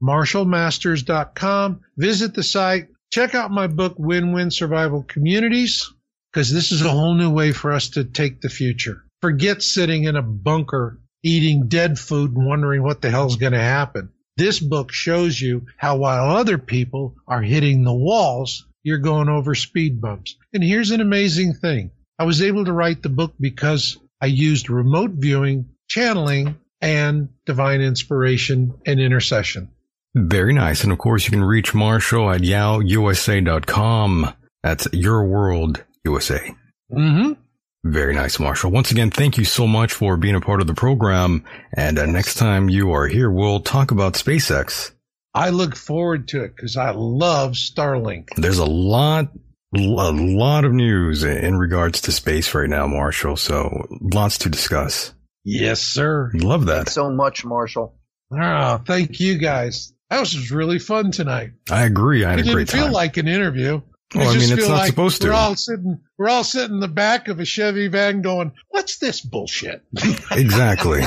[0.00, 1.80] Marshallmasters.com.
[1.96, 5.92] Visit the site check out my book, Win Win Survival Communities,
[6.32, 9.04] because this is a whole new way for us to take the future.
[9.20, 13.58] Forget sitting in a bunker eating dead food and wondering what the hell's going to
[13.58, 14.10] happen.
[14.36, 19.54] This book shows you how while other people are hitting the walls, you're going over
[19.54, 20.36] speed bumps.
[20.52, 21.90] And here's an amazing thing.
[22.18, 27.80] I was able to write the book because I used remote viewing, channeling, and divine
[27.80, 29.70] inspiration and intercession.
[30.26, 30.82] Very nice.
[30.82, 34.34] And of course, you can reach Marshall at yowusa.com.
[34.62, 36.54] That's your world USA.
[36.92, 37.32] Mm-hmm.
[37.84, 38.72] Very nice, Marshall.
[38.72, 41.44] Once again, thank you so much for being a part of the program.
[41.72, 44.90] And uh, next time you are here, we'll talk about SpaceX.
[45.34, 48.30] I look forward to it because I love Starlink.
[48.36, 49.28] There's a lot,
[49.76, 53.36] a lot of news in regards to space right now, Marshall.
[53.36, 55.14] So lots to discuss.
[55.44, 56.32] Yes, sir.
[56.34, 56.76] Love that.
[56.76, 57.96] Thanks so much, Marshall.
[58.32, 59.92] Oh, thank you guys.
[60.10, 61.50] That was really fun tonight.
[61.70, 62.24] I agree.
[62.24, 62.84] I had it a great time.
[62.84, 63.82] feel like an interview.
[64.14, 65.28] Well, I, I mean, it's not like supposed to.
[65.28, 68.96] We're all sitting, we're all sitting in the back of a Chevy van going, what's
[68.98, 69.84] this bullshit?
[70.30, 71.02] exactly.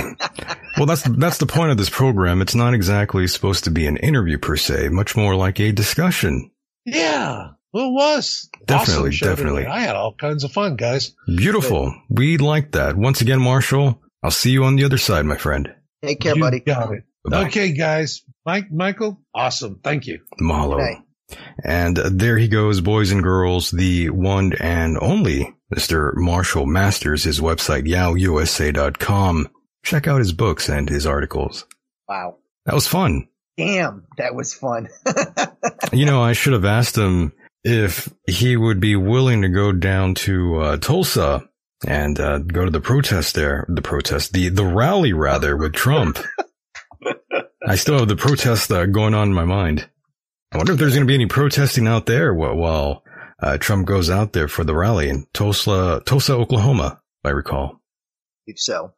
[0.78, 2.42] well, that's, that's the point of this program.
[2.42, 6.52] It's not exactly supposed to be an interview per se, much more like a discussion.
[6.86, 7.50] Yeah.
[7.74, 8.50] Well, it was.
[8.66, 9.66] Definitely, awesome definitely.
[9.66, 11.16] I had all kinds of fun, guys.
[11.26, 11.96] Beautiful.
[12.10, 12.98] We like that.
[12.98, 15.74] Once again, Marshall, I'll see you on the other side, my friend.
[16.04, 16.60] Take care, you buddy.
[16.60, 17.04] Got it.
[17.24, 17.48] Bye-bye.
[17.48, 18.24] Okay, guys.
[18.46, 19.80] Mike, Michael, awesome.
[19.84, 20.20] Thank you.
[20.40, 21.04] Mahalo.
[21.64, 26.12] And there he goes, boys and girls, the one and only Mr.
[26.16, 29.50] Marshall Masters, his website, yowusa.com.
[29.84, 31.66] Check out his books and his articles.
[32.08, 32.38] Wow.
[32.66, 33.28] That was fun.
[33.58, 34.90] Damn, that was fun.
[35.94, 40.16] you know, I should have asked him if he would be willing to go down
[40.16, 41.48] to uh, Tulsa
[41.88, 46.20] and uh, go to the protest there, the protest, the the rally rather with Trump.
[47.72, 49.88] I still have the protest uh, going on in my mind.
[50.52, 53.02] I wonder if there's going to be any protesting out there while
[53.42, 57.80] uh, Trump goes out there for the rally in Tulsa, Tulsa, Oklahoma, if I recall.
[58.46, 58.92] If so.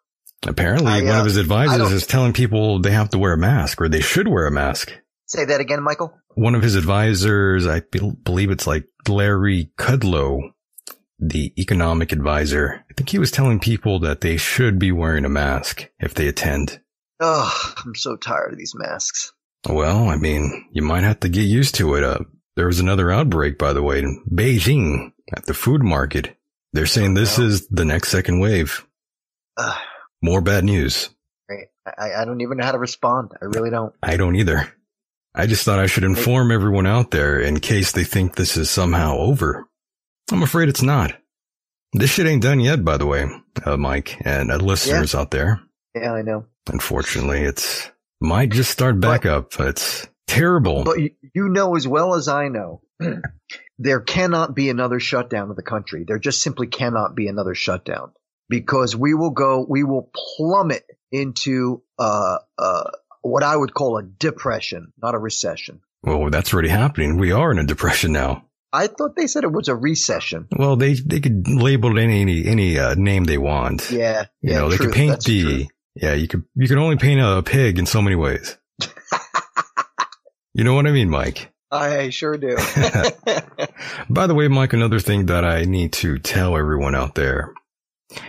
[0.48, 3.38] Apparently, I, uh, one of his advisors is telling people they have to wear a
[3.38, 4.91] mask or they should wear a mask.
[5.28, 6.12] Say that again, Michael.
[6.34, 7.84] One of his advisors, I
[8.24, 10.50] believe it's like Larry Kudlow,
[11.20, 12.84] the economic advisor.
[12.90, 16.28] I think he was telling people that they should be wearing a mask if they
[16.28, 16.80] attend.
[17.19, 19.34] Oh, I'm so tired of these masks.
[19.69, 22.03] Well, I mean, you might have to get used to it.
[22.03, 22.19] Uh,
[22.56, 26.35] there was another outbreak, by the way, in Beijing at the food market.
[26.73, 28.85] They're saying this is the next second wave.
[29.56, 29.77] Uh,
[30.22, 31.10] More bad news.
[31.85, 33.31] I, I don't even know how to respond.
[33.41, 33.94] I really don't.
[34.02, 34.73] I don't either.
[35.35, 38.69] I just thought I should inform everyone out there in case they think this is
[38.69, 39.68] somehow over.
[40.31, 41.14] I'm afraid it's not.
[41.94, 43.26] This shit ain't done yet, by the way,
[43.65, 45.19] uh, Mike and uh, listeners yeah.
[45.19, 45.61] out there.
[45.95, 46.45] Yeah, I know.
[46.72, 47.90] Unfortunately, it's
[48.22, 49.60] might just start back but, up.
[49.60, 50.84] It's terrible.
[50.84, 52.81] But you know as well as I know,
[53.80, 56.06] there cannot be another shutdown of the country.
[56.07, 58.11] There just simply cannot be another shutdown
[58.49, 62.91] because we will go, we will plummet into uh, uh,
[63.22, 65.81] what I would call a depression, not a recession.
[66.03, 67.18] Well, that's already happening.
[67.18, 68.45] We are in a depression now.
[68.73, 70.48] I thought they said it was a recession.
[70.57, 73.91] Well, they they could label it any any, any uh, name they want.
[73.91, 74.88] Yeah, you yeah, know, they true.
[74.88, 75.68] could paint That's the true.
[75.95, 76.14] Yeah.
[76.14, 78.57] You could you could only paint a pig in so many ways.
[80.53, 81.52] you know what I mean, Mike?
[81.72, 82.56] I sure do.
[84.10, 87.52] By the way, Mike, another thing that I need to tell everyone out there,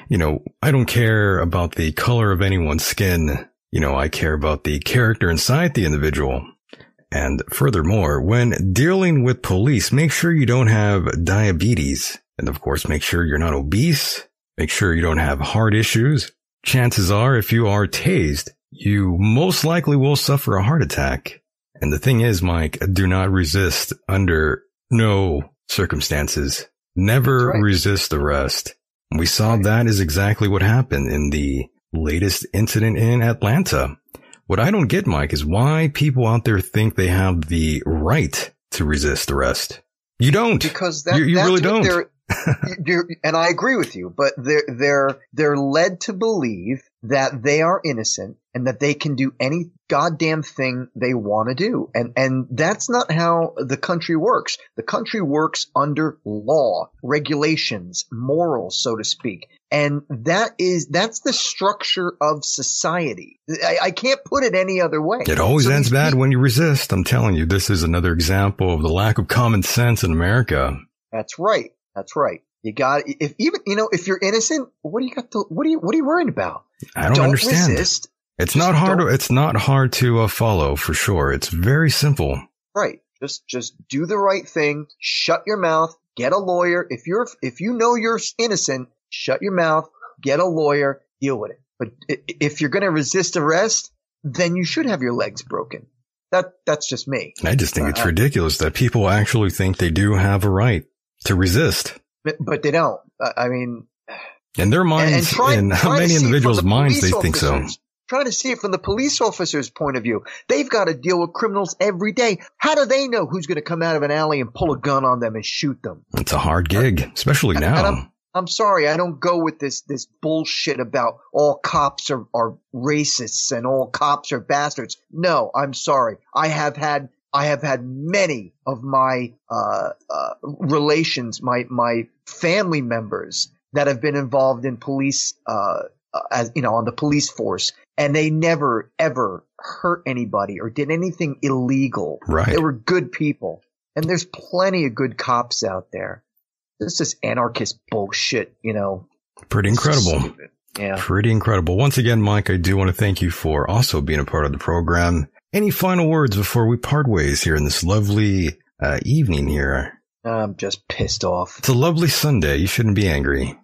[0.09, 3.49] you know, I don't care about the color of anyone's skin.
[3.71, 6.43] You know, I care about the character inside the individual.
[7.13, 12.19] And furthermore, when dealing with police, make sure you don't have diabetes.
[12.39, 14.27] And of course, make sure you're not obese.
[14.57, 16.33] Make sure you don't have heart issues.
[16.65, 21.43] Chances are, if you are tased, you most likely will suffer a heart attack.
[21.81, 26.67] And the thing is, Mike, do not resist under no circumstances.
[26.97, 27.61] Never right.
[27.61, 28.75] resist arrest.
[29.17, 33.97] We saw that is exactly what happened in the latest incident in Atlanta.
[34.47, 38.53] What I don't get, Mike, is why people out there think they have the right
[38.73, 39.81] to resist arrest.
[40.19, 40.63] You don't.
[40.63, 42.09] Because that, you, you that's really what don't.
[43.25, 47.81] and I agree with you, but they're they're they're led to believe that they are
[47.85, 52.47] innocent and that they can do any goddamn thing they want to do, and and
[52.51, 54.57] that's not how the country works.
[54.77, 61.33] The country works under law, regulations, morals, so to speak, and that is that's the
[61.33, 63.39] structure of society.
[63.51, 65.19] I, I can't put it any other way.
[65.27, 66.93] It always So ends bad people- when you resist.
[66.93, 70.79] I'm telling you, this is another example of the lack of common sense in America.
[71.13, 71.71] That's right.
[71.95, 72.43] That's right.
[72.63, 75.67] You got if even you know if you're innocent, what do you got to what
[75.67, 76.65] are you what are you worrying about?
[76.97, 77.71] I don't, understand.
[77.73, 78.09] resist.
[78.39, 78.99] It's not hard.
[78.99, 81.33] don't- It's not hard to uh, follow for sure.
[81.33, 82.41] It's very simple.
[82.75, 83.01] Right.
[83.21, 84.87] Just just do the right thing.
[84.99, 85.95] Shut your mouth.
[86.17, 86.87] Get a lawyer.
[86.89, 89.89] If you're if you know you're innocent, shut your mouth.
[90.23, 91.03] Get a lawyer.
[91.21, 91.61] Deal with it.
[91.79, 93.91] But if you're going to resist arrest,
[94.23, 95.87] then you should have your legs broken.
[96.33, 97.35] That that's just me.
[97.45, 100.85] I just think it's Uh, ridiculous that people actually think they do have a right
[101.25, 101.95] to resist.
[102.25, 103.01] But, but they don't.
[103.37, 103.87] I mean,
[104.59, 107.01] In their and, and minds, try, in how many see it from individuals' the minds
[107.01, 107.55] they think so.
[107.55, 107.79] officers.
[108.09, 110.25] Try to see it from the police officer's point of view.
[110.49, 112.41] They've got to deal with criminals every day.
[112.59, 114.79] How do they know who's going to come out of an alley and pull a
[114.79, 116.05] gun on them and shoot them?
[116.17, 117.79] It's a hard gig, especially And- now.
[117.79, 122.27] and I'm, I'm sorry, I don't go with this this bullshit about all cops are,
[122.35, 124.97] are racists and all cops are bastards.
[125.11, 126.17] No, I'm sorry.
[126.35, 132.81] I have had I have had many of my uh, uh, relations, my my family
[132.81, 135.83] members that have been involved in police, uh,
[136.15, 140.71] uh, as you know, on the police force, and they never ever hurt anybody or
[140.71, 142.21] did anything illegal.
[142.29, 142.47] Right.
[142.47, 143.63] They were good people,
[143.97, 146.23] and there's plenty of good cops out there.
[146.79, 149.09] This is anarchist bullshit, you know.
[149.49, 150.37] Pretty incredible.
[150.79, 150.97] Yeah.
[150.99, 151.77] Pretty incredible.
[151.77, 154.53] Once again, Mike, I do want to thank you for also being a part of
[154.53, 155.29] the program.
[155.55, 160.03] Any final words before we part ways here in this lovely uh, evening here?
[160.25, 161.61] I'm just pissed off.
[161.61, 162.57] It's a lovely Sunday.
[162.57, 163.57] You shouldn't be angry.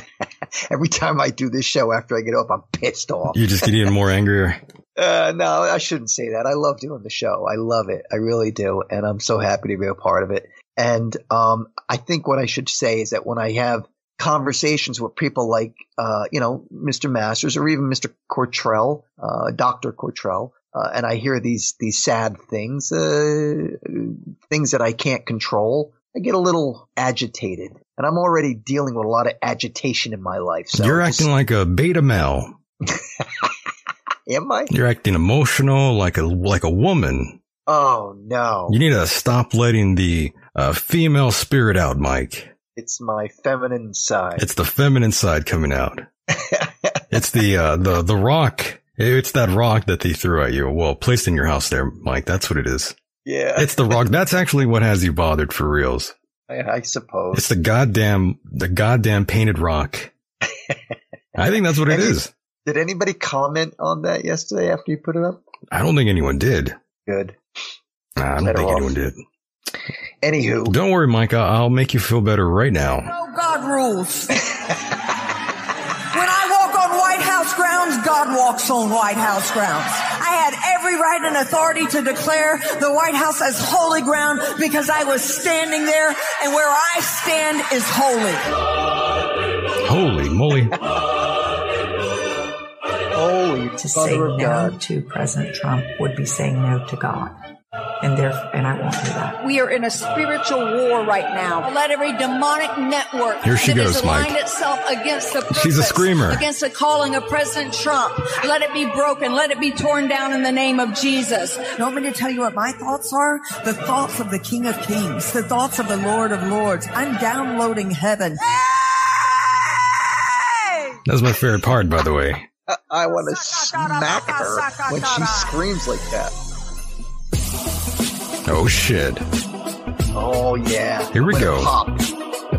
[0.70, 3.38] Every time I do this show after I get up, I'm pissed off.
[3.38, 4.60] You just get even more angrier.
[4.96, 6.46] Uh, no, I shouldn't say that.
[6.46, 7.48] I love doing the show.
[7.50, 8.06] I love it.
[8.12, 8.84] I really do.
[8.88, 10.48] And I'm so happy to be a part of it.
[10.76, 13.88] And, um, I think what I should say is that when I have
[14.20, 17.10] conversations with people like, uh, you know, Mr.
[17.10, 18.12] Masters or even Mr.
[18.30, 19.92] Cortrell, uh, Dr.
[19.92, 23.68] Cortrell, uh, and I hear these, these sad things, uh,
[24.50, 27.72] things that I can't control, I get a little agitated.
[27.96, 30.68] And I'm already dealing with a lot of agitation in my life.
[30.68, 32.60] So You're just- acting like a beta male.
[34.28, 34.66] am I?
[34.70, 37.40] You're acting emotional, like a like a woman.
[37.66, 38.68] Oh no.
[38.72, 42.50] You need to stop letting the uh, female spirit out, Mike.
[42.76, 44.42] It's my feminine side.
[44.42, 46.00] It's the feminine side coming out.
[47.10, 48.80] It's the uh, the the rock.
[48.96, 50.70] It's that rock that they threw at you.
[50.70, 52.26] Well, placed in your house there, Mike.
[52.26, 52.94] That's what it is.
[53.24, 54.06] yeah, It's the rock.
[54.08, 56.14] That's actually what has you bothered for reals.
[56.48, 57.38] I, I suppose.
[57.38, 60.12] It's the goddamn the goddamn painted rock.
[61.36, 62.32] I think that's what it And you- is.
[62.66, 65.42] Did anybody comment on that yesterday after you put it up?
[65.70, 66.74] I don't think anyone did.
[67.06, 67.36] Good.
[68.16, 68.76] Nah, I don't think off.
[68.76, 69.12] anyone did.
[70.22, 71.34] Anywho, Don't worry, Mike.
[71.34, 73.00] I'll, I'll make you feel better right now.
[73.00, 74.28] No God rules.
[77.84, 79.84] House grounds, God walks on White House grounds.
[79.86, 84.88] I had every right and authority to declare the White House as holy ground because
[84.88, 88.34] I was standing there and where I stand is holy.
[89.88, 90.68] Holy moly!
[93.14, 94.80] holy to say of no God.
[94.80, 97.43] to President Trump would be saying no to God.
[98.02, 99.44] And therefore, and I won't do that.
[99.46, 101.70] We are in a spiritual war right now.
[101.72, 104.26] Let every demonic network Here she that goes, has Mike.
[104.28, 106.30] aligned itself against the She's a purpose, screamer.
[106.30, 108.18] against the calling of President Trump.
[108.44, 109.32] Let it be broken.
[109.34, 111.56] Let it be torn down in the name of Jesus.
[111.78, 113.40] You want me to tell you what my thoughts are?
[113.64, 116.86] The thoughts of the King of Kings, the thoughts of the Lord of Lords.
[116.92, 118.36] I'm downloading heaven.
[121.06, 122.48] That's my favorite part, by the way.
[122.68, 124.60] I, I want to smack her
[124.90, 126.32] when she screams like that.
[128.46, 129.16] Oh shit!
[130.16, 131.10] Oh yeah.
[131.12, 131.62] Here we Let it go.
[131.62, 131.98] Pop.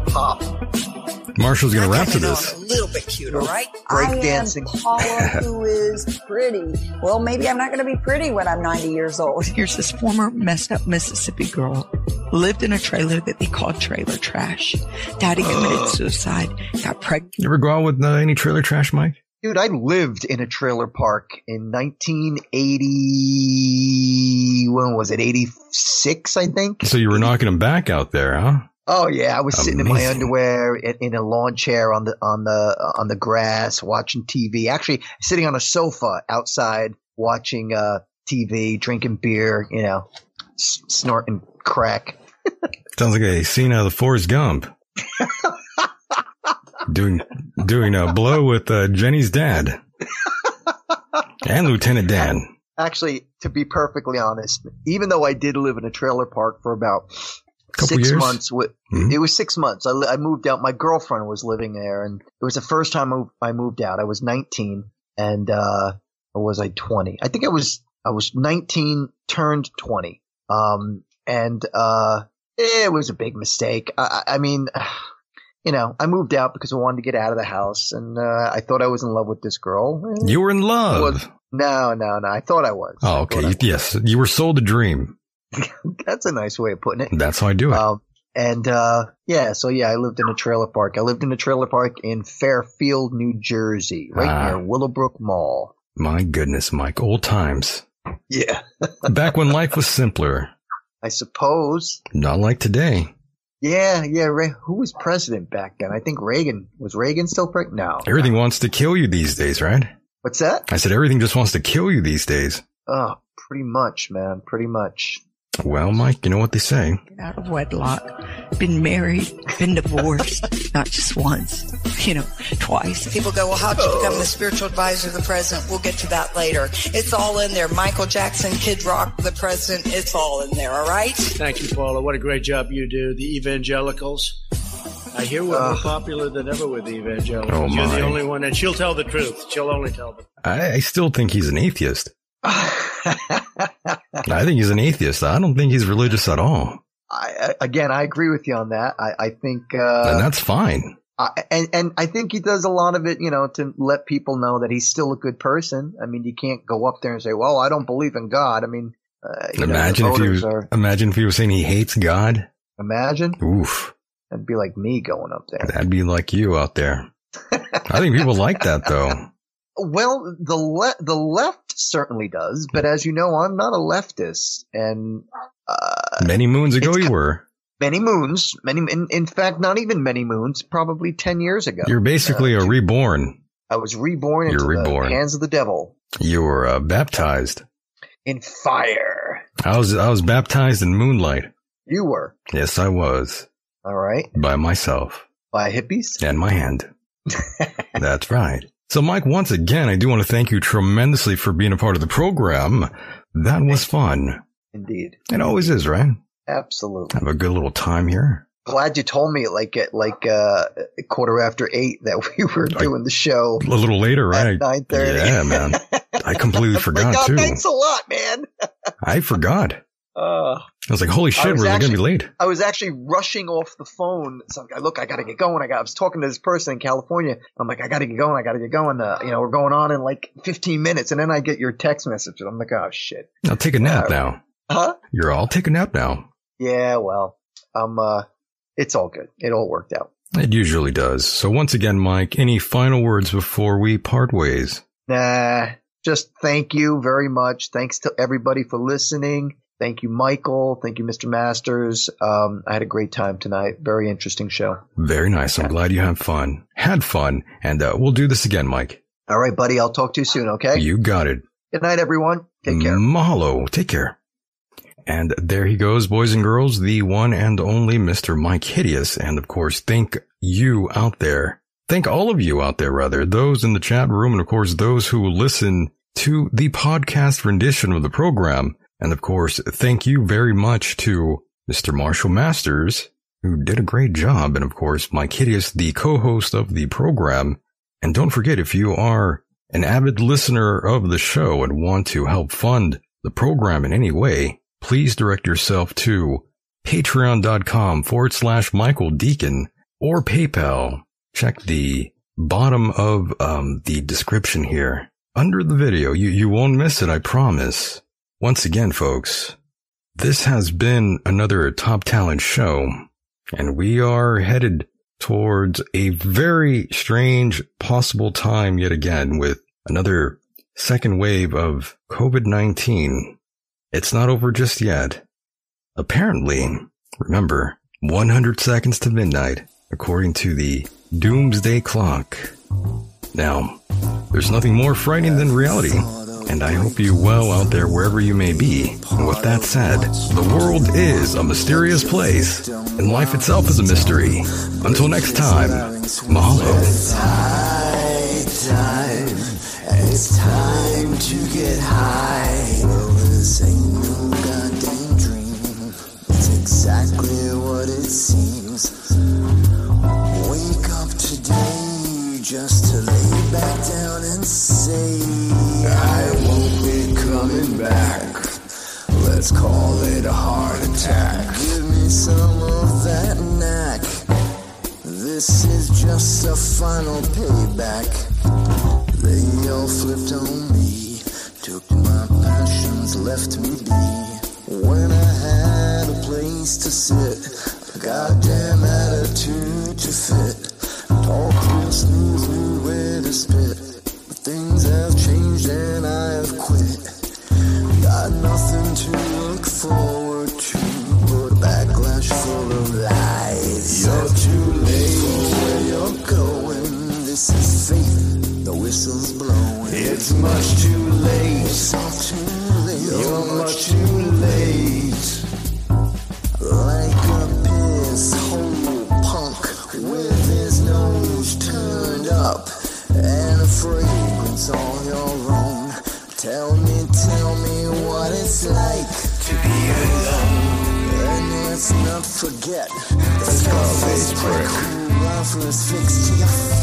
[0.07, 1.37] Pop.
[1.37, 2.53] Marshall's gonna rap to this.
[2.53, 3.67] A little bit cute, all right?
[3.89, 4.65] Break I dancing.
[4.67, 6.63] am Paula, who is pretty.
[7.03, 9.45] Well, maybe I'm not going to be pretty when I'm 90 years old.
[9.45, 11.89] Here's this former messed up Mississippi girl.
[12.31, 14.75] Lived in a trailer that they called trailer trash.
[15.19, 16.49] Daddy committed suicide.
[16.83, 17.35] Got pregnant.
[17.37, 19.15] You ever go out with uh, any trailer trash, Mike?
[19.45, 24.69] Dude, I lived in a trailer park in 1980.
[24.69, 25.19] When was it?
[25.19, 26.83] 86, I think.
[26.83, 28.61] So you were knocking them back out there, huh?
[28.87, 32.17] Oh yeah, I was sitting in my underwear in, in a lawn chair on the
[32.23, 34.67] on the on the grass watching TV.
[34.67, 39.67] Actually, sitting on a sofa outside watching uh, TV, drinking beer.
[39.69, 40.09] You know,
[40.55, 42.17] s- snorting crack.
[42.97, 44.75] Sounds like a scene out of the Forrest Gump.
[46.91, 47.21] doing
[47.65, 49.81] doing a blow with uh, Jenny's dad
[51.47, 52.47] and Lieutenant Dan.
[52.77, 56.73] Actually, to be perfectly honest, even though I did live in a trailer park for
[56.73, 57.09] about
[57.71, 58.19] Couple six years?
[58.19, 59.11] months, with, Mhm.
[59.13, 59.85] it was six months.
[59.85, 60.61] I, I moved out.
[60.61, 63.99] My girlfriend was living there, and it was the first time I moved, out.
[63.99, 64.85] I was 19,
[65.17, 65.93] and uh,
[66.33, 67.19] or was I 20?
[67.21, 70.21] I think I was I was 19, turned 20.
[70.49, 72.23] Um, and uh,
[72.57, 73.91] it was a big mistake.
[73.97, 74.67] I I mean.
[75.65, 78.17] You know, I moved out because I wanted to get out of the house, and
[78.17, 80.13] uh, I thought I was in love with this girl.
[80.25, 81.01] You were in love.
[81.01, 82.27] was- no, no, no.
[82.27, 82.95] I thought I was.
[83.01, 83.45] oh, I okay.
[83.47, 85.17] I- Yes, you were sold a dream.
[86.05, 87.09] That's a nice way of putting it.
[87.17, 87.77] That's how I do it.
[87.77, 88.01] Um,
[88.35, 90.97] and uh, yeah, so yeah, I lived in a trailer park.
[90.97, 94.47] I lived in a trailer park in Fairfield, New Jersey, right Ah.
[94.49, 95.75] near Willowbrook Mall.
[95.95, 97.01] My goodness, Mike.
[97.01, 97.83] Old times.
[98.29, 98.61] Yeah,
[99.09, 100.49] Back when life was simpler.
[101.01, 102.01] I suppose.
[102.13, 103.14] Not like today.
[103.65, 104.25] Yeah, yeah.
[104.25, 105.89] Re- who was president back then?
[105.91, 106.67] I think Reagan.
[106.77, 107.73] Was Reagan still president?
[107.73, 107.99] No.
[108.05, 109.87] Everything wants to kill you these days, right?
[110.21, 110.65] What's that?
[110.71, 112.61] I said everything just wants to kill you these days.
[112.87, 114.43] Oh, pretty much, man.
[114.45, 115.19] Pretty much.
[115.63, 116.99] Well, Mike, you know what they say.
[117.19, 118.03] out of wedlock,
[118.59, 121.63] been married, been divorced, not just once,
[122.07, 122.25] you know,
[122.59, 123.11] twice.
[123.13, 125.69] People go, well, how'd you become the spiritual advisor of the president?
[125.69, 126.65] We'll get to that later.
[126.71, 127.67] It's all in there.
[127.69, 129.87] Michael Jackson, Kid Rock, the president.
[129.95, 130.71] It's all in there.
[130.71, 131.13] All right.
[131.15, 132.01] Thank you, Paula.
[132.01, 133.15] What a great job you do.
[133.15, 134.41] The evangelicals.
[135.17, 137.53] I hear we're more popular than ever with the evangelicals.
[137.53, 137.95] Oh, You're my.
[137.95, 139.45] the only one, and she'll tell the truth.
[139.49, 142.09] She'll only tell the I, I still think he's an atheist.
[144.27, 145.23] I think he's an atheist.
[145.23, 146.79] I don't think he's religious at all.
[147.11, 148.95] I, again, I agree with you on that.
[148.99, 150.97] I, I think, and uh, that's fine.
[151.17, 154.05] I, and, and I think he does a lot of it, you know, to let
[154.05, 155.95] people know that he's still a good person.
[156.01, 158.63] I mean, you can't go up there and say, well, I don't believe in God.
[158.63, 158.93] I mean,
[159.23, 162.49] uh, you know, Imagine if you are, imagine if he was saying he hates God.
[162.79, 163.33] imagine.
[163.41, 163.93] Oof.
[164.29, 165.65] That'd be like me going up there.
[165.67, 167.11] That'd be like you out there.
[167.51, 169.31] I think people like that though.
[169.77, 174.65] Well, the le- the left certainly does, but as you know, I'm not a leftist,
[174.73, 175.23] and
[175.67, 177.45] uh, Many moons ago you were.
[177.81, 181.99] many moons, many in, in fact, not even many moons, probably ten years ago, You're
[181.99, 183.41] basically a reborn.
[183.69, 185.09] I was reborn You're into reborn.
[185.09, 187.63] the hands of the devil You were uh, baptized.
[188.25, 189.43] in fire.
[189.63, 191.51] I was I was baptized in moonlight.
[191.87, 193.47] You were Yes, I was
[193.83, 196.21] all right by myself by hippies.
[196.23, 196.93] and my hand.
[197.93, 198.65] That's right.
[198.89, 201.95] So, Mike, once again, I do want to thank you tremendously for being a part
[201.95, 202.89] of the program.
[203.33, 204.43] That was fun.
[204.73, 206.11] Indeed, It always is, right?
[206.47, 207.19] absolutely.
[207.19, 208.47] Have a good little time here.
[208.65, 210.65] Glad you told me like at like uh,
[210.97, 214.59] a quarter after eight that we were doing the show A little later, right?
[214.59, 215.19] nine thirty.
[215.19, 215.73] Yeah, man.
[216.25, 217.35] I completely forgot oh, too.
[217.37, 218.45] Thanks a lot, man.
[219.03, 219.83] I forgot.
[220.15, 222.29] Uh, I was like, holy shit, we're going to be late.
[222.39, 224.41] I was actually rushing off the phone.
[224.49, 225.61] So I look, I got to get going.
[225.61, 225.79] I got.
[225.79, 227.35] I was talking to this person in California.
[227.59, 228.35] I'm like, I got to get going.
[228.39, 229.01] I got to get going.
[229.01, 231.73] Uh, you know, we're going on in like 15 minutes, and then I get your
[231.73, 232.35] text message.
[232.39, 233.29] and I'm like, oh shit.
[233.49, 234.43] I'll take a nap Uh, now.
[234.71, 234.95] Huh?
[235.11, 236.29] You're all take a nap now.
[236.59, 236.97] Yeah.
[236.97, 237.37] Well,
[237.75, 238.23] um, uh,
[238.77, 239.27] it's all good.
[239.39, 240.11] It all worked out.
[240.37, 241.25] It usually does.
[241.25, 244.81] So once again, Mike, any final words before we part ways?
[245.07, 245.67] Nah.
[246.03, 247.69] Just thank you very much.
[247.71, 249.57] Thanks to everybody for listening.
[249.79, 250.79] Thank you, Michael.
[250.81, 251.27] Thank you, Mr.
[251.27, 252.09] Masters.
[252.21, 253.79] Um, I had a great time tonight.
[253.81, 254.79] Very interesting show.
[254.95, 255.59] Very nice.
[255.59, 256.65] I'm glad you had fun.
[256.75, 257.43] Had fun.
[257.61, 259.03] And uh, we'll do this again, Mike.
[259.27, 259.79] All right, buddy.
[259.79, 260.49] I'll talk to you soon.
[260.49, 260.79] Okay.
[260.79, 261.41] You got it.
[261.73, 262.45] Good night, everyone.
[262.63, 262.97] Take care.
[262.97, 263.69] Mahalo.
[263.69, 264.17] Take care.
[265.07, 268.37] And there he goes, boys and girls, the one and only Mr.
[268.37, 269.17] Mike Hideous.
[269.17, 271.61] And of course, thank you out there.
[271.87, 274.73] Thank all of you out there, rather, those in the chat room, and of course,
[274.73, 278.75] those who listen to the podcast rendition of the program.
[279.05, 281.93] And of course, thank you very much to Mr.
[281.93, 283.09] Marshall Masters,
[283.43, 284.55] who did a great job.
[284.55, 287.61] And of course, Mike Hideous, the co-host of the program.
[288.01, 292.25] And don't forget, if you are an avid listener of the show and want to
[292.25, 296.43] help fund the program in any way, please direct yourself to
[296.87, 299.65] patreon.com forward slash Michael Decon
[299.99, 301.03] or PayPal.
[301.35, 305.11] Check the bottom of um, the description here.
[305.35, 308.01] Under the video, you, you won't miss it, I promise.
[308.41, 309.55] Once again, folks,
[310.13, 312.85] this has been another Top Talent show,
[313.57, 314.87] and we are headed
[315.21, 320.37] towards a very strange possible time yet again with another
[320.75, 323.37] second wave of COVID-19.
[323.93, 325.25] It's not over just yet.
[325.95, 326.77] Apparently,
[327.19, 329.63] remember, 100 seconds to midnight,
[329.93, 330.85] according to the
[331.17, 332.37] Doomsday Clock.
[333.33, 333.79] Now,
[334.33, 335.97] there's nothing more frightening than reality,
[336.49, 338.97] and I hope you well out there wherever you may be.
[339.11, 339.99] And with that said,
[340.35, 344.39] the world is a mysterious place, and life itself is a mystery.
[344.83, 345.69] Until next time,
[346.29, 346.73] mahalo.
[350.07, 352.81] It's time to get high.
[352.83, 355.93] Well, this ain't no goddamn dream.
[356.29, 358.91] It's exactly what it seems.
[362.45, 365.17] Just to lay back down and say,
[365.89, 368.21] I won't be coming back.
[369.25, 371.43] Let's call it a heart attack.
[371.57, 374.01] Give me some of that knack.
[375.03, 378.13] This is just a final payback.
[379.23, 381.21] They all flipped on me,
[381.63, 384.85] took my passions, left me be.
[384.85, 390.64] When I had a place to sit, a goddamn attitude to fit.
[391.25, 393.77] Talk real smooth, knew where to spit.
[394.27, 397.01] But things have changed and I have quit.
[398.03, 399.09] Got nothing to
[399.41, 400.77] look forward to,
[401.25, 404.05] but a backlash full of lies.
[404.05, 406.93] You're too late for where you're going.
[407.25, 409.93] This is fate, the whistle's blowing.
[409.93, 411.65] It's much too late.
[411.65, 412.37] It's too
[412.85, 413.01] late.
[413.01, 414.14] You're much too late.
[434.45, 436.74] Scarface prick who offers to your